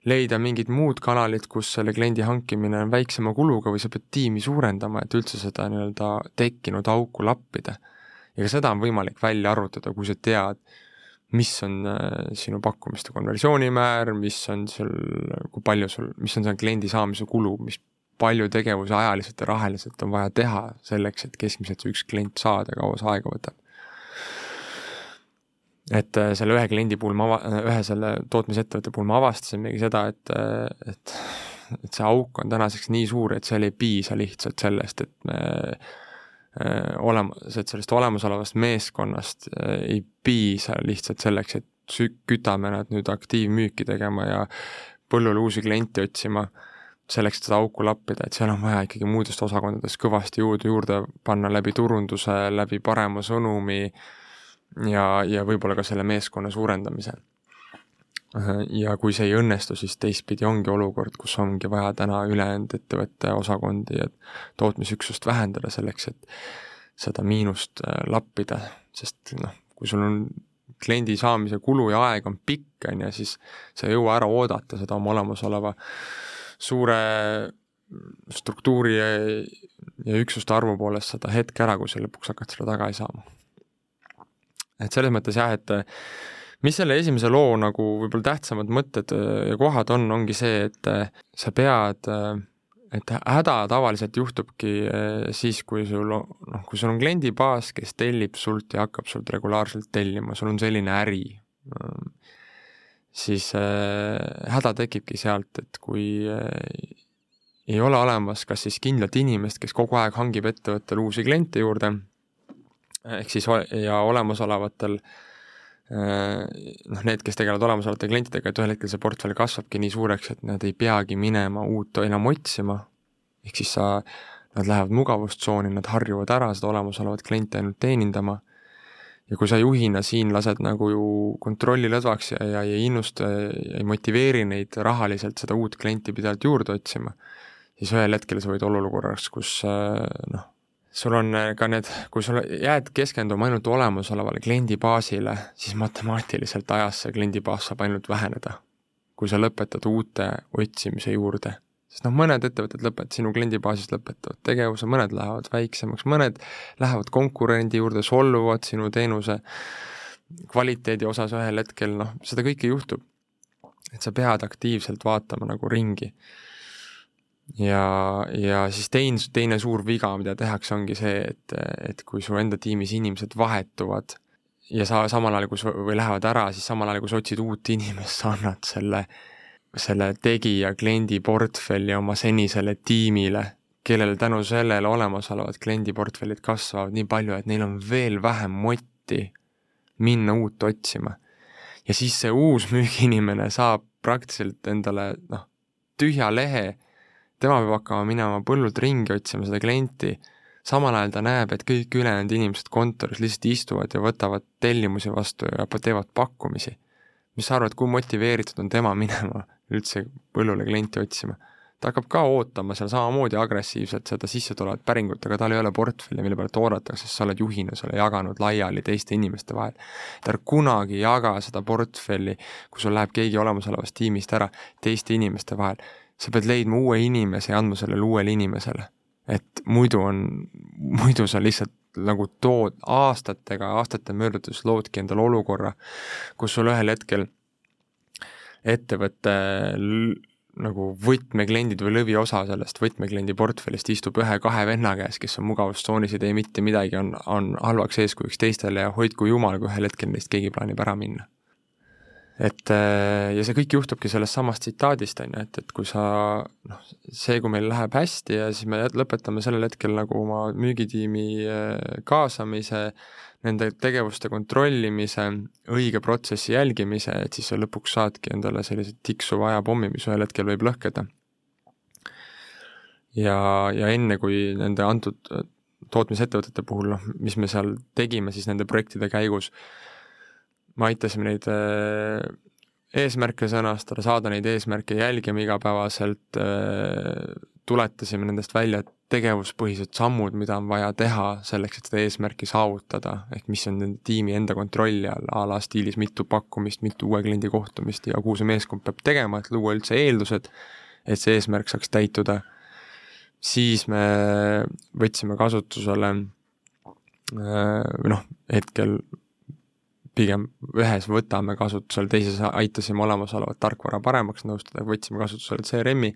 leida 0.09 0.38
mingid 0.43 0.71
muud 0.73 1.01
kanalid, 1.03 1.47
kus 1.51 1.73
selle 1.77 1.95
kliendi 1.95 2.25
hankimine 2.27 2.81
on 2.83 2.93
väiksema 2.93 3.35
kuluga 3.37 3.71
või 3.71 3.83
sa 3.83 3.91
pead 3.93 4.09
tiimi 4.15 4.43
suurendama, 4.43 5.05
et 5.05 5.15
üldse 5.15 5.38
seda 5.38 5.69
nii-öelda 5.71 6.09
tekkinud 6.38 6.88
auku 6.91 7.27
lappida. 7.27 7.77
ja 8.37 8.47
ka 8.47 8.51
seda 8.51 8.73
on 8.75 8.81
võimalik 8.83 9.21
välja 9.23 9.53
arvutada, 9.53 9.93
kui 9.95 10.09
sa 10.09 10.17
tead, 10.19 10.59
mis 11.38 11.53
on 11.65 11.87
äh, 11.87 12.35
sinu 12.37 12.61
pakkumiste 12.61 13.12
konversioonimäär, 13.12 14.12
mis 14.19 14.41
on 14.53 14.67
sul, 14.69 14.91
kui 15.53 15.65
palju 15.65 15.88
sul, 15.88 16.12
mis 16.21 16.37
on 16.37 16.49
see 16.49 16.59
kliendi 16.61 16.91
saamise 16.93 17.27
kulu, 17.29 17.57
mis 17.65 17.79
palju 18.23 18.49
tegevusi 18.53 18.95
ajaliselt 18.95 19.41
ja 19.41 19.49
rahaliselt 19.49 20.03
on 20.03 20.12
vaja 20.12 20.31
teha 20.31 20.62
selleks, 20.87 21.27
et 21.27 21.38
keskmiselt 21.41 21.83
see 21.83 21.95
üks 21.95 22.05
klient 22.11 22.43
saada, 22.43 22.75
kaua 22.79 22.99
see 23.01 23.09
aega 23.15 23.33
võtab. 23.33 23.57
Et 25.93 26.17
äh, 26.21 26.33
selle 26.39 26.57
ühe 26.57 26.69
kliendi 26.71 26.99
puhul 27.01 27.17
ma 27.19 27.29
ava-, 27.29 27.63
ühe 27.69 27.81
selle 27.87 28.15
tootmisettevõtte 28.33 28.93
puhul 28.95 29.09
ma 29.11 29.19
avastasimegi 29.21 29.83
seda, 29.83 30.07
et, 30.13 30.37
äh, 30.37 30.93
et 30.93 31.17
et 31.73 31.97
see 31.97 32.05
auk 32.05 32.37
on 32.43 32.51
tänaseks 32.53 32.91
nii 32.93 33.07
suur, 33.09 33.33
et 33.33 33.49
seal 33.49 33.65
ei 33.65 33.73
piisa 33.73 34.13
lihtsalt 34.19 34.61
sellest, 34.61 35.07
et 35.07 35.13
me 35.25 35.37
äh, 35.73 36.91
olemas, 37.01 37.57
et 37.57 37.69
sellest 37.73 37.95
olemasolevast 37.97 38.59
meeskonnast 38.61 39.49
ei 39.79 40.03
piisa 40.25 40.77
lihtsalt 40.85 41.25
selleks, 41.25 41.57
et 41.63 41.69
sü-, 41.93 42.13
kütame 42.29 42.75
nad 42.75 42.93
nüüd 42.93 43.09
aktiivmüüki 43.09 43.89
tegema 43.89 44.29
ja 44.29 44.43
põllule 45.13 45.41
uusi 45.41 45.65
kliente 45.65 46.05
otsima 46.05 46.45
selleks, 47.13 47.41
et 47.41 47.49
seda 47.49 47.61
auku 47.61 47.85
lappida, 47.89 48.27
et 48.27 48.37
seal 48.37 48.53
on 48.53 48.61
vaja 48.63 48.85
ikkagi 48.87 49.09
muudest 49.09 49.41
osakondadest 49.45 50.01
kõvasti 50.01 50.45
juurde, 50.45 50.69
juurde 50.69 51.03
panna 51.25 51.49
läbi 51.53 51.73
turunduse, 51.77 52.37
läbi 52.53 52.81
parema 52.85 53.25
sõnumi 53.25 53.87
ja, 54.89 55.07
ja 55.29 55.45
võib-olla 55.49 55.77
ka 55.79 55.85
selle 55.87 56.05
meeskonna 56.07 56.51
suurendamise. 56.51 57.13
ja 58.73 58.97
kui 58.97 59.13
see 59.13 59.27
ei 59.29 59.35
õnnestu, 59.37 59.77
siis 59.77 59.99
teistpidi 60.01 60.47
ongi 60.49 60.71
olukord, 60.73 61.17
kus 61.21 61.35
ongi 61.39 61.69
vaja 61.71 61.93
täna 61.95 62.23
ülejäänud 62.25 62.75
ettevõtte 62.79 63.33
osakondi 63.37 63.99
ja 63.99 64.07
tootmisüksust 64.57 65.27
vähendada 65.27 65.71
selleks, 65.71 66.09
et 66.09 66.39
seda 66.97 67.25
miinust 67.25 67.85
äh, 67.85 68.01
lappida, 68.09 68.59
sest 68.97 69.35
noh, 69.41 69.53
kui 69.77 69.89
sul 69.89 70.05
on 70.05 70.25
kliendi 70.83 71.17
saamise 71.17 71.59
kulu 71.63 71.91
ja 71.93 72.01
aeg 72.09 72.27
on 72.27 72.39
pikk, 72.47 72.89
on 72.91 73.05
ju, 73.07 73.13
siis 73.21 73.37
sa 73.77 73.87
ei 73.87 73.95
jõua 73.95 74.17
ära 74.17 74.29
oodata 74.31 74.79
seda 74.81 74.97
oma 74.97 75.13
olemasoleva 75.13 75.75
suure 76.63 76.99
struktuuri 78.33 78.97
ja, 78.97 79.07
ja 80.07 80.19
üksuste 80.23 80.55
arvu 80.57 80.77
poolest 80.81 81.15
seda 81.15 81.31
hetke 81.33 81.65
ära, 81.65 81.77
kui 81.79 81.91
sa 81.91 82.03
lõpuks 82.03 82.33
hakkad 82.33 82.55
seda 82.55 82.69
tagasi 82.73 83.03
saama. 83.03 83.25
Et 84.85 84.95
selles 84.95 85.12
mõttes 85.14 85.38
jah, 85.38 85.55
et 85.57 85.75
mis 86.66 86.79
selle 86.79 86.97
esimese 87.01 87.31
loo 87.33 87.57
nagu 87.61 87.88
võib-olla 88.05 88.33
tähtsamad 88.33 88.71
mõtted 88.71 89.14
ja 89.51 89.59
kohad 89.61 89.90
on, 89.95 90.09
ongi 90.14 90.37
see, 90.37 90.68
et 90.68 90.90
sa 91.35 91.53
pead, 91.55 92.11
et 92.92 93.14
häda 93.18 93.57
tavaliselt 93.73 94.16
juhtubki 94.16 94.75
siis, 95.35 95.62
kui 95.66 95.87
sul 95.88 96.07
noh, 96.12 96.62
kui 96.68 96.79
sul 96.79 96.92
on 96.92 97.01
kliendibaas, 97.03 97.73
kes 97.75 97.97
tellib 97.99 98.38
sult 98.38 98.77
ja 98.77 98.87
hakkab 98.87 99.11
sult 99.11 99.35
regulaarselt 99.35 99.90
tellima, 99.90 100.38
sul 100.38 100.53
on 100.53 100.62
selline 100.62 100.95
äri 101.01 101.25
siis 103.12 103.53
äh, 103.55 104.51
häda 104.53 104.73
tekibki 104.75 105.21
sealt, 105.21 105.61
et 105.61 105.79
kui 105.81 106.25
äh, 106.29 107.05
ei 107.68 107.81
ole 107.81 107.97
olemas 107.97 108.47
kas 108.49 108.64
siis 108.66 108.81
kindlat 108.83 109.16
inimest, 109.21 109.61
kes 109.62 109.77
kogu 109.77 109.99
aeg 110.01 110.16
hangib 110.16 110.49
ettevõttele 110.51 111.05
uusi 111.05 111.25
kliente 111.27 111.62
juurde, 111.62 111.92
ehk 113.05 113.31
siis 113.31 113.47
ja 113.83 113.99
olemasolevatel 114.07 114.99
äh, 114.99 115.23
noh, 115.93 117.03
need, 117.05 117.23
kes 117.25 117.37
tegelevad 117.37 117.67
olemasolevate 117.69 118.09
klientidega, 118.09 118.53
et 118.53 118.61
ühel 118.61 118.75
hetkel 118.75 118.91
see 118.91 119.03
portfell 119.03 119.35
kasvabki 119.37 119.81
nii 119.83 119.93
suureks, 119.93 120.31
et 120.35 120.47
nad 120.47 120.62
ei 120.65 120.73
peagi 120.77 121.19
minema 121.21 121.65
uut 121.69 122.01
enam 122.05 122.31
otsima, 122.31 122.79
ehk 123.45 123.61
siis 123.61 123.75
sa, 123.77 123.88
nad 124.57 124.69
lähevad 124.69 124.95
mugavustsooni, 124.95 125.73
nad 125.73 125.91
harjuvad 125.93 126.33
ära 126.33 126.53
seda 126.57 126.71
olemasolevat 126.73 127.25
klienti 127.27 127.61
ainult 127.61 127.79
teenindama. 127.81 128.38
Ja 129.31 129.38
kui 129.41 129.49
sa 129.49 129.57
juhina 129.57 130.03
siin 130.05 130.33
lased 130.35 130.59
nagu 130.61 130.91
ju 130.91 131.05
kontrolli 131.41 131.88
lõdvaks 131.88 132.35
ja, 132.35 132.41
ja 132.59 132.62
ei 132.67 132.83
innusta, 132.85 133.31
ei 133.79 133.85
motiveeri 133.87 134.43
neid 134.45 134.77
rahaliselt 134.85 135.41
seda 135.41 135.57
uut 135.57 135.79
klienti 135.81 136.12
pidevalt 136.12 136.45
juurde 136.45 136.75
otsima, 136.77 137.15
siis 137.79 137.95
ühel 137.97 138.12
hetkel 138.12 138.43
sa 138.45 138.51
võid 138.53 138.67
olla 138.67 138.83
olukorras, 138.83 139.31
kus 139.33 139.61
noh, 139.65 140.52
sul 140.93 141.15
on 141.17 141.33
ka 141.57 141.69
need, 141.69 141.89
kui 142.13 142.23
sul 142.23 142.43
jääd 142.61 142.93
keskenduma 142.95 143.49
ainult 143.49 143.67
olemasolevale 143.67 144.41
kliendibaasile, 144.45 145.37
siis 145.55 145.75
matemaatiliselt 145.81 146.71
ajas 146.71 147.05
see 147.05 147.13
kliendibaas 147.17 147.71
saab 147.71 147.87
ainult 147.87 148.09
väheneda. 148.09 148.61
kui 149.17 149.29
sa 149.31 149.39
lõpetad 149.39 149.85
uute 149.87 150.25
otsimise 150.59 151.13
juurde 151.13 151.53
sest 151.93 152.07
noh, 152.07 152.15
mõned 152.17 152.45
ettevõtted 152.47 152.83
lõpetavad, 152.85 153.13
sinu 153.13 153.33
kliendibaasist 153.37 153.93
lõpetavad 153.93 154.41
tegevuse, 154.49 154.89
mõned 154.89 155.13
lähevad 155.17 155.51
väiksemaks, 155.53 156.07
mõned 156.09 156.41
lähevad 156.81 157.11
konkurendi 157.13 157.83
juurde, 157.83 158.05
solvuvad 158.07 158.65
sinu 158.65 158.89
teenuse 158.95 159.39
kvaliteedi 160.53 161.09
osas 161.09 161.35
ühel 161.37 161.61
hetkel, 161.61 161.99
noh, 162.01 162.15
seda 162.25 162.45
kõike 162.47 162.71
juhtub. 162.73 163.05
et 163.93 164.01
sa 164.01 164.09
pead 164.17 164.41
aktiivselt 164.41 165.03
vaatama 165.05 165.45
nagu 165.51 165.69
ringi. 165.69 166.15
Ja, 167.59 167.85
ja 168.38 168.65
siis 168.71 168.91
teine, 168.91 169.21
teine 169.33 169.59
suur 169.59 169.85
viga, 169.87 170.15
mida 170.19 170.37
tehakse, 170.38 170.75
ongi 170.75 170.97
see, 170.99 171.21
et, 171.35 171.57
et 171.88 172.03
kui 172.09 172.23
su 172.23 172.37
enda 172.41 172.59
tiimis 172.61 172.95
inimesed 172.97 173.37
vahetuvad 173.38 174.17
ja 174.73 174.87
sa 174.88 175.05
samal 175.12 175.35
ajal, 175.37 175.51
kui 175.51 175.61
sa, 175.61 175.75
või 175.75 175.99
lähevad 175.99 176.25
ära, 176.31 176.47
siis 176.53 176.67
samal 176.67 176.88
ajal, 176.88 177.05
kui 177.05 177.12
sa 177.12 177.21
otsid 177.21 177.43
uut 177.45 177.73
inimest, 177.75 178.17
sa 178.23 178.35
annad 178.37 178.65
selle 178.69 179.05
selle 179.77 180.12
tegija 180.21 180.75
kliendi 180.77 181.21
portfelli 181.25 181.95
oma 181.97 182.15
senisele 182.19 182.75
tiimile, 182.85 183.45
kellel 183.85 184.17
tänu 184.21 184.43
sellele 184.45 184.88
olemasolevad 184.88 185.59
kliendiportfellid 185.62 186.43
kasvavad 186.45 186.93
nii 186.95 187.07
palju, 187.09 187.35
et 187.38 187.49
neil 187.51 187.65
on 187.65 187.79
veel 187.91 188.21
vähem 188.23 188.53
motti 188.67 189.25
minna 189.99 190.35
uut 190.35 190.62
otsima. 190.62 191.17
ja 191.88 191.95
siis 191.95 192.15
see 192.21 192.31
uus 192.31 192.69
müügiinimene 192.71 193.49
saab 193.51 193.83
praktiliselt 194.03 194.69
endale 194.71 195.15
noh, 195.31 195.49
tühja 195.99 196.29
lehe, 196.31 196.77
tema 197.43 197.59
peab 197.63 197.75
hakkama 197.81 198.07
minema 198.09 198.43
põllult 198.47 198.79
ringi 198.83 199.15
otsima 199.17 199.47
seda 199.49 199.61
klienti, 199.63 200.15
samal 200.67 200.95
ajal 200.95 201.15
ta 201.17 201.23
näeb, 201.27 201.55
et 201.55 201.65
kõik 201.67 201.95
ülejäänud 201.99 202.33
inimesed 202.37 202.71
kontoris 202.71 203.23
lihtsalt 203.23 203.49
istuvad 203.51 203.95
ja 203.95 204.03
võtavad 204.03 204.47
tellimusi 204.63 205.11
vastu 205.15 205.51
ja 205.51 205.67
teevad 205.67 206.11
pakkumisi. 206.15 206.79
mis 207.37 207.47
sa 207.49 207.57
arvad, 207.57 207.75
kui 207.75 207.89
motiveeritud 207.89 208.59
on 208.61 208.69
tema 208.69 208.95
minema 209.05 209.47
üldse 209.73 210.05
põllule 210.35 210.65
klienti 210.69 211.01
otsima. 211.01 211.35
ta 211.81 211.91
hakkab 211.91 212.05
ka 212.09 212.21
ootama 212.31 212.77
seal 212.79 212.87
samamoodi 212.93 213.35
agressiivselt 213.37 214.07
seda 214.07 214.29
sissetulevat 214.31 214.85
päringut, 214.87 215.25
aga 215.27 215.39
tal 215.41 215.53
ei 215.53 215.59
ole 215.59 215.73
portfelli, 215.75 216.23
mille 216.23 216.37
pealt 216.39 216.57
oodata, 216.61 216.95
sest 216.97 217.17
sa 217.17 217.25
oled 217.25 217.41
juhina 217.43 217.75
selle 217.75 217.99
jaganud 217.99 218.39
laiali 218.39 218.85
teiste 218.87 219.17
inimeste 219.17 219.55
vahel. 219.55 219.75
ta 220.23 220.37
kunagi 220.45 221.01
jaga 221.01 221.35
seda 221.41 221.63
portfelli, 221.63 222.37
kui 222.71 222.85
sul 222.85 222.95
läheb 222.95 223.11
keegi 223.13 223.39
olemasolevast 223.39 223.99
tiimist 223.99 224.33
ära, 224.39 224.49
teiste 224.81 225.15
inimeste 225.15 225.59
vahel. 225.59 225.83
Sa 226.23 226.31
pead 226.35 226.47
leidma 226.47 226.79
uue 226.79 227.01
inimese 227.03 227.53
ja 227.53 227.59
andma 227.59 227.79
sellele 227.79 228.05
uuele 228.07 228.35
inimesele. 228.37 228.89
et 229.29 229.63
muidu 229.67 230.01
on, 230.03 230.25
muidu 230.79 231.27
sa 231.31 231.39
lihtsalt 231.43 231.73
nagu 231.97 232.27
tood 232.41 232.75
aastatega, 232.87 233.69
aastate 233.79 234.13
möödudes 234.17 234.65
loodki 234.65 235.01
endale 235.01 235.23
olukorra, 235.23 235.73
kus 236.37 236.57
sul 236.57 236.71
ühel 236.73 236.91
hetkel 236.91 237.27
ettevõtte 238.65 239.35
nagu 240.63 240.89
võtmekliendid 241.07 241.81
või 241.85 241.95
lõviosa 241.97 242.43
sellest 242.49 242.81
võtmekliendi 242.83 243.35
portfellist 243.37 243.89
istub 243.95 244.19
ühe-kahe 244.21 244.67
venna 244.69 244.93
käes, 244.99 245.19
kes 245.23 245.39
on 245.41 245.47
mugavustsoonis, 245.49 246.13
ei 246.13 246.23
tee 246.23 246.33
mitte 246.37 246.65
midagi, 246.65 246.99
on, 246.99 247.15
on 247.27 247.55
halvaks 247.61 248.03
eeskujuks 248.05 248.41
teistele 248.41 248.85
ja 248.85 248.93
hoidku 248.97 249.31
jumal, 249.31 249.59
kui 249.61 249.71
ühel 249.71 249.89
hetkel 249.89 250.13
neist 250.13 250.29
keegi 250.33 250.53
plaanib 250.53 250.83
ära 250.85 250.97
minna. 250.99 251.29
Et 252.43 252.73
äh, 252.75 253.31
ja 253.37 253.45
see 253.47 253.55
kõik 253.55 253.77
juhtubki 253.77 254.11
sellest 254.11 254.35
samast 254.35 254.65
tsitaadist, 254.65 255.21
on 255.23 255.37
ju, 255.37 255.43
et, 255.45 255.59
et 255.63 255.75
kui 255.77 255.87
sa 255.87 256.03
noh, 256.43 256.81
see, 257.07 257.39
kui 257.43 257.53
meil 257.53 257.69
läheb 257.71 257.95
hästi 257.95 258.39
ja 258.41 258.49
siis 258.51 258.67
me 258.71 258.81
lõpetame 258.91 259.45
sellel 259.45 259.69
hetkel 259.69 259.95
nagu 259.95 260.17
oma 260.25 260.45
müügitiimi 260.57 261.27
äh, 261.47 262.01
kaasamise, 262.09 262.89
nende 263.47 263.71
tegevuste 263.83 264.31
kontrollimise, 264.33 265.29
õige 265.75 266.03
protsessi 266.03 266.55
jälgimise, 266.57 267.15
et 267.27 267.39
siis 267.39 267.51
sa 267.51 267.59
lõpuks 267.59 267.95
saadki 267.99 268.35
endale 268.35 268.63
sellise 268.67 268.95
tiksuva 269.07 269.53
ajapommi, 269.53 269.93
mis 269.95 270.07
ühel 270.11 270.27
hetkel 270.27 270.51
võib 270.51 270.67
lõhkeda. 270.67 271.07
ja, 273.19 273.39
ja 273.75 273.95
enne, 273.95 274.19
kui 274.23 274.53
nende 274.59 274.87
antud 274.87 275.19
tootmisettevõtete 275.93 276.65
puhul, 276.67 276.95
noh, 276.95 277.09
mis 277.21 277.37
me 277.37 277.51
seal 277.51 277.75
tegime 277.99 278.33
siis 278.35 278.49
nende 278.49 278.67
projektide 278.69 279.11
käigus, 279.13 279.51
me 280.77 280.89
aitasime 280.91 281.29
neid 281.29 281.47
äh, 281.51 282.23
eesmärke 283.03 283.49
sõnastada, 283.49 284.05
saada 284.05 284.33
neid 284.33 284.47
eesmärke 284.49 284.97
jälgima 284.99 285.43
igapäevaselt, 285.45 286.41
äh, 286.41 287.33
tuletasime 287.69 288.27
nendest 288.29 288.55
välja 288.55 288.83
tegevuspõhised 289.13 289.93
sammud, 289.97 290.35
mida 290.39 290.57
on 290.59 290.69
vaja 290.71 290.91
teha 290.97 291.27
selleks, 291.47 291.79
et 291.79 291.89
seda 291.91 292.01
eesmärki 292.03 292.49
saavutada, 292.49 293.27
ehk 293.37 293.49
mis 293.53 293.65
on 293.69 293.79
nende 293.81 294.01
tiimi 294.09 294.35
enda 294.37 294.57
kontrolli 294.57 295.09
all, 295.11 295.29
a 295.33 295.45
la 295.49 295.59
stiilis 295.63 295.99
mitu 296.01 296.25
pakkumist, 296.29 296.83
mitu 296.85 297.11
uue 297.11 297.23
kliendi 297.25 297.51
kohtumist 297.53 298.09
ja 298.09 298.21
kuhu 298.23 298.39
see 298.41 298.49
meeskond 298.49 298.85
peab 298.87 299.03
tegema, 299.05 299.43
et 299.43 299.53
luua 299.53 299.77
üldse 299.77 299.99
eeldused, 300.01 300.49
et 301.05 301.21
see 301.21 301.37
eesmärk 301.37 301.71
saaks 301.73 301.93
täituda, 301.93 302.41
siis 303.43 303.85
me 303.91 304.05
võtsime 304.99 305.37
kasutusele 305.41 306.13
äh, 306.17 307.93
noh, 308.09 308.25
hetkel 308.53 308.99
pigem 310.14 310.46
ühes 310.77 311.09
võtame 311.09 311.57
kasutusele, 311.57 312.11
teises 312.12 312.40
aitasime 312.53 313.05
olemasolevat 313.07 313.61
tarkvara 313.62 314.01
paremaks 314.05 314.44
nõustada, 314.48 314.85
võtsime 314.87 315.22
kasutusele 315.22 315.64
CRM-i, 315.66 316.12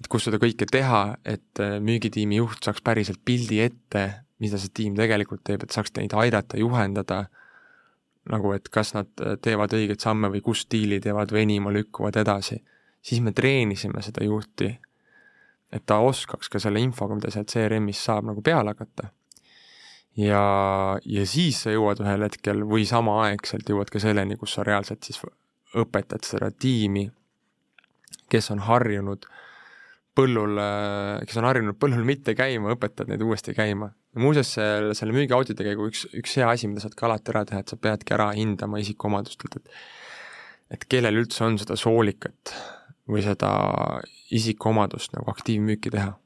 et 0.00 0.08
kus 0.12 0.26
seda 0.26 0.40
kõike 0.42 0.68
teha, 0.70 1.02
et 1.24 1.62
äh, 1.62 1.78
müügitiimi 1.82 2.40
juht 2.40 2.66
saaks 2.66 2.82
päriselt 2.84 3.22
pildi 3.24 3.62
ette, 3.64 4.06
mida 4.42 4.58
see 4.60 4.72
tiim 4.74 4.96
tegelikult 4.98 5.44
teeb, 5.46 5.64
et 5.64 5.74
saaks 5.74 5.94
neid 5.96 6.14
aidata, 6.18 6.58
juhendada, 6.60 7.24
nagu 8.30 8.52
et 8.56 8.68
kas 8.72 8.92
nad 8.96 9.10
äh, 9.22 9.36
teevad 9.42 9.76
õigeid 9.76 10.02
samme 10.02 10.30
või 10.32 10.42
kus 10.44 10.66
stiili 10.66 10.98
teevad 11.02 11.32
venima, 11.32 11.72
lükkuvad 11.72 12.18
edasi. 12.22 12.62
siis 13.06 13.20
me 13.22 13.30
treenisime 13.32 14.02
seda 14.02 14.24
juhti, 14.24 14.72
et 15.72 15.84
ta 15.86 16.00
oskaks 16.02 16.48
ka 16.48 16.58
selle 16.58 16.80
infoga, 16.82 17.14
mida 17.14 17.30
sealt 17.30 17.52
CRM-is 17.52 18.02
saab, 18.04 18.26
nagu 18.26 18.42
peale 18.42 18.74
hakata. 18.74 19.12
Ja, 20.20 20.42
ja 21.04 21.26
siis 21.28 21.62
sa 21.64 21.74
jõuad 21.74 22.00
ühel 22.04 22.26
hetkel 22.26 22.64
või 22.68 22.86
samaaegselt 22.88 23.68
jõuad 23.68 23.90
ka 23.92 24.02
selleni, 24.02 24.38
kus 24.40 24.56
sa 24.56 24.64
reaalselt 24.66 25.06
siis 25.06 25.20
õpetad 25.76 26.24
seda 26.24 26.50
tiimi, 26.50 27.06
kes 28.32 28.50
on 28.54 28.62
harjunud 28.66 29.26
põllul, 30.16 30.56
kes 31.28 31.36
on 31.40 31.48
harjunud 31.50 31.76
põllul 31.80 32.06
mitte 32.08 32.32
käima, 32.38 32.72
õpetad 32.72 33.10
neid 33.10 33.22
uuesti 33.22 33.52
käima. 33.56 33.90
muuseas, 34.16 34.54
selle, 34.56 34.94
selle 34.96 35.12
müügiauditi 35.12 35.64
käigu 35.66 35.90
üks, 35.90 36.06
üks 36.16 36.38
hea 36.40 36.48
asi, 36.48 36.70
mida 36.70 36.80
saad 36.80 36.96
ka 36.96 37.06
alati 37.10 37.34
ära 37.34 37.44
teha, 37.44 37.60
et 37.60 37.68
sa 37.72 37.76
peadki 37.76 38.16
ära 38.16 38.30
hindama 38.32 38.80
isikuomadustelt, 38.80 39.60
et 39.60 39.70
et 40.72 40.84
kellel 40.90 41.20
üldse 41.20 41.44
on 41.46 41.58
seda 41.60 41.76
soolikat 41.78 42.54
või 43.06 43.22
seda 43.22 43.50
isikuomadust 44.34 45.12
nagu 45.14 45.30
aktiivmüüki 45.30 45.92
teha. 45.94 46.16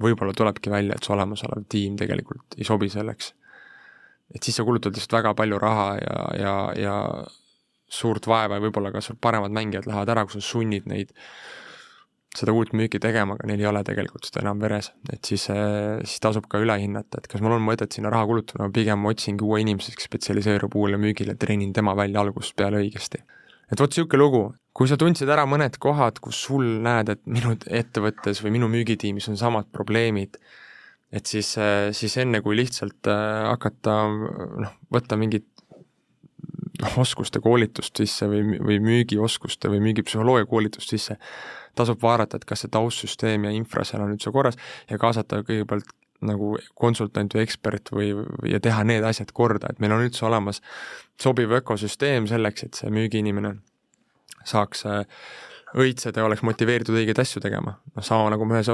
Võib-olla 0.00 0.32
tulebki 0.36 0.70
välja, 0.72 0.96
et 0.96 1.04
su 1.04 1.12
olemasolev 1.12 1.66
tiim 1.68 1.96
tegelikult 2.00 2.56
ei 2.58 2.64
sobi 2.64 2.88
selleks. 2.92 3.34
et 4.34 4.42
siis 4.42 4.56
sa 4.56 4.64
kulutad 4.64 4.94
lihtsalt 4.96 5.18
väga 5.18 5.34
palju 5.36 5.58
raha 5.60 5.88
ja, 6.00 6.20
ja, 6.40 6.54
ja 6.80 6.96
suurt 7.92 8.26
vaeva 8.26 8.56
ja 8.56 8.64
võib-olla 8.64 8.92
ka 8.94 9.02
sul 9.04 9.18
paremad 9.20 9.52
mängijad 9.52 9.86
lähevad 9.86 10.08
ära, 10.08 10.24
kui 10.24 10.38
sa 10.38 10.46
sunnid 10.46 10.86
neid 10.88 11.12
seda 12.32 12.54
uut 12.56 12.72
müüki 12.72 12.96
tegema, 13.02 13.36
aga 13.36 13.48
neil 13.50 13.60
ei 13.60 13.68
ole 13.68 13.82
tegelikult 13.84 14.24
seda 14.24 14.40
enam 14.40 14.60
veres, 14.62 14.88
et 15.12 15.20
siis, 15.28 15.44
eh, 15.52 16.00
siis 16.00 16.22
tasub 16.24 16.46
ka 16.48 16.62
üle 16.62 16.78
hinnata, 16.80 17.20
et 17.20 17.28
kas 17.28 17.42
mul 17.44 17.58
on 17.58 17.66
mõtet 17.66 17.92
sinna 17.92 18.12
raha 18.12 18.24
kulutada, 18.30 18.64
ma 18.64 18.72
pigem 18.72 19.04
otsingi 19.10 19.44
uue 19.44 19.60
inimese, 19.60 19.92
kes 19.96 20.08
spetsialiseerub 20.08 20.72
uuele 20.80 21.00
müügile, 21.02 21.36
treenin 21.36 21.74
tema 21.76 21.92
välja 21.98 22.24
algusest 22.24 22.56
peale 22.56 22.80
õigesti. 22.80 23.20
Et 23.72 23.80
vot 23.80 23.88
niisugune 23.92 24.20
lugu, 24.20 24.42
kui 24.76 24.88
sa 24.88 24.98
tundsid 25.00 25.30
ära 25.32 25.46
mõned 25.48 25.78
kohad, 25.80 26.20
kus 26.24 26.42
sul 26.46 26.64
näed, 26.84 27.12
et 27.12 27.22
minu 27.28 27.54
ettevõttes 27.68 28.42
või 28.44 28.56
minu 28.58 28.68
müügitiimis 28.72 29.30
on 29.32 29.40
samad 29.40 29.70
probleemid, 29.72 30.38
et 31.12 31.28
siis, 31.28 31.54
eh, 31.60 31.90
siis 31.96 32.16
enne, 32.20 32.40
kui 32.44 32.56
lihtsalt 32.56 33.08
eh, 33.08 33.48
hakata 33.48 33.96
noh, 34.64 34.76
võtta 34.92 35.18
mingit 35.20 35.48
noh, 36.82 36.98
oskuste 37.02 37.40
koolitust 37.44 38.00
sisse 38.00 38.28
või, 38.30 38.58
või 38.60 38.78
müügioskuste 38.84 39.70
või 39.72 39.82
müügipsühholoogia 39.88 40.48
koolitust 40.50 40.92
sisse, 40.92 41.18
tasub 41.78 42.00
vaadata, 42.02 42.36
et 42.36 42.48
kas 42.48 42.64
see 42.64 42.72
taustsüsteem 42.72 43.48
ja 43.48 43.52
infra 43.56 43.84
seal 43.88 44.04
on 44.04 44.12
üldse 44.16 44.32
korras 44.34 44.58
ja 44.90 45.00
kaasata 45.00 45.40
kõigepealt 45.46 45.92
nagu 46.26 46.56
konsultant 46.78 47.34
või 47.34 47.44
ekspert 47.46 47.92
või, 47.92 48.12
ja 48.48 48.60
teha 48.62 48.84
need 48.88 49.04
asjad 49.06 49.32
korda, 49.34 49.72
et 49.72 49.82
meil 49.82 49.94
on 49.94 50.04
üldse 50.06 50.26
olemas 50.28 50.62
sobiv 51.20 51.52
ökosüsteem 51.58 52.28
selleks, 52.30 52.66
et 52.66 52.78
see 52.78 52.92
müügiinimene 52.94 53.56
saaks 54.48 54.86
äh, 54.86 55.04
õitseda 55.78 56.20
ja 56.20 56.26
oleks 56.26 56.42
motiveeritud 56.46 56.96
õigeid 56.96 57.20
asju 57.22 57.42
tegema. 57.42 57.76
noh, 57.96 58.04
sama 58.04 58.30
nagu 58.32 58.46
me 58.48 58.58
ühes 58.58 58.70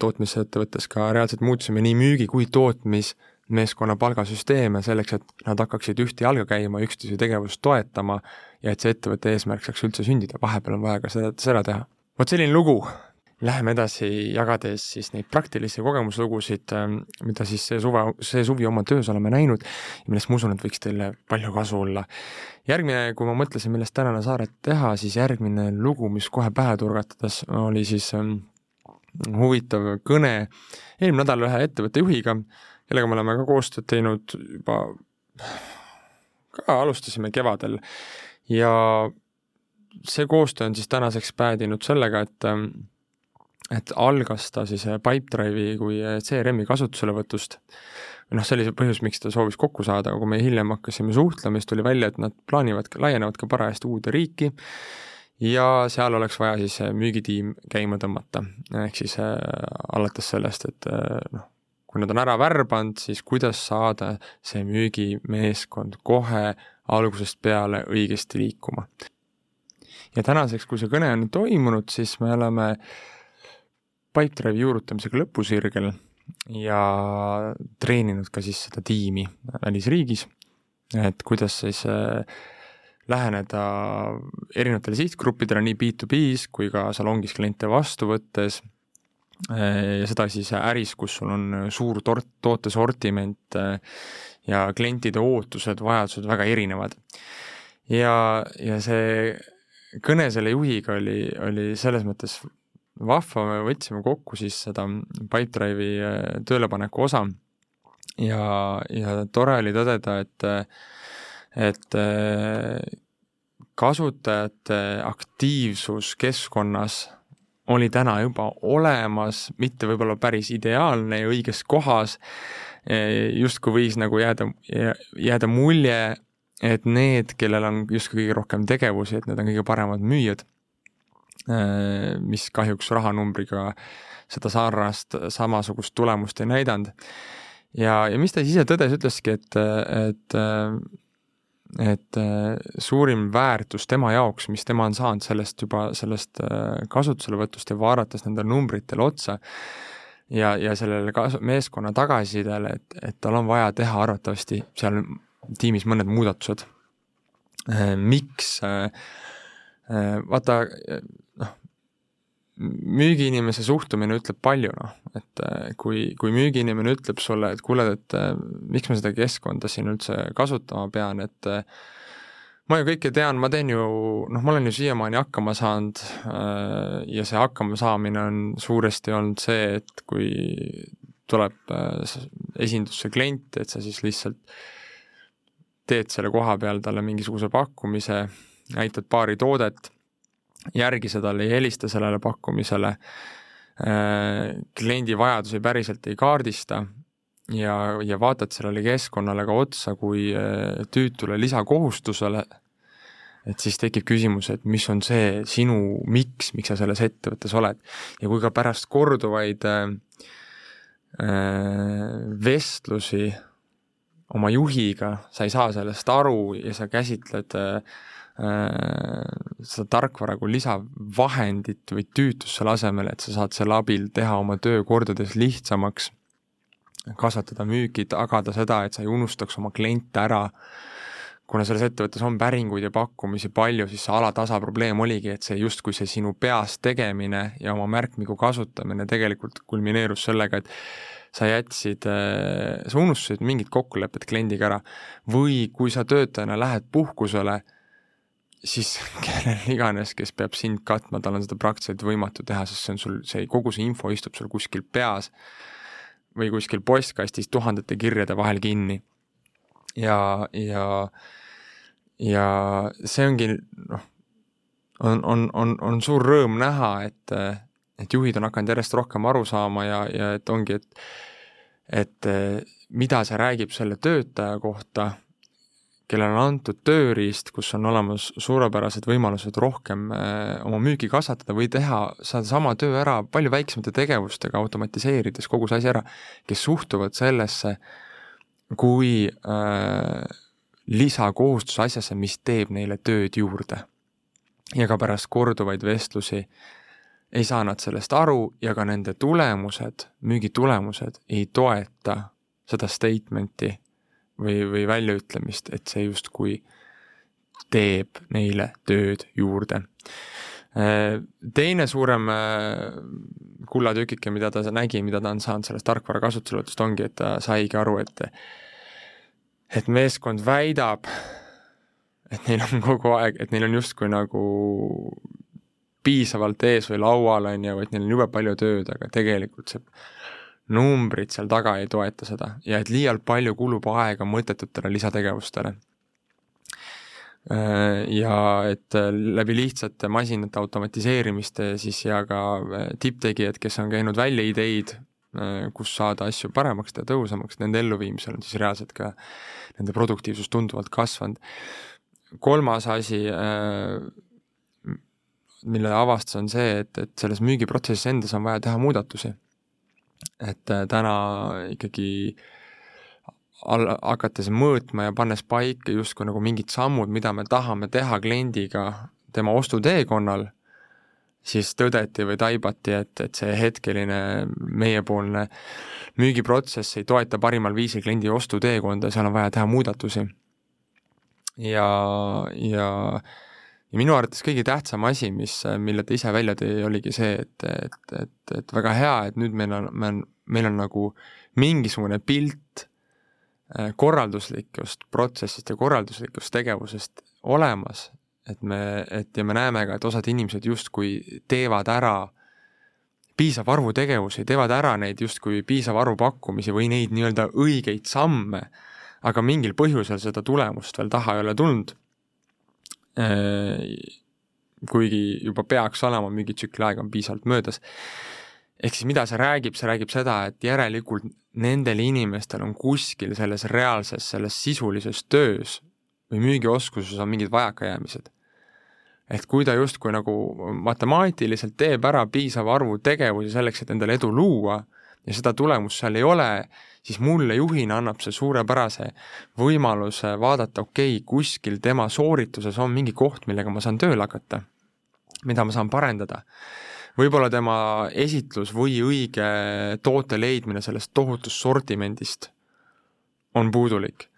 tootmisettevõttes 0.00 0.88
ka 0.90 1.12
reaalselt 1.14 1.44
muutsime 1.44 1.82
nii 1.84 1.94
müügi 1.98 2.26
kui 2.30 2.48
tootmismeeskonna 2.50 3.96
palgasüsteeme 4.00 4.82
selleks, 4.82 5.18
et 5.18 5.46
nad 5.46 5.62
hakkaksid 5.62 6.02
ühte 6.02 6.26
jalga 6.26 6.46
käima, 6.54 6.82
üksteise 6.84 7.18
tegevust 7.20 7.62
toetama 7.62 8.20
ja 8.62 8.74
et 8.74 8.82
see 8.82 8.94
ettevõtte 8.94 9.32
eesmärk 9.32 9.64
saaks 9.66 9.86
üldse 9.86 10.06
sündida, 10.06 10.40
vahepeal 10.42 10.78
on 10.78 10.86
vaja 10.86 11.04
ka 11.04 11.12
seda, 11.12 11.32
seda 11.38 11.64
teha. 11.66 11.86
Vot 12.18 12.28
selline 12.28 12.52
lugu 12.52 12.80
läheme 13.42 13.74
edasi, 13.74 14.08
jagades 14.34 14.84
siis 14.94 15.10
neid 15.14 15.26
praktilisi 15.30 15.82
kogemuslugusid, 15.82 16.72
ähm, 16.76 16.98
mida 17.26 17.46
siis 17.48 17.64
see 17.70 17.80
suve, 17.82 18.04
see 18.22 18.44
suvi 18.46 18.66
oma 18.68 18.84
töös 18.86 19.10
oleme 19.10 19.32
näinud 19.34 19.64
ja 19.64 20.12
millest 20.12 20.30
ma 20.30 20.38
usun, 20.38 20.54
et 20.54 20.62
võiks 20.62 20.82
teile 20.82 21.12
palju 21.30 21.52
kasu 21.54 21.80
olla. 21.86 22.04
järgmine, 22.68 23.14
kui 23.18 23.26
ma 23.26 23.34
mõtlesin, 23.34 23.72
millest 23.74 23.94
tänane 23.94 24.22
saaret 24.22 24.52
teha, 24.62 24.94
siis 24.96 25.16
järgmine 25.18 25.72
lugu, 25.74 26.08
mis 26.08 26.28
kohe 26.30 26.50
pähe 26.54 26.76
turgatades, 26.78 27.42
oli 27.58 27.84
siis 27.84 28.12
ähm, 28.14 28.36
huvitav 29.38 29.96
kõne 30.06 30.34
eelmine 31.00 31.24
nädal 31.24 31.48
ühe 31.48 31.64
ettevõtte 31.66 32.04
juhiga, 32.04 32.36
kellega 32.86 33.10
me 33.10 33.18
oleme 33.18 33.36
ka 33.40 33.48
koostööd 33.48 33.88
teinud 33.90 34.36
juba, 34.38 34.78
ka 36.52 36.78
alustasime 36.84 37.32
kevadel 37.34 37.80
ja 38.48 38.72
see 40.08 40.26
koostöö 40.30 40.70
on 40.70 40.74
siis 40.74 40.88
tänaseks 40.88 41.32
päädinud 41.36 41.82
sellega, 41.82 42.20
et 42.20 42.44
ähm, 42.44 42.70
et 43.72 43.92
algas 43.96 44.50
ta 44.54 44.64
siis 44.68 44.84
äh, 44.88 44.98
Pipedrive'i 45.02 45.76
kui 45.80 46.00
äh, 46.04 46.18
CRM-i 46.24 46.66
kasutuselevõtust. 46.68 47.58
noh, 48.32 48.44
see 48.46 48.56
oli 48.56 48.66
see 48.66 48.76
põhjus, 48.76 49.02
miks 49.04 49.20
ta 49.20 49.32
soovis 49.32 49.58
kokku 49.60 49.84
saada, 49.84 50.12
aga 50.12 50.20
kui 50.20 50.30
me 50.32 50.40
hiljem 50.40 50.72
hakkasime 50.72 51.12
suhtlema, 51.16 51.60
siis 51.60 51.68
tuli 51.68 51.84
välja, 51.84 52.08
et 52.08 52.20
nad 52.22 52.34
plaanivad, 52.48 52.88
laienevad 52.96 53.36
ka 53.40 53.48
parajasti 53.50 53.88
uude 53.90 54.14
riiki 54.14 54.52
ja 55.42 55.66
seal 55.92 56.16
oleks 56.16 56.38
vaja 56.40 56.58
siis 56.62 56.80
äh, 56.84 56.92
müügitiim 56.96 57.54
käima 57.72 57.98
tõmmata. 58.02 58.44
ehk 58.84 59.00
siis 59.02 59.18
äh, 59.20 59.36
alates 59.92 60.32
sellest, 60.34 60.68
et 60.68 60.90
äh, 60.90 61.22
noh, 61.32 61.48
kui 61.86 62.00
nad 62.00 62.12
on 62.12 62.22
ära 62.22 62.38
värbanud, 62.40 63.00
siis 63.00 63.22
kuidas 63.22 63.60
saada 63.66 64.14
see 64.40 64.64
müügimeeskond 64.64 66.00
kohe 66.02 66.54
algusest 66.92 67.40
peale 67.42 67.84
õigesti 67.88 68.40
liikuma. 68.40 68.86
ja 70.16 70.22
tänaseks, 70.22 70.66
kui 70.66 70.80
see 70.80 70.92
kõne 70.92 71.12
on 71.12 71.28
toimunud, 71.32 71.88
siis 71.92 72.18
me 72.20 72.32
oleme 72.32 72.70
äh, 72.72 73.02
Pipedrive'i 74.12 74.62
juurutamisega 74.62 75.22
lõpusirgel 75.22 75.90
ja 76.58 76.80
treeninud 77.82 78.28
ka 78.32 78.42
siis 78.44 78.66
seda 78.68 78.82
tiimi 78.84 79.24
välisriigis, 79.62 80.26
et 81.00 81.24
kuidas 81.26 81.60
siis 81.62 81.84
äh, 81.88 82.22
läheneda 83.10 83.62
erinevatele 84.54 84.98
sihtgruppidele 84.98 85.62
nii 85.66 85.78
B2B-s 85.80 86.50
kui 86.54 86.70
ka 86.72 86.90
salongis 86.96 87.34
kliente 87.36 87.70
vastu 87.70 88.10
võttes 88.12 88.60
äh, 89.50 90.02
ja 90.02 90.10
seda 90.10 90.28
siis 90.32 90.52
äris, 90.58 90.94
kus 90.98 91.18
sul 91.20 91.32
on 91.34 91.48
suur 91.74 92.02
tort-, 92.04 92.30
tootesortiment 92.44 93.58
äh, 93.58 93.96
ja 94.48 94.66
klientide 94.76 95.22
ootused, 95.22 95.82
vajadused 95.82 96.26
väga 96.26 96.46
erinevad. 96.50 96.96
ja, 97.90 98.44
ja 98.58 98.80
see 98.82 99.36
kõne 100.02 100.30
selle 100.32 100.54
juhiga 100.54 100.96
oli, 100.96 101.26
oli 101.42 101.72
selles 101.76 102.04
mõttes 102.06 102.40
vahva, 103.06 103.44
me 103.48 103.60
võtsime 103.66 104.02
kokku 104.04 104.38
siis 104.38 104.58
seda 104.66 104.86
Pipedrive'i 105.20 105.94
äh, 106.02 106.18
töölepaneku 106.48 107.06
osa. 107.08 107.24
Ja, 108.20 108.44
ja 108.92 109.22
tore 109.32 109.56
oli 109.62 109.72
tõdeda, 109.72 110.18
et, 110.20 110.46
et 111.56 111.96
äh, 111.96 112.98
kasutajate 113.78 114.80
aktiivsus 115.06 116.12
keskkonnas 116.20 117.06
oli 117.72 117.88
täna 117.90 118.18
juba 118.20 118.50
olemas, 118.62 119.46
mitte 119.62 119.88
võib-olla 119.88 120.18
päris 120.20 120.50
ideaalne 120.52 121.22
ja 121.22 121.30
õiges 121.30 121.62
kohas, 121.64 122.18
justkui 123.38 123.76
võis 123.76 123.96
nagu 124.00 124.18
jääda, 124.18 124.48
jääda 125.14 125.48
mulje, 125.48 126.16
et 126.62 126.86
need, 126.86 127.36
kellel 127.38 127.68
on 127.68 127.84
justkui 127.90 128.24
kõige 128.24 128.36
rohkem 128.40 128.66
tegevusi, 128.66 129.18
et 129.18 129.28
need 129.30 129.38
on 129.38 129.48
kõige 129.52 129.64
paremad 129.66 130.02
müüjad 130.02 130.42
mis 131.46 132.44
kahjuks 132.54 132.90
rahanumbriga 132.94 133.72
seda 134.30 134.50
sarnast, 134.52 135.16
samasugust 135.34 135.94
tulemust 135.98 136.40
ei 136.40 136.46
näidanud. 136.46 136.92
ja, 137.76 138.08
ja 138.08 138.18
mis 138.18 138.32
ta 138.32 138.40
siis 138.40 138.56
ise 138.56 138.66
tõdes, 138.68 138.94
ütleski, 138.98 139.36
et, 139.38 139.58
et 140.06 140.38
et 141.80 142.18
suurim 142.78 143.30
väärtus 143.32 143.86
tema 143.88 144.12
jaoks, 144.12 144.48
mis 144.52 144.64
tema 144.68 144.84
on 144.84 144.94
saanud 144.94 145.24
sellest 145.24 145.62
juba, 145.64 145.86
sellest 145.96 146.42
äh, 146.44 146.82
kasutuselevõtust 146.92 147.72
ja 147.72 147.78
vaadates 147.80 148.26
nendele 148.26 148.50
numbritele 148.50 149.06
otsa, 149.06 149.38
ja, 150.28 150.52
ja 150.60 150.76
sellele 150.76 151.14
kasu-, 151.16 151.40
meeskonna 151.40 151.94
tagasisidele, 151.96 152.74
et, 152.76 152.98
et 153.08 153.16
tal 153.20 153.40
on 153.40 153.48
vaja 153.48 153.72
teha 153.76 154.04
arvatavasti 154.04 154.60
seal 154.78 155.00
tiimis 155.58 155.88
mõned 155.88 156.10
muudatused. 156.12 156.66
Äh, 157.72 157.94
miks 157.96 158.58
vaata, 160.28 160.54
müügiinimese 162.60 163.64
suhtumine 163.64 164.18
ütleb 164.20 164.36
palju, 164.44 164.72
noh, 164.76 164.92
et 165.16 165.42
äh, 165.44 165.72
kui, 165.80 166.10
kui 166.20 166.32
müügiinimene 166.34 166.92
ütleb 166.98 167.22
sulle, 167.22 167.52
et 167.54 167.62
kuule, 167.64 167.86
et 167.96 168.16
äh, 168.18 168.34
miks 168.72 168.90
ma 168.90 168.96
seda 168.98 169.14
keskkonda 169.16 169.70
siin 169.72 169.88
üldse 169.94 170.18
kasutama 170.36 170.90
pean, 170.92 171.22
et 171.24 171.48
äh, 171.48 171.64
ma 172.68 172.80
ju 172.80 172.88
kõike 172.90 173.12
tean, 173.16 173.40
ma 173.40 173.48
teen 173.52 173.72
ju, 173.72 173.86
noh, 174.28 174.44
ma 174.44 174.52
olen 174.52 174.68
ju 174.68 174.74
siiamaani 174.82 175.20
hakkama 175.22 175.54
saanud 175.56 176.02
ja 177.10 177.24
see 177.28 177.40
hakkama 177.40 177.76
saamine 177.80 178.20
on 178.22 178.38
suuresti 178.60 179.16
olnud 179.16 179.42
see, 179.42 179.80
et 179.80 180.04
kui 180.08 180.30
tuleb 181.28 181.74
esindusse 182.60 183.10
klient, 183.12 183.58
et 183.60 183.72
sa 183.72 183.80
siis 183.82 184.02
lihtsalt 184.04 184.38
teed 185.88 186.12
selle 186.12 186.30
koha 186.32 186.54
peal 186.60 186.80
talle 186.84 187.02
mingisuguse 187.04 187.50
pakkumise, 187.52 188.22
näitad 188.76 189.08
paari 189.10 189.36
toodet 189.40 189.90
järgise 190.74 191.20
talle, 191.20 191.46
ei 191.46 191.56
helista 191.56 191.88
sellele 191.90 192.18
pakkumisele, 192.22 192.94
äh, 193.82 194.56
kliendi 194.78 195.18
vajadusi 195.18 195.60
päriselt 195.60 196.06
ei 196.06 196.16
kaardista 196.16 196.82
ja, 197.52 197.76
ja 198.04 198.18
vaatad 198.20 198.54
sellele 198.54 198.84
keskkonnale 198.84 199.46
ka 199.48 199.58
otsa 199.64 199.96
kui 199.98 200.30
äh, 200.36 200.82
tüütule 200.94 201.40
lisakohustusele, 201.40 202.44
et 203.46 203.58
siis 203.58 203.78
tekib 203.80 204.06
küsimus, 204.06 204.52
et 204.54 204.64
mis 204.64 204.86
on 204.92 205.02
see 205.02 205.42
sinu 205.50 205.98
miks, 206.06 206.52
miks 206.54 206.70
sa 206.70 206.78
selles 206.78 207.02
ettevõttes 207.02 207.54
oled. 207.58 207.80
ja 208.22 208.30
kui 208.30 208.42
ka 208.42 208.52
pärast 208.54 208.86
korduvaid 208.92 209.66
äh, 209.68 209.88
äh 211.22 212.12
vestlusi 212.44 213.32
oma 214.32 214.48
juhiga 214.48 215.18
sa 215.30 215.44
ei 215.44 215.50
saa 215.52 215.72
sellest 215.72 216.08
aru 216.08 216.54
ja 216.54 216.72
sa 216.74 216.88
käsitled 216.88 217.52
Äh, 217.58 217.82
seda 218.36 219.84
tarkvara 219.92 220.38
kui 220.40 220.54
lisavahendit 220.54 221.92
või 221.92 222.06
tüütust 222.16 222.58
selle 222.58 222.72
asemel, 222.76 223.10
et 223.12 223.20
sa 223.20 223.34
saad 223.34 223.56
selle 223.56 223.76
abil 223.76 224.08
teha 224.14 224.38
oma 224.40 224.56
töö 224.62 224.80
kordades 224.88 225.36
lihtsamaks, 225.36 226.10
kasvatada 227.18 227.66
müüki, 227.68 228.06
tagada 228.08 228.54
seda, 228.56 228.84
et 228.86 228.96
sa 228.96 229.04
ei 229.04 229.10
unustaks 229.10 229.58
oma 229.60 229.72
kliente 229.74 230.22
ära, 230.22 230.46
kuna 231.52 231.66
selles 231.68 231.84
ettevõttes 231.84 232.22
on 232.24 232.38
päringuid 232.40 232.86
ja 232.86 232.90
pakkumisi 232.94 233.50
palju, 233.52 233.84
siis 233.90 234.06
see 234.06 234.14
alatasa 234.16 234.60
probleem 234.62 235.02
oligi, 235.04 235.34
et 235.34 235.44
see 235.44 235.58
justkui 235.60 235.92
see 235.92 236.08
sinu 236.08 236.32
peas 236.32 236.78
tegemine 236.80 237.50
ja 237.60 237.74
oma 237.74 237.88
märkmigu 237.90 238.38
kasutamine 238.40 239.04
tegelikult 239.10 239.60
kulmineerus 239.68 240.24
sellega, 240.30 240.62
et 240.62 240.70
sa 241.32 241.48
jätsid, 241.48 242.06
äh, 242.08 242.80
sa 242.88 243.00
unustasid 243.00 243.44
mingid 243.44 243.68
kokkulepped 243.72 244.24
kliendiga 244.28 244.68
ära. 244.68 244.80
Või 245.28 245.66
kui 245.72 245.92
sa 245.92 246.04
töötajana 246.08 246.58
lähed 246.60 246.88
puhkusele, 246.92 247.60
siis 248.64 248.94
kellel 249.24 249.66
iganes, 249.74 250.14
kes 250.18 250.32
peab 250.36 250.56
sind 250.58 250.82
katma, 250.88 251.20
tal 251.22 251.38
on 251.38 251.44
seda 251.44 251.58
praktiliselt 251.60 252.04
võimatu 252.06 252.46
teha, 252.46 252.64
sest 252.68 252.86
see 252.86 252.94
on 252.94 253.02
sul, 253.02 253.18
see, 253.28 253.46
kogu 253.50 253.72
see 253.74 253.86
info 253.86 254.12
istub 254.14 254.38
sul 254.38 254.50
kuskil 254.52 254.84
peas 254.84 255.30
või 256.38 256.48
kuskil 256.52 256.80
postkastis 256.84 257.50
tuhandete 257.52 257.98
kirjade 258.00 258.36
vahel 258.38 258.60
kinni. 258.62 259.02
ja, 259.96 260.48
ja, 260.56 260.86
ja 262.18 262.46
see 263.04 263.26
ongi 263.28 263.50
noh, 263.90 264.06
on, 265.02 265.24
on, 265.24 265.50
on, 265.52 265.76
on 265.82 266.00
suur 266.02 266.22
rõõm 266.24 266.56
näha, 266.62 266.94
et, 267.10 267.34
et 268.00 268.14
juhid 268.14 268.38
on 268.38 268.48
hakanud 268.48 268.72
järjest 268.72 268.94
rohkem 268.94 269.26
aru 269.28 269.44
saama 269.44 269.84
ja, 269.84 270.00
ja 270.08 270.32
et 270.38 270.48
ongi, 270.48 270.78
et 270.80 271.04
et 271.92 272.24
mida 272.94 273.18
see 273.26 273.36
räägib 273.36 273.72
selle 273.74 273.98
töötaja 274.00 274.56
kohta 274.62 275.10
kellele 276.12 276.36
on 276.36 276.42
antud 276.42 276.82
tööriist, 276.84 277.50
kus 277.56 277.70
on 277.78 277.88
olemas 277.88 278.28
suurepärased 278.40 279.06
võimalused 279.08 279.56
rohkem 279.60 280.10
äh, 280.12 280.60
oma 280.68 280.80
müügi 280.82 281.08
kasvatada 281.12 281.56
või 281.56 281.70
teha 281.72 282.04
sedasama 282.20 282.74
töö 282.80 282.98
ära 283.00 283.20
palju 283.24 283.52
väiksemate 283.54 283.94
tegevustega, 283.96 284.60
automatiseerides 284.60 285.48
kogu 285.48 285.70
see 285.70 285.80
asi 285.80 285.92
ära, 285.94 286.04
kes 286.48 286.64
suhtuvad 286.68 287.16
sellesse 287.16 287.76
kui 288.78 289.26
äh, 289.28 290.38
lisakohustus 290.92 291.80
asjasse, 291.80 292.16
mis 292.18 292.38
teeb 292.44 292.72
neile 292.74 292.98
tööd 292.98 293.36
juurde. 293.36 293.84
ja 294.74 294.86
ka 294.88 294.96
pärast 294.96 295.28
korduvaid 295.28 295.82
vestlusi 295.84 296.46
ei 297.32 297.44
saa 297.44 297.64
nad 297.64 297.80
sellest 297.80 298.12
aru 298.12 298.54
ja 298.62 298.74
ka 298.74 298.84
nende 298.84 299.14
tulemused, 299.14 300.06
müügitulemused 300.20 301.20
ei 301.28 301.46
toeta 301.52 302.16
seda 302.68 302.88
statement'i 302.88 303.81
või, 304.44 304.62
või 304.68 304.84
väljaütlemist, 304.90 305.72
et 305.74 305.88
see 305.90 306.06
justkui 306.08 306.58
teeb 307.72 308.20
neile 308.34 308.72
tööd 308.88 309.26
juurde. 309.38 309.82
teine 311.54 311.86
suurem 311.86 312.28
kullatükike, 313.68 314.30
mida 314.30 314.50
ta 314.50 314.62
nägi, 314.70 315.02
mida 315.02 315.20
ta 315.20 315.30
on 315.30 315.40
saanud 315.40 315.68
sellest 315.68 315.86
tarkvara 315.86 316.20
kasutuselevõtust, 316.24 316.80
ongi, 316.80 317.08
et 317.08 317.16
ta 317.20 317.36
saigi 317.44 317.76
aru, 317.76 317.98
et 318.02 318.24
et 319.72 319.88
meeskond 319.88 320.42
väidab, 320.44 321.06
et 322.32 322.48
neil 322.48 322.64
on 322.66 322.82
kogu 322.84 323.14
aeg, 323.16 323.38
et 323.40 323.52
neil 323.52 323.64
on 323.68 323.78
justkui 323.78 324.08
nagu 324.12 324.42
piisavalt 326.04 326.64
ees 326.66 326.90
või 326.90 327.00
laual, 327.00 327.48
on 327.52 327.64
ju, 327.64 327.78
et 327.80 327.92
neil 327.94 328.04
on 328.04 328.12
jube 328.16 328.26
palju 328.32 328.56
tööd, 328.58 328.90
aga 328.92 329.08
tegelikult 329.14 329.72
see 329.72 329.82
numbrid 330.68 331.32
seal 331.34 331.48
taga 331.50 331.76
ei 331.80 331.88
toeta 331.90 332.26
seda 332.28 332.54
ja 332.66 332.78
et 332.82 332.90
liialt 332.92 333.24
palju 333.26 333.54
kulub 333.58 333.88
aega 333.92 334.24
mõttetutele 334.28 334.92
lisategevustele. 334.92 335.74
Ja 337.50 338.34
et 338.70 338.94
läbi 339.10 339.56
lihtsate 339.58 340.06
masinate 340.08 340.60
automatiseerimiste 340.60 341.72
siis 341.82 342.04
ja 342.04 342.20
ka 342.26 342.38
tipptegijad, 343.02 343.58
kes 343.58 343.80
on 343.82 343.90
käinud 343.90 344.16
välja 344.16 344.44
ideid, 344.46 344.94
kus 345.74 345.96
saada 345.96 346.28
asju 346.30 346.52
paremaks 346.54 346.94
teha, 346.94 347.08
tõhusamaks, 347.08 347.58
nende 347.58 347.80
elluviimisel 347.82 348.36
on 348.36 348.46
siis 348.46 348.60
reaalselt 348.62 348.92
ka 348.94 349.10
nende 349.78 349.94
produktiivsus 349.96 350.52
tunduvalt 350.52 350.92
kasvanud. 350.92 351.40
kolmas 352.40 352.86
asi, 352.86 353.24
mille 355.64 355.92
avastas, 355.94 356.36
on 356.36 356.48
see, 356.48 356.78
et, 356.84 356.98
et 356.98 357.12
selles 357.18 357.40
müügiprotsessis 357.40 358.10
endas 358.10 358.34
on 358.34 358.44
vaja 358.44 358.60
teha 358.68 358.78
muudatusi. 358.78 359.32
Et 360.40 360.70
äh, 360.70 360.86
täna 360.90 361.14
ikkagi 361.72 362.36
all, 363.66 363.86
hakates 364.02 364.50
mõõtma 364.50 365.08
ja 365.08 365.14
pannes 365.16 365.42
paika 365.42 365.94
justkui 365.94 366.26
nagu 366.28 366.42
mingid 366.42 366.72
sammud, 366.72 367.12
mida 367.12 367.32
me 367.32 367.44
tahame 367.48 367.88
teha 367.92 368.18
kliendiga 368.22 368.86
tema 369.32 369.54
ostuteekonnal, 369.56 370.48
siis 371.42 371.72
tõdeti 371.78 372.26
või 372.28 372.38
taibati, 372.38 372.94
et, 373.02 373.12
et 373.24 373.38
see 373.38 373.54
hetkeline 373.58 374.18
meiepoolne 374.58 375.46
müügiprotsess 376.20 377.00
ei 377.00 377.08
toeta 377.08 377.40
parimal 377.42 377.74
viisil 377.74 378.04
kliendi 378.04 378.30
ostuteekonda, 378.30 379.10
seal 379.10 379.30
on 379.30 379.36
vaja 379.36 379.50
teha 379.56 379.66
muudatusi. 379.66 380.26
ja, 381.56 381.88
ja 382.54 382.90
ja 383.92 384.00
minu 384.00 384.14
arvates 384.16 384.42
kõige 384.44 384.64
tähtsam 384.66 385.04
asi, 385.08 385.30
mis, 385.34 385.58
mille 385.78 386.04
ta 386.06 386.16
ise 386.16 386.32
välja 386.32 386.56
tõi, 386.58 386.78
oligi 386.86 387.12
see, 387.14 387.34
et, 387.44 387.66
et, 387.68 388.16
et, 388.22 388.56
et 388.58 388.74
väga 388.74 388.94
hea, 388.96 389.14
et 389.28 389.38
nüüd 389.40 389.54
meil 389.56 389.74
on, 389.76 389.90
me 389.92 390.12
on, 390.14 390.22
meil 390.52 390.70
on 390.70 390.80
nagu 390.80 391.10
mingisugune 391.60 392.18
pilt 392.24 392.86
äh, 392.86 393.92
korralduslikust 393.96 395.08
protsessist 395.12 395.70
ja 395.70 395.76
korralduslikust 395.76 396.52
tegevusest 396.54 397.24
olemas, 397.42 398.10
et 398.48 398.62
me, 398.62 399.04
et 399.10 399.36
ja 399.36 399.44
me 399.44 399.56
näeme 399.56 399.84
ka, 399.86 399.98
et 399.98 400.08
osad 400.08 400.28
inimesed 400.28 400.64
justkui 400.66 401.18
teevad 401.48 401.88
ära 401.92 402.16
piisava 403.36 403.76
arvu 403.76 403.92
tegevusi, 403.96 404.46
teevad 404.48 404.72
ära 404.74 404.96
neid 405.00 405.20
justkui 405.20 405.62
piisava 405.66 406.02
arvu 406.02 406.16
pakkumisi 406.20 406.72
või 406.74 406.88
neid 406.92 407.12
nii-öelda 407.14 407.50
õigeid 407.52 408.08
samme, 408.08 408.64
aga 409.22 409.44
mingil 409.44 409.76
põhjusel 409.78 410.20
seda 410.20 410.42
tulemust 410.42 410.98
veel 410.98 411.12
taha 411.12 411.36
ei 411.36 411.44
ole 411.44 411.54
tulnud 411.54 411.94
kuigi 414.90 415.38
juba 415.44 415.64
peaks 415.68 416.02
olema, 416.04 416.30
mingi 416.30 416.54
tsükli 416.54 416.84
aeg 416.86 416.98
on 417.02 417.10
piisavalt 417.10 417.44
möödas. 417.44 417.80
ehk 418.82 418.94
siis 418.94 419.06
mida 419.06 419.22
see 419.30 419.38
räägib, 419.38 419.76
see 419.78 419.86
räägib 419.86 420.10
seda, 420.10 420.46
et 420.50 420.64
järelikult 420.64 421.28
nendel 421.54 422.00
inimestel 422.02 422.64
on 422.64 422.74
kuskil 422.74 423.34
selles 423.38 423.64
reaalses, 423.70 424.30
selles 424.34 424.56
sisulises 424.64 425.22
töös 425.30 425.80
või 426.32 426.40
müügioskuses 426.42 427.20
on 427.20 427.28
mingid 427.28 427.52
vajakajäämised. 427.52 428.30
et 429.30 429.46
kui 429.46 429.64
ta 429.64 429.74
justkui 429.74 430.12
nagu 430.12 430.32
matemaatiliselt 430.74 431.76
teeb 431.76 432.04
ära 432.04 432.26
piisava 432.26 432.74
arvu 432.74 432.98
tegevusi 432.98 433.50
selleks, 433.50 433.82
et 433.82 433.90
endale 433.90 434.18
edu 434.18 434.32
luua 434.32 434.82
ja 435.26 435.34
seda 435.36 435.52
tulemust 435.54 436.00
seal 436.02 436.16
ei 436.18 436.24
ole, 436.26 436.48
siis 437.02 437.20
mulle 437.22 437.54
juhina 437.58 437.98
annab 438.00 438.22
see 438.22 438.34
suurepärase 438.34 439.10
võimaluse 439.58 440.34
vaadata, 440.40 440.84
okei 440.86 441.16
okay,, 441.16 441.26
kuskil 441.26 441.78
tema 441.82 442.08
soorituses 442.10 442.78
on 442.82 442.94
mingi 442.94 443.14
koht, 443.16 443.46
millega 443.50 443.70
ma 443.70 443.82
saan 443.84 444.00
tööle 444.02 444.22
hakata, 444.22 444.62
mida 445.46 445.64
ma 445.64 445.74
saan 445.74 445.90
parendada. 445.90 446.42
võib-olla 447.18 447.50
tema 447.50 448.08
esitlus 448.12 448.72
või 448.74 448.96
õige 449.04 449.46
toote 450.02 450.40
leidmine 450.40 450.80
sellest 450.80 451.10
tohutust 451.14 451.60
sortimendist 451.60 452.50
on 453.54 453.70
puudulik. 453.70 454.28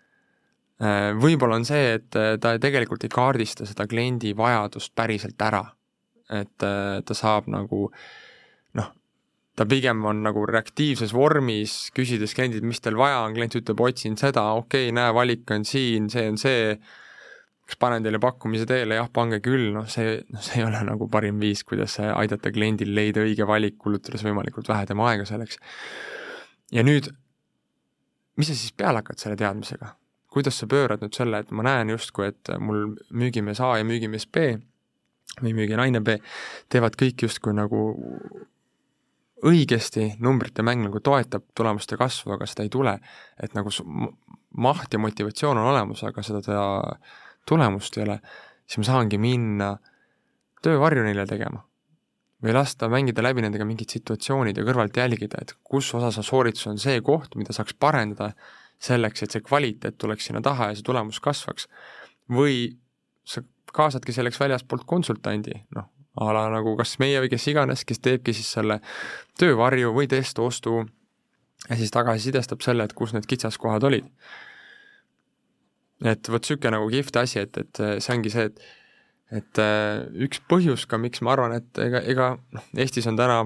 Võib-olla 1.20 1.55
on 1.55 1.64
see, 1.64 1.94
et 1.94 2.11
ta 2.11 2.57
tegelikult 2.59 3.05
ei 3.05 3.12
kaardista 3.12 3.64
seda 3.66 3.87
kliendi 3.87 4.35
vajadust 4.37 4.94
päriselt 4.94 5.40
ära. 5.40 5.64
et 6.31 6.57
ta 6.57 7.14
saab 7.14 7.47
nagu 7.53 7.79
noh, 7.85 7.99
ta 9.55 9.67
pigem 9.71 10.03
on 10.09 10.23
nagu 10.25 10.45
reaktiivses 10.51 11.14
vormis, 11.14 11.77
küsides 11.95 12.35
kliendilt, 12.35 12.67
mis 12.67 12.83
teil 12.83 12.99
vaja 12.99 13.23
on, 13.25 13.35
klient 13.37 13.55
ütleb, 13.61 13.81
otsin 13.87 14.19
seda, 14.19 14.49
okei 14.59 14.88
okay,, 14.88 14.95
näe, 14.97 15.14
valik 15.14 15.51
on 15.55 15.67
siin, 15.69 16.09
see 16.11 16.27
on 16.33 16.38
see, 16.40 16.75
kas 17.64 17.79
panen 17.81 18.05
teile 18.05 18.19
pakkumise 18.23 18.67
teele, 18.69 18.99
jah, 18.99 19.11
pange 19.14 19.38
küll, 19.45 19.71
noh 19.77 19.87
see, 19.90 20.17
noh 20.35 20.43
see 20.45 20.61
ei 20.61 20.67
ole 20.67 20.81
nagu 20.88 21.09
parim 21.11 21.38
viis, 21.43 21.62
kuidas 21.67 21.97
aidata 22.03 22.51
kliendil 22.55 22.90
leida 22.97 23.23
õige 23.25 23.47
valik, 23.49 23.79
kulutades 23.83 24.27
võimalikult 24.27 24.71
vähe 24.73 24.88
tema 24.90 25.11
aega 25.12 25.27
selleks. 25.29 25.61
ja 26.75 26.83
nüüd, 26.87 27.12
mis 28.40 28.51
sa 28.51 28.59
siis 28.59 28.75
peale 28.75 29.05
hakkad 29.05 29.23
selle 29.23 29.38
teadmisega? 29.40 29.95
kuidas 30.35 30.57
sa 30.59 30.67
pöörad 30.67 30.99
nüüd 30.99 31.14
selle, 31.14 31.38
et 31.45 31.53
ma 31.55 31.62
näen 31.62 31.93
justkui, 31.93 32.33
et 32.33 32.51
mul 32.59 32.97
müügimees 33.14 33.61
A 33.62 33.77
ja 33.79 33.85
müügimees 33.87 34.27
B 34.27 34.57
või 35.38 35.53
müüginaine 35.55 36.01
B 36.03 36.17
teevad 36.75 36.99
kõik 36.99 37.23
justkui 37.23 37.55
nagu 37.55 37.85
õigesti 39.45 40.15
numbrite 40.25 40.65
mäng 40.65 40.85
nagu 40.87 41.01
toetab 41.05 41.45
tulemuste 41.57 41.99
kasvu, 42.01 42.35
aga 42.37 42.47
seda 42.49 42.65
ei 42.65 42.73
tule. 42.73 42.99
et 43.43 43.55
nagu 43.55 43.71
maht 44.57 44.93
ja 44.93 44.99
motivatsioon 44.99 45.59
on 45.59 45.71
olemas, 45.73 46.05
aga 46.05 46.23
seda 46.23 46.41
tulemust 47.49 47.99
ei 47.99 48.05
ole, 48.07 48.19
siis 48.67 48.81
ma 48.81 48.89
saangi 48.93 49.19
minna 49.19 49.75
töövarju 50.65 51.05
neile 51.07 51.27
tegema. 51.27 51.65
või 52.45 52.53
lasta 52.53 52.91
mängida 52.93 53.23
läbi 53.25 53.41
nendega 53.41 53.65
mingid 53.65 53.89
situatsioonid 53.89 54.59
ja 54.59 54.65
kõrvalt 54.67 54.97
jälgida, 54.97 55.39
et 55.41 55.55
kus 55.65 55.87
osas 55.97 56.19
sooritus 56.27 56.67
on 56.69 56.79
see 56.79 57.01
koht, 57.01 57.39
mida 57.41 57.55
saaks 57.57 57.73
parendada 57.81 58.35
selleks, 58.79 59.23
et 59.23 59.33
see 59.33 59.41
kvaliteet 59.41 59.97
tuleks 59.97 60.29
sinna 60.29 60.43
taha 60.45 60.69
ja 60.69 60.77
see 60.77 60.85
tulemus 60.85 61.21
kasvaks. 61.25 61.69
või 62.29 62.77
sa 63.25 63.41
kaasadki 63.73 64.13
selleks 64.13 64.41
väljaspoolt 64.41 64.85
konsultandi, 64.87 65.57
noh, 65.75 65.89
a 66.14 66.31
la 66.37 66.44
nagu 66.53 66.77
kas 66.79 66.98
meie 67.03 67.22
või 67.22 67.33
kes 67.33 67.48
iganes, 67.50 67.85
kes 67.85 68.03
teebki 68.05 68.35
siis 68.37 68.53
selle 68.57 68.79
töövarju 69.40 69.90
või 69.96 70.07
testostu 70.11 70.85
ja 71.68 71.79
siis 71.81 71.90
tagasisidestab 71.94 72.62
selle, 72.62 72.87
et 72.87 72.94
kus 72.94 73.14
need 73.16 73.27
kitsaskohad 73.27 73.85
olid. 73.88 74.07
et 76.05 76.29
vot 76.29 76.42
niisugune 76.42 76.77
nagu 76.77 76.88
kihvt 76.92 77.16
asi, 77.16 77.44
et, 77.46 77.59
et 77.59 77.85
see 78.03 78.16
ongi 78.16 78.31
see, 78.31 78.50
et 78.50 78.64
et 79.35 79.61
äh, 79.62 80.05
üks 80.27 80.42
põhjus 80.50 80.87
ka, 80.87 80.98
miks 81.00 81.22
ma 81.24 81.35
arvan, 81.35 81.57
et 81.59 81.83
ega, 81.83 82.03
ega 82.11 82.29
noh, 82.55 82.70
Eestis 82.77 83.09
on 83.11 83.18
täna 83.18 83.42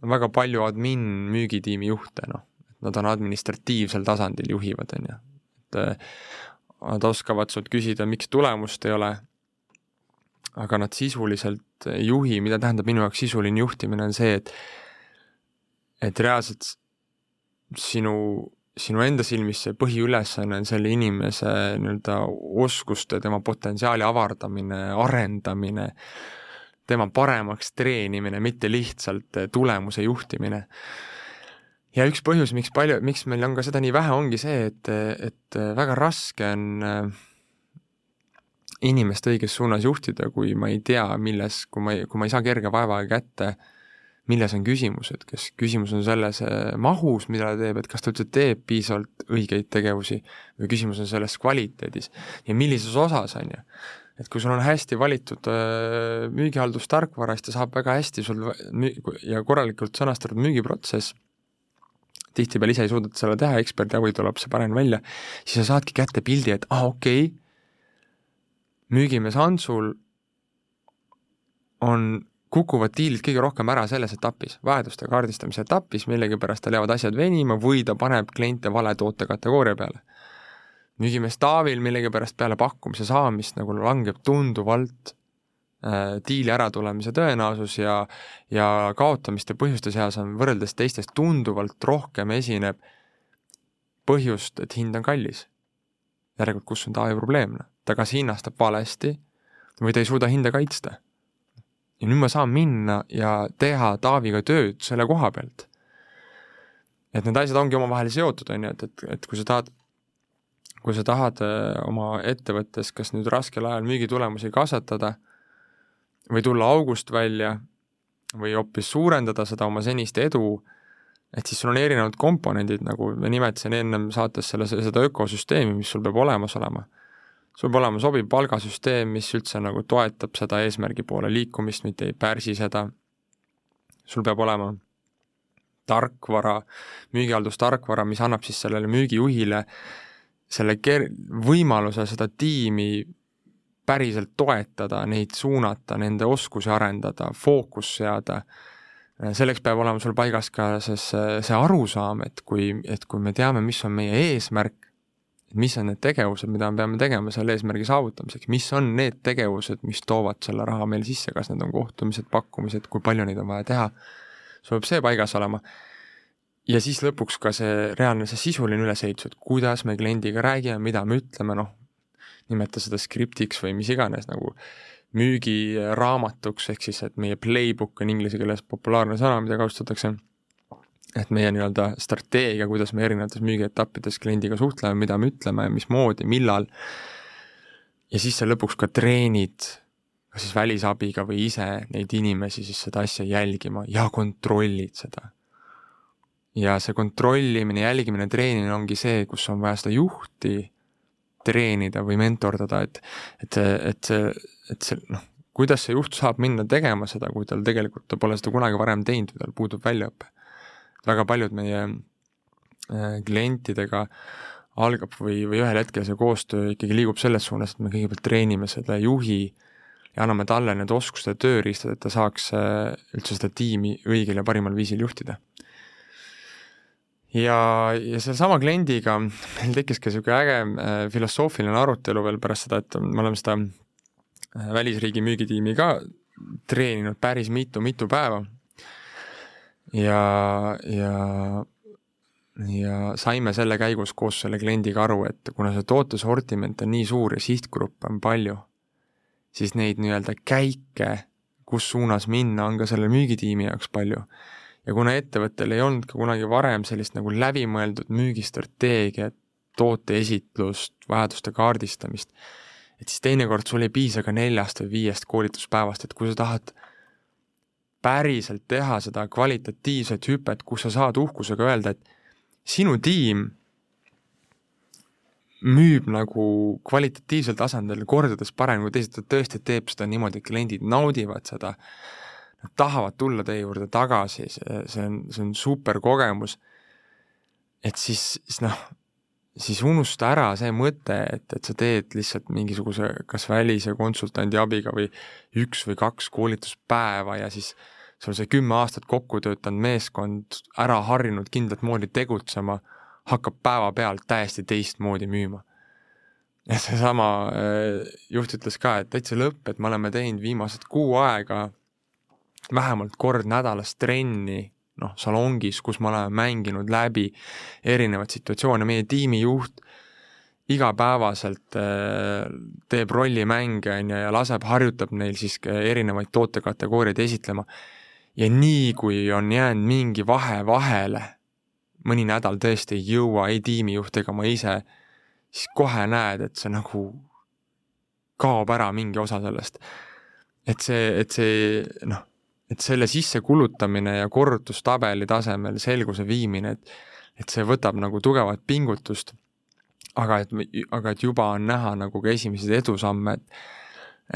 väga 0.00 0.30
palju 0.32 0.64
admin 0.66 1.02
müügitiimi 1.32 1.90
juhte, 1.90 2.26
noh, 2.30 2.44
nad 2.84 2.96
on 2.96 3.08
administratiivsel 3.10 4.04
tasandil 4.06 4.50
juhivad, 4.56 4.92
on 4.98 5.10
ju, 5.10 5.18
et 5.60 5.80
äh, 5.80 6.14
nad 6.80 7.04
oskavad 7.04 7.52
sult 7.52 7.70
küsida, 7.72 8.08
miks 8.08 8.30
tulemust 8.32 8.84
ei 8.88 8.96
ole, 8.96 9.14
aga 10.58 10.78
nad 10.82 10.94
sisuliselt 10.96 11.86
ei 11.92 12.06
juhi, 12.08 12.40
mida 12.42 12.58
tähendab 12.58 12.88
minu 12.88 13.04
jaoks 13.04 13.22
sisuline 13.22 13.62
juhtimine, 13.62 14.08
on 14.08 14.16
see, 14.16 14.38
et 14.40 14.52
et 16.00 16.20
reaalselt 16.24 16.64
sinu, 17.76 18.14
sinu 18.76 19.02
enda 19.04 19.24
silmis 19.26 19.66
see 19.66 19.76
põhiülesanne 19.78 20.60
on 20.62 20.68
selle 20.68 20.92
inimese 20.94 21.50
nii-öelda 21.80 22.16
oskuste, 22.64 23.20
tema 23.22 23.42
potentsiaali 23.44 24.04
avardamine, 24.06 24.80
arendamine, 24.96 25.90
tema 26.88 27.06
paremaks 27.14 27.74
treenimine, 27.76 28.40
mitte 28.42 28.70
lihtsalt 28.72 29.44
tulemuse 29.52 30.02
juhtimine. 30.06 30.64
ja 31.96 32.06
üks 32.08 32.22
põhjus, 32.26 32.54
miks 32.56 32.72
palju, 32.74 33.00
miks 33.04 33.26
meil 33.30 33.44
on 33.44 33.54
ka 33.58 33.66
seda 33.66 33.82
nii 33.82 33.92
vähe, 33.94 34.14
ongi 34.14 34.38
see, 34.40 34.70
et, 34.70 34.88
et 35.30 35.60
väga 35.76 35.98
raske 35.98 36.48
on 36.48 36.86
äh, 36.86 37.20
inimest 38.86 39.26
õiges 39.28 39.54
suunas 39.56 39.84
juhtida, 39.84 40.30
kui 40.32 40.54
ma 40.58 40.70
ei 40.72 40.80
tea, 40.84 41.04
milles, 41.20 41.64
kui 41.72 41.84
ma 41.84 41.94
ei, 41.96 42.08
kui 42.08 42.20
ma 42.20 42.28
ei 42.28 42.32
saa 42.32 42.42
kerge 42.44 42.72
vaevaga 42.72 43.18
kätte, 43.18 43.52
milles 44.30 44.52
on 44.56 44.64
küsimus, 44.64 45.10
et 45.14 45.24
kas 45.28 45.48
küsimus 45.58 45.92
on 45.96 46.04
selles 46.06 46.40
eh, 46.44 46.74
mahus, 46.80 47.26
mida 47.32 47.52
ta 47.52 47.60
teeb, 47.60 47.80
et 47.80 47.88
kas 47.90 48.04
ta 48.04 48.12
üldse 48.12 48.28
teeb 48.32 48.62
piisavalt 48.68 49.24
õigeid 49.28 49.70
tegevusi 49.72 50.20
või 50.60 50.70
küsimus 50.70 51.00
on 51.02 51.08
selles 51.10 51.36
kvaliteedis 51.40 52.10
ja 52.46 52.56
millises 52.56 52.94
osas, 53.00 53.34
on 53.40 53.50
ju. 53.50 53.64
et 54.22 54.30
kui 54.32 54.42
sul 54.42 54.54
on 54.54 54.62
hästi 54.64 54.98
valitud 55.00 55.50
äh, 55.50 56.28
müügihaldustarkvara, 56.36 57.36
siis 57.36 57.48
ta 57.48 57.56
saab 57.58 57.74
väga 57.76 57.98
hästi 57.98 58.24
sul 58.24 58.46
ja 59.26 59.42
korralikult 59.44 59.98
sõnastatud 59.98 60.40
müügiprotsess, 60.40 61.16
tihtipeale 62.36 62.76
ise 62.76 62.86
ei 62.86 62.92
suuda 62.92 63.10
seda 63.18 63.36
teha, 63.40 63.60
eksperdi 63.60 63.98
abil 63.98 64.14
tuleb 64.14 64.38
see 64.38 64.52
parem 64.52 64.76
välja, 64.76 65.02
siis 65.42 65.64
sa 65.64 65.74
saadki 65.74 65.96
kätte 65.96 66.22
pildi, 66.24 66.54
et 66.54 66.68
aa 66.70 66.84
ah,, 66.84 66.92
okei 66.94 67.24
okay,, 67.26 67.39
müügimees 68.90 69.36
Antsul 69.36 69.94
on 71.80 72.20
kukuvad 72.50 72.94
diilid 72.96 73.22
kõige 73.24 73.42
rohkem 73.42 73.70
ära 73.70 73.86
selles 73.90 74.12
etapis, 74.16 74.58
vajaduste 74.66 75.06
kaardistamise 75.10 75.62
etapis, 75.62 76.08
millegipärast 76.10 76.64
tal 76.64 76.76
jäävad 76.76 76.96
asjad 76.96 77.16
venima 77.16 77.56
või 77.62 77.84
ta 77.86 77.94
paneb 77.98 78.32
kliente 78.34 78.72
vale 78.72 78.94
tootekategooria 78.98 79.76
peale. 79.78 80.02
müügimees 81.00 81.38
Taavil 81.38 81.80
millegipärast 81.80 82.36
peale 82.36 82.56
pakkumise 82.56 83.04
saamist 83.04 83.56
nagu 83.56 83.72
langeb 83.78 84.18
tunduvalt 84.26 85.14
äh, 85.86 86.18
diili 86.28 86.50
äratulemise 86.50 87.12
tõenäosus 87.12 87.78
ja 87.78 88.06
ja 88.50 88.92
kaotamiste 88.96 89.54
põhjuste 89.54 89.90
seas 89.90 90.18
on 90.18 90.34
võrreldes 90.36 90.74
teistest 90.74 91.14
tunduvalt 91.14 91.84
rohkem 91.84 92.30
esineb 92.30 92.76
põhjust, 94.06 94.60
et 94.60 94.76
hind 94.76 94.96
on 94.96 95.06
kallis. 95.06 95.46
Järelikult, 96.40 96.66
kus 96.68 96.88
on 96.88 96.96
Taavi 96.96 97.18
probleem, 97.18 97.54
noh, 97.58 97.68
ta 97.84 97.96
kas 97.98 98.14
hinnastab 98.16 98.58
valesti 98.60 99.14
või 99.80 99.94
ta 99.94 100.02
ei 100.02 100.08
suuda 100.08 100.28
hinda 100.30 100.52
kaitsta 100.52 100.98
ja 102.00 102.08
nüüd 102.08 102.20
ma 102.22 102.30
saan 102.32 102.52
minna 102.52 103.02
ja 103.12 103.32
teha 103.60 103.94
Taaviga 104.02 104.42
tööd 104.46 104.80
selle 104.84 105.06
koha 105.08 105.30
pealt. 105.34 105.66
et 107.14 107.26
need 107.26 107.36
asjad 107.36 107.58
ongi 107.58 107.74
omavahel 107.74 108.08
seotud, 108.12 108.52
on 108.54 108.64
ju, 108.64 108.70
et, 108.70 108.82
et, 108.86 109.04
et 109.16 109.24
kui 109.26 109.38
sa 109.38 109.44
tahad, 109.44 109.70
kui 110.80 110.94
sa 110.94 111.02
tahad 111.04 111.40
äh, 111.42 111.80
oma 111.88 112.20
ettevõttes 112.22 112.92
kas 112.94 113.10
nüüd 113.12 113.26
raskel 113.32 113.66
ajal 113.66 113.82
müügitulemusi 113.88 114.52
kasvatada 114.54 115.16
või 116.30 116.44
tulla 116.46 116.68
august 116.70 117.10
välja 117.10 117.56
või 118.38 118.54
hoopis 118.54 118.92
suurendada 118.94 119.44
seda 119.44 119.66
oma 119.66 119.82
senist 119.82 120.18
edu, 120.22 120.60
et 121.36 121.46
siis 121.46 121.60
sul 121.62 121.70
on 121.70 121.78
erinevad 121.78 122.16
komponendid, 122.18 122.82
nagu 122.82 123.12
ma 123.16 123.28
nimetasin 123.30 123.76
ennem 123.78 124.08
saates 124.14 124.50
selle, 124.50 124.66
seda 124.66 125.04
ökosüsteemi, 125.06 125.76
mis 125.78 125.90
sul 125.92 126.02
peab 126.02 126.18
olemas 126.24 126.56
olema 126.58 126.86
sul 127.56 127.68
peab 127.68 127.82
olema 127.82 128.00
sobiv 128.00 128.28
palgasüsteem, 128.30 129.10
mis 129.16 129.28
üldse 129.36 129.60
nagu 129.60 129.82
toetab 129.88 130.38
seda 130.38 130.62
eesmärgi 130.64 131.04
poole 131.06 131.30
liikumist, 131.32 131.84
mitte 131.84 132.08
ei 132.08 132.14
pärsi 132.16 132.54
seda. 132.56 132.88
sul 134.10 134.24
peab 134.26 134.40
olema 134.42 134.72
tarkvara, 135.86 136.56
müügihaldustarkvara, 137.14 138.04
mis 138.04 138.20
annab 138.20 138.42
siis 138.42 138.58
sellele 138.64 138.88
müügijuhile 138.90 139.64
selle 140.50 140.76
ker-, 140.82 141.08
võimaluse 141.46 142.06
seda 142.10 142.26
tiimi 142.28 143.04
päriselt 143.86 144.32
toetada, 144.36 145.04
neid 145.06 145.34
suunata, 145.34 145.98
nende 145.98 146.26
oskusi 146.26 146.70
arendada, 146.70 147.30
fookus 147.34 147.94
seada, 148.00 148.40
selleks 149.36 149.60
peab 149.64 149.80
olema 149.82 150.00
sul 150.00 150.14
paigas 150.16 150.48
ka 150.54 150.72
see, 150.82 150.96
see 150.96 151.56
arusaam, 151.56 152.22
et 152.24 152.40
kui, 152.48 152.70
et 152.88 153.04
kui 153.08 153.20
me 153.22 153.34
teame, 153.36 153.62
mis 153.64 153.80
on 153.84 153.92
meie 153.96 154.16
eesmärk, 154.30 154.88
mis 155.60 155.74
on 155.80 155.90
need 155.90 156.00
tegevused, 156.02 156.48
mida 156.52 156.70
me 156.70 156.78
peame 156.78 156.98
tegema 157.00 157.32
selle 157.34 157.56
eesmärgi 157.56 157.84
saavutamiseks, 157.88 158.48
mis 158.52 158.68
on 158.76 158.92
need 158.96 159.18
tegevused, 159.26 159.82
mis 159.86 160.02
toovad 160.06 160.38
selle 160.46 160.64
raha 160.68 160.86
meil 160.88 161.04
sisse, 161.06 161.34
kas 161.36 161.50
need 161.50 161.64
on 161.66 161.72
kohtumised, 161.74 162.28
pakkumised, 162.30 162.86
kui 162.92 163.02
palju 163.04 163.26
neid 163.26 163.40
on 163.42 163.50
vaja 163.50 163.66
teha, 163.72 163.88
sul 164.62 164.78
peab 164.78 164.88
see 164.88 165.02
paigas 165.04 165.34
olema. 165.40 165.60
ja 166.70 166.78
siis 166.80 167.00
lõpuks 167.02 167.40
ka 167.42 167.50
see 167.56 167.90
reaalne, 167.98 168.28
see 168.30 168.38
sisuline 168.38 168.84
ülesehitus, 168.84 169.32
et 169.32 169.38
kuidas 169.42 169.82
me 169.88 169.96
kliendiga 169.98 170.44
räägime, 170.44 170.78
mida 170.78 171.02
me 171.04 171.18
ütleme, 171.18 171.56
noh, 171.58 171.72
nimeta 172.50 172.82
seda 172.82 172.98
skriptiks 173.00 173.58
või 173.64 173.74
mis 173.78 173.90
iganes 173.90 174.28
nagu 174.30 174.54
müügiraamatuks, 175.18 176.70
ehk 176.74 176.84
siis 176.86 177.02
et 177.06 177.16
meie 177.20 177.36
playbook 177.36 178.02
on 178.04 178.12
inglise 178.12 178.38
keeles 178.38 178.62
populaarne 178.62 179.18
sõna, 179.18 179.40
mida 179.44 179.58
kasutatakse 179.60 180.14
et 181.18 181.30
meie 181.34 181.50
nii-öelda 181.50 181.88
strateegia, 181.98 182.68
kuidas 182.70 182.92
me 182.94 183.02
erinevates 183.02 183.42
müügietappides 183.42 184.20
kliendiga 184.22 184.58
suhtleme, 184.60 184.94
mida 185.02 185.16
me 185.18 185.32
ütleme, 185.32 185.66
mismoodi, 185.74 186.26
millal, 186.30 186.68
ja 188.10 188.20
siis 188.22 188.38
sa 188.38 188.46
lõpuks 188.46 188.78
ka 188.78 188.86
treenid 188.94 189.66
kas 190.30 190.44
siis 190.46 190.54
välisabiga 190.54 191.24
või 191.26 191.44
ise 191.48 191.66
neid 191.90 192.12
inimesi 192.14 192.62
siis 192.66 192.78
seda 192.86 193.02
asja 193.06 193.26
jälgima 193.26 193.84
ja 193.90 194.06
kontrollid 194.12 194.94
seda. 194.94 195.30
ja 196.54 196.78
see 196.82 196.94
kontrollimine, 196.94 197.82
jälgimine, 197.82 198.26
treenimine 198.28 198.72
ongi 198.74 198.96
see, 198.98 199.26
kus 199.26 199.48
on 199.50 199.60
vaja 199.62 199.82
seda 199.82 199.94
juhti 199.94 200.54
treenida 201.46 202.02
või 202.06 202.18
mentordada, 202.20 202.82
et 202.86 203.00
et 203.42 203.56
et 203.60 204.10
see, 204.10 204.34
et 204.70 204.82
see 204.82 205.00
noh, 205.08 205.22
kuidas 205.56 205.86
see 205.86 205.96
juht 205.96 206.14
saab 206.14 206.38
minna 206.42 206.64
tegema 206.68 207.08
seda, 207.10 207.30
kui 207.32 207.46
tal 207.48 207.64
tegelikult, 207.66 208.06
ta 208.08 208.18
pole 208.20 208.36
seda 208.38 208.52
kunagi 208.54 208.78
varem 208.78 209.04
teinud 209.04 209.34
või 209.34 209.44
tal 209.44 209.56
puudub 209.56 209.84
väljaõpe 209.84 210.30
väga 211.06 211.24
paljud 211.28 211.54
meie 211.56 211.80
äh, 211.86 213.18
klientidega 213.26 214.04
algab 214.80 215.16
või, 215.18 215.42
või 215.48 215.60
ühel 215.62 215.80
hetkel 215.80 216.06
see 216.06 216.18
koostöö 216.18 216.74
ikkagi 216.74 216.96
liigub 216.96 217.18
selles 217.20 217.48
suunas, 217.48 217.74
et 217.74 217.82
me 217.84 217.92
kõigepealt 217.92 218.22
treenime 218.24 218.68
selle 218.70 219.00
juhi 219.02 219.42
ja 220.14 220.24
anname 220.24 220.46
talle 220.48 220.74
need 220.76 220.92
oskused 220.94 221.32
ja 221.32 221.38
tööriistad, 221.38 221.94
et 221.94 222.02
ta 222.02 222.12
saaks 222.12 222.50
äh, 222.56 222.94
üldse 223.16 223.36
seda 223.38 223.50
tiimi 223.54 223.96
õigel 224.08 224.40
ja 224.40 224.46
parimal 224.46 224.76
viisil 224.76 225.02
juhtida. 225.04 225.38
Ja, 227.34 227.58
ja 227.94 228.20
sellesama 228.20 228.58
kliendiga 228.62 229.18
meil 229.20 229.74
tekkis 229.76 230.00
ka 230.00 230.10
niisugune 230.10 230.38
äge 230.38 230.56
äh, 230.60 231.02
filosoofiline 231.12 231.78
arutelu 231.78 232.24
veel 232.24 232.40
pärast 232.42 232.68
seda, 232.68 232.82
et 232.82 233.00
me 233.00 233.22
oleme 233.22 233.38
seda 233.38 233.58
välisriigi 234.74 235.22
müügitiimi 235.22 235.76
ka 235.78 235.92
treeninud 236.70 237.18
päris 237.20 237.50
mitu-mitu 237.52 238.08
päeva 238.10 238.40
ja, 239.94 240.22
ja 240.86 241.12
ja 242.68 243.12
saime 243.16 243.52
selle 243.56 243.78
käigus 243.78 244.12
koos 244.12 244.40
selle 244.42 244.58
kliendiga 244.58 245.04
aru, 245.04 245.24
et 245.28 245.52
kuna 245.56 245.72
see 245.74 245.86
tootesortiment 245.86 246.82
on 246.84 246.90
nii 246.92 247.06
suur 247.08 247.36
ja 247.36 247.40
sihtgruppe 247.40 248.10
on 248.10 248.20
palju, 248.20 248.56
siis 249.54 249.74
neid 249.78 250.00
nii-öelda 250.02 250.34
käike, 250.44 251.10
kus 251.64 251.90
suunas 251.90 252.26
minna, 252.28 252.66
on 252.66 252.78
ka 252.80 252.88
selle 252.90 253.08
müügitiimi 253.08 253.68
jaoks 253.68 253.88
palju. 253.92 254.24
Ja 254.86 254.96
kuna 254.96 255.14
ettevõttel 255.18 255.74
ei 255.76 255.82
olnud 255.84 256.06
ka 256.08 256.18
kunagi 256.18 256.48
varem 256.48 256.86
sellist 256.88 257.16
nagu 257.18 257.32
läbimõeldud 257.34 258.10
müügistrateegiat, 258.12 259.36
tooteesitlust, 259.78 260.94
vajaduste 261.08 261.52
kaardistamist, 261.56 262.32
et 263.00 263.08
siis 263.08 263.22
teinekord 263.24 263.68
sul 263.68 263.86
ei 263.86 263.92
piisa 263.92 264.24
ka 264.26 264.32
neljast 264.34 264.82
või 264.82 264.90
viiest 264.96 265.28
koolituspäevast, 265.30 266.04
et 266.04 266.16
kui 266.16 266.28
sa 266.30 266.36
tahad 266.42 266.74
päriselt 268.02 268.64
teha 268.68 268.98
seda 269.04 269.26
kvalitatiivset 269.28 270.28
hüpet, 270.28 270.64
kus 270.64 270.86
sa 270.86 270.92
saad 270.92 271.20
uhkusega 271.20 271.68
öelda, 271.68 271.94
et 271.94 272.12
sinu 272.64 272.96
tiim 273.02 273.50
müüb 275.60 276.08
nagu 276.08 276.44
kvalitatiivsel 276.88 277.56
tasandil 277.58 278.06
kordades 278.08 278.52
parem 278.56 278.84
kui 278.84 278.94
teised, 278.94 279.12
ta 279.16 279.36
tõesti 279.36 279.60
teeb 279.64 279.92
seda 279.92 280.08
niimoodi, 280.08 280.40
et 280.40 280.46
kliendid 280.46 280.84
naudivad 280.84 281.44
seda, 281.48 281.74
nad 282.62 282.72
tahavad 282.76 283.16
tulla 283.18 283.44
teie 283.44 283.62
juurde 283.62 283.88
tagasi, 283.92 284.48
see, 284.52 284.80
see 284.90 285.04
on, 285.06 285.20
see 285.32 285.44
on 285.46 285.54
super 285.56 286.00
kogemus, 286.00 286.58
et 287.84 287.96
siis, 287.96 288.34
siis 288.44 288.60
noh, 288.64 288.76
siis 289.56 289.82
unusta 289.86 290.30
ära 290.34 290.50
see 290.58 290.72
mõte, 290.74 291.16
et, 291.32 291.46
et 291.56 291.64
sa 291.66 291.74
teed 291.78 292.14
lihtsalt 292.16 292.50
mingisuguse 292.54 293.08
kas 293.30 293.48
välise 293.50 293.94
konsultandi 293.98 294.60
abiga 294.60 294.92
või 294.94 295.08
üks 295.58 295.86
või 295.88 295.98
kaks 295.98 296.30
koolituspäeva 296.34 297.40
ja 297.40 297.50
siis 297.52 297.74
sul 298.20 298.36
see 298.36 298.50
kümme 298.52 298.76
aastat 298.76 299.08
kokku 299.08 299.40
töötanud 299.40 299.80
meeskond, 299.80 300.60
ära 300.78 301.00
harjunud 301.08 301.48
kindlat 301.52 301.82
moodi 301.86 302.10
tegutsema, 302.12 302.78
hakkab 303.30 303.58
päevapealt 303.64 304.26
täiesti 304.28 304.64
teistmoodi 304.68 305.28
müüma. 305.30 305.64
ja 306.68 306.78
seesama 306.78 307.26
äh, 307.48 308.08
juht 308.30 308.52
ütles 308.54 308.76
ka, 308.78 308.98
et 309.00 309.10
täitsa 309.10 309.36
lõpp, 309.36 309.64
et 309.68 309.78
me 309.78 309.88
oleme 309.88 310.10
teinud 310.12 310.42
viimased 310.42 310.84
kuu 310.92 311.16
aega 311.18 311.70
vähemalt 312.74 313.16
kord 313.18 313.48
nädalas 313.48 313.96
trenni 313.96 314.72
noh, 315.00 315.14
salongis, 315.16 315.80
kus 315.82 316.00
me 316.00 316.10
oleme 316.10 316.30
mänginud 316.42 316.90
läbi 316.92 317.28
erinevaid 317.84 318.36
situatsioone, 318.36 318.84
meie 318.88 319.06
tiimijuht 319.08 319.80
igapäevaselt 320.70 321.76
äh, 321.76 322.46
teeb 322.88 323.10
rollimänge, 323.10 323.90
on 323.90 324.12
ju, 324.12 324.20
ja 324.22 324.30
laseb, 324.34 324.64
harjutab 324.68 325.14
neil 325.16 325.34
siis 325.38 325.58
erinevaid 325.66 326.30
tootekategooriaid 326.32 327.18
esitlema. 327.18 327.64
ja 328.36 328.46
nii, 328.50 328.92
kui 328.94 329.32
on 329.32 329.52
jäänud 329.52 329.86
mingi 329.86 330.26
vahe 330.26 330.60
vahele, 330.66 331.22
mõni 332.06 332.24
nädal 332.24 332.60
tõesti 332.62 332.96
ei 332.96 333.02
jõua 333.16 333.48
ei 333.50 333.60
tiimijuht 333.60 334.16
ega 334.22 334.32
ma 334.32 334.46
ise, 334.46 334.80
siis 335.50 335.66
kohe 335.74 336.06
näed, 336.06 336.46
et 336.46 336.56
see 336.56 336.70
nagu 336.70 337.02
kaob 338.40 338.70
ära 338.70 338.92
mingi 338.92 339.18
osa 339.18 339.40
sellest. 339.42 339.78
et 340.66 340.80
see, 340.80 341.20
et 341.20 341.34
see 341.34 341.82
noh, 342.06 342.29
et 342.70 342.80
selle 342.80 343.06
sissekulutamine 343.10 344.16
ja 344.20 344.28
korrutustabeli 344.30 345.26
tasemel 345.26 345.78
selguse 345.82 346.26
viimine, 346.26 346.76
et 346.76 346.98
et 347.40 347.48
see 347.48 347.64
võtab 347.64 347.96
nagu 347.96 348.18
tugevat 348.20 348.60
pingutust, 348.68 349.32
aga 350.20 350.42
et, 350.42 350.50
aga 350.92 351.14
et 351.14 351.22
juba 351.24 351.46
on 351.54 351.64
näha 351.70 351.94
nagu 351.96 352.20
ka 352.20 352.34
esimesed 352.34 352.74
edusamme, 352.82 353.38
et 353.38 353.62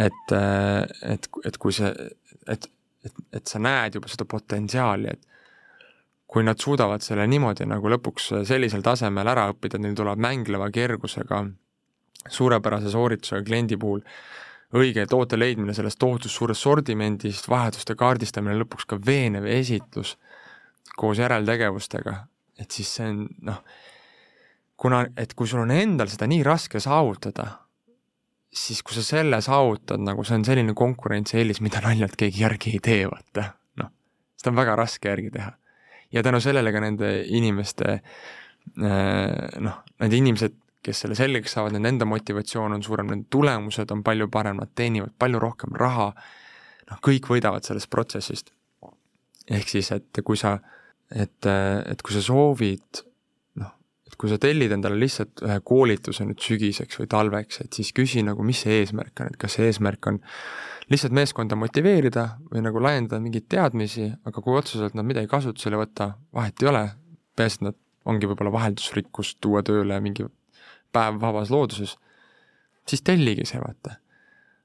et, 0.07 0.33
et, 1.07 1.29
et 1.47 1.59
kui 1.63 1.75
see, 1.75 1.91
et, 2.51 2.65
et, 3.07 3.21
et 3.39 3.47
sa 3.47 3.61
näed 3.63 3.95
juba 3.99 4.11
seda 4.11 4.27
potentsiaali, 4.27 5.13
et 5.13 5.29
kui 6.27 6.43
nad 6.43 6.59
suudavad 6.59 7.05
selle 7.05 7.29
niimoodi 7.31 7.67
nagu 7.71 7.93
lõpuks 7.93 8.33
sellisel 8.49 8.83
tasemel 8.83 9.29
ära 9.31 9.47
õppida, 9.53 9.79
neil 9.79 9.95
tuleb 9.95 10.19
mängleva 10.19 10.67
kergusega 10.75 11.45
suurepärase 12.27 12.91
sooritusega 12.91 13.45
kliendi 13.47 13.79
puhul 13.79 14.03
õige 14.75 15.07
toote 15.11 15.39
leidmine 15.39 15.75
sellest 15.77 15.99
tohutust 16.03 16.35
suurest 16.35 16.65
sordimendist, 16.65 17.49
vajaduste 17.51 17.97
kaardistamine, 17.99 18.57
lõpuks 18.63 18.89
ka 18.91 18.99
veenev 19.07 19.47
esitlus 19.51 20.17
koos 20.99 21.19
järeltegevustega, 21.19 22.15
et 22.61 22.71
siis 22.75 22.91
see 22.99 23.11
on 23.11 23.25
noh, 23.47 23.61
kuna, 24.79 25.05
et 25.19 25.35
kui 25.35 25.51
sul 25.51 25.65
on 25.65 25.75
endal 25.75 26.11
seda 26.11 26.29
nii 26.31 26.43
raske 26.47 26.83
saavutada, 26.83 27.49
siis 28.55 28.83
kui 28.87 28.97
sa 28.97 29.03
selle 29.07 29.41
saavutad, 29.43 30.03
nagu 30.03 30.25
see 30.27 30.39
on 30.39 30.47
selline 30.47 30.75
konkurentsieelis, 30.79 31.61
mida 31.65 31.83
naljalt 31.85 32.15
keegi 32.19 32.45
järgi 32.45 32.77
ei 32.77 32.83
tee, 32.85 33.03
vaata, 33.11 33.49
noh, 33.83 33.91
seda 34.39 34.55
on 34.55 34.61
väga 34.63 34.79
raske 34.79 35.11
järgi 35.11 35.35
teha. 35.35 35.53
ja 36.15 36.23
tänu 36.23 36.41
sellele 36.41 36.71
ka 36.73 36.81
nende 36.83 37.09
inimeste 37.27 37.97
äh, 37.99 39.61
noh, 39.61 39.81
need 40.03 40.15
inimesed, 40.21 40.55
kes 40.85 41.05
selle 41.05 41.17
selgeks 41.19 41.57
saavad, 41.57 41.77
nende 41.81 42.07
motivatsioon 42.09 42.77
on 42.77 42.85
suurem, 42.85 43.09
nende 43.13 43.31
tulemused 43.33 43.91
on 43.95 44.03
palju 44.07 44.29
parem, 44.33 44.61
nad 44.61 44.73
teenivad 44.77 45.15
palju 45.19 45.41
rohkem 45.43 45.75
raha, 45.81 46.11
noh, 46.91 47.01
kõik 47.05 47.31
võidavad 47.33 47.67
sellest 47.67 47.91
protsessist. 47.93 48.53
ehk 49.51 49.69
siis, 49.69 49.91
et 49.93 50.23
kui 50.25 50.39
sa, 50.41 50.59
et, 51.13 51.47
et 51.47 52.03
kui 52.03 52.15
sa 52.15 52.23
soovid 52.25 53.05
et 54.15 54.17
kui 54.21 54.31
sa 54.31 54.39
tellid 54.39 54.71
endale 54.73 54.97
lihtsalt 55.01 55.43
ühe 55.43 55.57
koolituse 55.67 56.25
nüüd 56.29 56.39
sügiseks 56.43 57.01
või 57.01 57.09
talveks, 57.11 57.61
et 57.65 57.75
siis 57.75 57.91
küsi 57.97 58.23
nagu, 58.23 58.45
mis 58.47 58.61
see 58.63 58.79
eesmärk 58.83 59.25
on, 59.25 59.33
et 59.33 59.39
kas 59.41 59.57
see 59.59 59.67
eesmärk 59.67 60.07
on 60.07 60.21
lihtsalt 60.93 61.17
meeskonda 61.17 61.59
motiveerida 61.59 62.27
või 62.53 62.63
nagu 62.63 62.83
laiendada 62.85 63.19
mingeid 63.25 63.49
teadmisi, 63.51 64.11
aga 64.25 64.45
kui 64.45 64.55
otseselt 64.61 64.95
nad 64.95 65.09
midagi 65.09 65.31
kasutusele 65.33 65.81
võtta, 65.81 66.13
vahet 66.37 66.63
ei 66.63 66.71
ole, 66.71 66.85
peaasi, 67.35 67.59
et 67.59 67.67
nad 67.71 67.81
ongi 68.13 68.29
võib-olla 68.31 68.53
vaheldusrikkust 68.55 69.41
tuua 69.43 69.65
tööle 69.67 69.99
mingi 70.05 70.29
päev 70.95 71.21
vabas 71.23 71.53
looduses, 71.53 71.97
siis 72.89 73.05
tellige 73.05 73.47
see, 73.49 73.61
vaata 73.61 73.99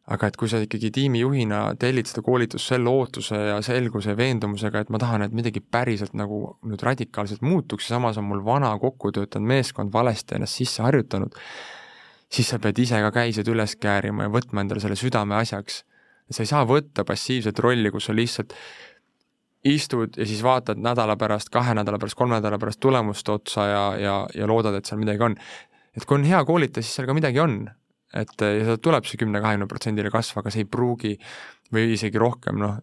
aga 0.10 0.30
et 0.30 0.38
kui 0.42 0.50
sa 0.50 0.58
ikkagi 0.64 0.90
tiimijuhina 0.94 1.62
tellid 1.80 2.10
seda 2.10 2.24
koolitust 2.26 2.72
selle 2.72 2.90
ootuse 2.90 3.38
ja 3.38 3.60
selguse 3.66 4.14
ja 4.14 4.18
veendumusega, 4.18 4.82
et 4.82 4.90
ma 4.94 5.02
tahan, 5.02 5.28
et 5.28 5.36
midagi 5.38 5.62
päriselt 5.62 6.16
nagu 6.18 6.42
nüüd 6.66 6.82
radikaalselt 6.86 7.46
muutuks 7.46 7.90
ja 7.90 7.98
samas 7.98 8.18
on 8.18 8.26
mul 8.30 8.42
vana 8.46 8.72
kokku 8.82 9.12
töötanud 9.14 9.52
meeskond 9.54 9.94
valesti 9.94 10.40
ennast 10.40 10.58
sisse 10.58 10.82
harjutanud, 10.86 11.38
siis 12.34 12.50
sa 12.50 12.58
pead 12.62 12.82
ise 12.82 13.02
ka 13.06 13.14
käised 13.20 13.54
üles 13.54 13.78
käärima 13.78 14.26
ja 14.26 14.34
võtma 14.34 14.66
endale 14.66 14.82
selle 14.82 14.98
südameasjaks. 14.98 15.84
sa 16.30 16.44
ei 16.44 16.50
saa 16.50 16.66
võtta 16.66 17.06
passiivset 17.06 17.60
rolli, 17.60 17.90
kus 17.92 18.06
sa 18.10 18.14
lihtsalt 18.14 18.54
istud 19.66 20.18
ja 20.18 20.26
siis 20.26 20.44
vaatad 20.44 20.78
nädala 20.82 21.18
pärast, 21.18 21.50
kahe 21.54 21.74
nädala 21.74 22.00
pärast, 22.00 22.18
kolme 22.18 22.38
nädala 22.38 22.60
pärast 22.60 22.80
tulemuste 22.80 23.32
otsa 23.32 23.66
ja, 23.68 23.86
ja, 24.00 24.16
ja 24.36 24.48
loodad, 24.48 24.78
et 24.78 24.86
seal 24.86 25.02
midagi 25.02 25.26
on. 25.26 25.36
Et 26.00 26.08
kui 26.08 26.20
on 26.20 26.28
hea 26.28 26.40
koolitaja, 26.48 26.86
siis 26.86 27.00
seal 27.00 27.10
ka 27.10 27.16
midagi 27.18 27.42
on. 27.44 27.62
Et 28.18 28.42
ja 28.42 28.66
sealt 28.66 28.82
tuleb 28.82 29.06
see 29.06 29.20
kümne-kahekümne 29.22 29.68
protsendine 29.70 30.10
kasv, 30.10 30.40
aga 30.42 30.54
see 30.54 30.64
ei 30.64 30.70
pruugi 30.70 31.12
või 31.76 31.92
isegi 31.94 32.18
rohkem, 32.18 32.58
noh, 32.58 32.80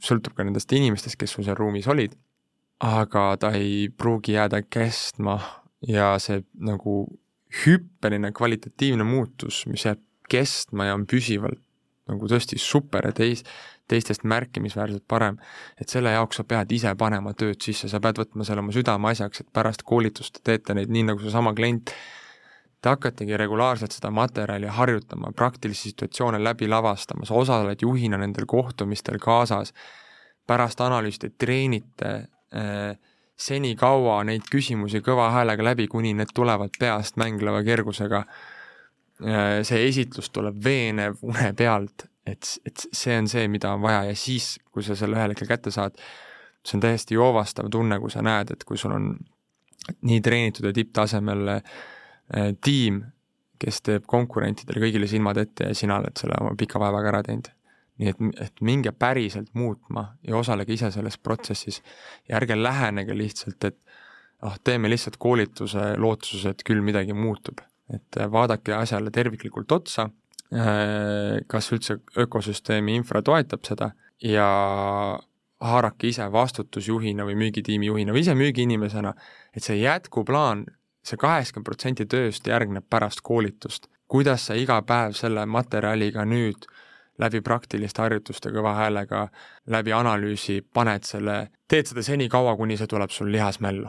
sõltub 0.00 0.36
ka 0.38 0.46
nendest 0.46 0.72
inimestest, 0.72 1.18
kes 1.20 1.34
sul 1.36 1.44
seal 1.44 1.58
ruumis 1.58 1.88
olid, 1.92 2.14
aga 2.82 3.26
ta 3.42 3.50
ei 3.58 3.90
pruugi 3.92 4.38
jääda 4.38 4.62
kestma 4.64 5.36
ja 5.84 6.14
see 6.22 6.40
nagu 6.64 7.02
hüppeline 7.62 8.32
kvalitatiivne 8.32 9.04
muutus, 9.04 9.66
mis 9.68 9.84
jääb 9.84 10.00
kestma 10.32 10.88
ja 10.88 10.96
on 10.96 11.04
püsivalt 11.10 11.60
nagu 12.08 12.28
tõesti 12.30 12.58
super 12.58 13.10
ja 13.10 13.12
teis-, 13.14 13.44
teistest 13.92 14.24
märkimisväärselt 14.28 15.04
parem, 15.08 15.38
et 15.80 15.92
selle 15.92 16.14
jaoks 16.14 16.40
sa 16.40 16.46
pead 16.48 16.72
ise 16.72 16.94
panema 16.98 17.34
tööd 17.36 17.60
sisse, 17.62 17.90
sa 17.92 18.00
pead 18.02 18.18
võtma 18.22 18.48
selle 18.48 18.64
oma 18.64 18.74
südameasjaks, 18.74 19.44
et 19.44 19.52
pärast 19.52 19.84
koolitust 19.88 20.42
teete 20.44 20.76
neid 20.78 20.92
nii, 20.92 21.06
nagu 21.12 21.24
seesama 21.24 21.54
klient 21.56 21.94
te 22.82 22.90
hakkategi 22.90 23.36
regulaarselt 23.38 23.94
seda 23.94 24.10
materjali 24.10 24.66
harjutama, 24.66 25.30
praktilisi 25.36 25.92
situatsioone 25.92 26.40
läbi 26.42 26.68
lavastama, 26.68 27.26
sa 27.28 27.38
osaled 27.38 27.82
juhina 27.82 28.18
nendel 28.18 28.48
kohtumistel 28.50 29.20
kaasas, 29.22 29.70
pärast 30.46 30.80
analüüsite, 30.82 31.30
treenite 31.38 32.12
äh, 32.18 32.96
senikaua 33.38 34.22
neid 34.26 34.48
küsimusi 34.50 35.02
kõva 35.04 35.30
häälega 35.34 35.70
läbi, 35.72 35.86
kuni 35.90 36.14
need 36.18 36.34
tulevad 36.34 36.74
peast 36.78 37.18
mängleva 37.20 37.62
kergusega 37.66 38.24
äh,. 38.24 39.62
see 39.62 39.86
esitlus 39.86 40.30
tuleb 40.34 40.58
veenev 40.64 41.22
une 41.22 41.52
pealt, 41.58 42.08
et, 42.26 42.58
et 42.66 42.84
see 42.92 43.16
on 43.18 43.28
see, 43.30 43.46
mida 43.50 43.72
on 43.74 43.82
vaja 43.82 44.04
ja 44.10 44.18
siis, 44.18 44.56
kui 44.72 44.84
sa 44.86 44.96
selle 44.98 45.18
ühel 45.18 45.34
hetkel 45.34 45.50
kätte 45.50 45.72
saad, 45.74 45.96
see 46.62 46.78
on 46.78 46.84
täiesti 46.84 47.18
joovastav 47.18 47.70
tunne, 47.72 47.98
kui 48.00 48.12
sa 48.12 48.22
näed, 48.24 48.52
et 48.54 48.64
kui 48.64 48.78
sul 48.78 48.94
on 48.94 49.08
nii 50.06 50.20
treenitud 50.22 50.68
ja 50.68 50.74
tipptasemel 50.76 51.56
äh, 51.56 51.64
tiim, 52.62 53.02
kes 53.62 53.82
teeb 53.86 54.06
konkurentidele 54.10 54.82
kõigile 54.82 55.08
silmad 55.10 55.38
ette 55.42 55.70
ja 55.70 55.78
sina 55.78 55.98
oled 56.00 56.18
selle 56.18 56.38
oma 56.42 56.54
pika 56.58 56.80
vaevaga 56.82 57.12
ära 57.12 57.24
teinud. 57.26 57.50
nii 58.02 58.08
et, 58.08 58.22
et 58.40 58.62
minge 58.64 58.90
päriselt 58.96 59.50
muutma 59.54 60.06
ja 60.26 60.36
osalege 60.38 60.72
ise 60.72 60.88
selles 60.90 61.18
protsessis 61.18 61.82
ja 62.28 62.38
ärge 62.38 62.56
lähenege 62.56 63.14
lihtsalt, 63.14 63.64
et 63.68 63.76
ah, 64.42 64.56
teeme 64.64 64.90
lihtsalt 64.90 65.18
koolituse 65.20 65.92
lootuses, 66.00 66.46
et 66.46 66.64
küll 66.66 66.82
midagi 66.82 67.12
muutub. 67.12 67.60
et 67.92 68.16
äh, 68.18 68.30
vaadake 68.30 68.74
asjale 68.74 69.10
terviklikult 69.10 69.72
otsa, 69.72 70.08
kas 70.52 71.72
üldse 71.72 71.96
ökosüsteemi 72.18 72.98
infra 73.00 73.22
toetab 73.24 73.64
seda 73.64 73.92
ja 74.20 74.48
haarake 75.62 76.10
ise 76.10 76.26
vastutusjuhina 76.32 77.24
või 77.24 77.38
müügitiimi 77.40 77.88
juhina 77.88 78.12
või 78.12 78.24
ise 78.24 78.34
müügiinimesena, 78.36 79.14
et 79.56 79.64
see 79.64 79.78
jätkuplaan 79.80 80.66
see 81.06 81.18
kaheksakümmend 81.18 81.66
protsenti 81.66 82.06
tööst 82.06 82.46
järgneb 82.46 82.86
pärast 82.90 83.22
koolitust. 83.22 83.88
kuidas 84.12 84.46
sa 84.46 84.54
iga 84.54 84.82
päev 84.84 85.14
selle 85.16 85.46
materjaliga 85.46 86.24
nüüd 86.28 86.66
läbi 87.18 87.40
praktiliste 87.40 88.02
harjutuste 88.02 88.50
kõva 88.52 88.74
häälega, 88.76 89.28
läbi 89.66 89.92
analüüsi 89.92 90.60
paned 90.74 91.06
selle, 91.08 91.48
teed 91.68 91.88
seda 91.88 92.02
senikaua, 92.02 92.56
kuni 92.56 92.76
see 92.76 92.86
tuleb 92.86 93.10
sul 93.10 93.32
lihasmällu. 93.32 93.88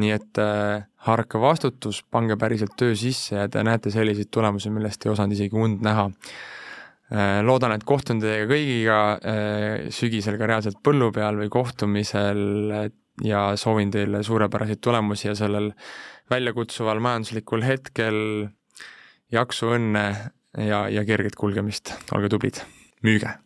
Nii 0.00 0.10
et 0.14 0.40
äh, 0.42 0.84
haarake 1.06 1.40
vastutus, 1.40 2.02
pange 2.10 2.36
päriselt 2.40 2.74
töö 2.78 2.96
sisse 2.98 3.36
ja 3.36 3.48
te 3.48 3.62
näete 3.66 3.92
selliseid 3.94 4.30
tulemusi, 4.34 4.72
millest 4.74 5.06
ei 5.06 5.12
osanud 5.12 5.36
isegi 5.36 5.60
und 5.60 5.84
näha 5.86 6.08
äh,. 6.10 7.40
Loodan, 7.44 7.74
et 7.76 7.84
kohtun 7.86 8.18
teiega 8.22 8.48
kõigiga 8.50 8.98
äh, 9.20 9.86
sügisel 9.94 10.38
ka 10.40 10.48
reaalselt 10.50 10.80
põllu 10.82 11.12
peal 11.14 11.38
või 11.38 11.52
kohtumisel 11.52 12.42
ja 13.22 13.44
soovin 13.60 13.92
teile 13.94 14.24
suurepäraseid 14.26 14.82
tulemusi 14.82 15.28
ja 15.28 15.36
sellel 15.38 15.70
väljakutsuval 16.32 17.02
majanduslikul 17.04 17.62
hetkel 17.66 18.18
jaksu, 19.34 19.74
õnne 19.76 20.06
ja, 20.58 20.84
ja 20.88 21.06
kerget 21.06 21.38
kulgemist, 21.38 21.94
olge 22.16 22.32
tublid, 22.32 22.64
müüge! 23.06 23.44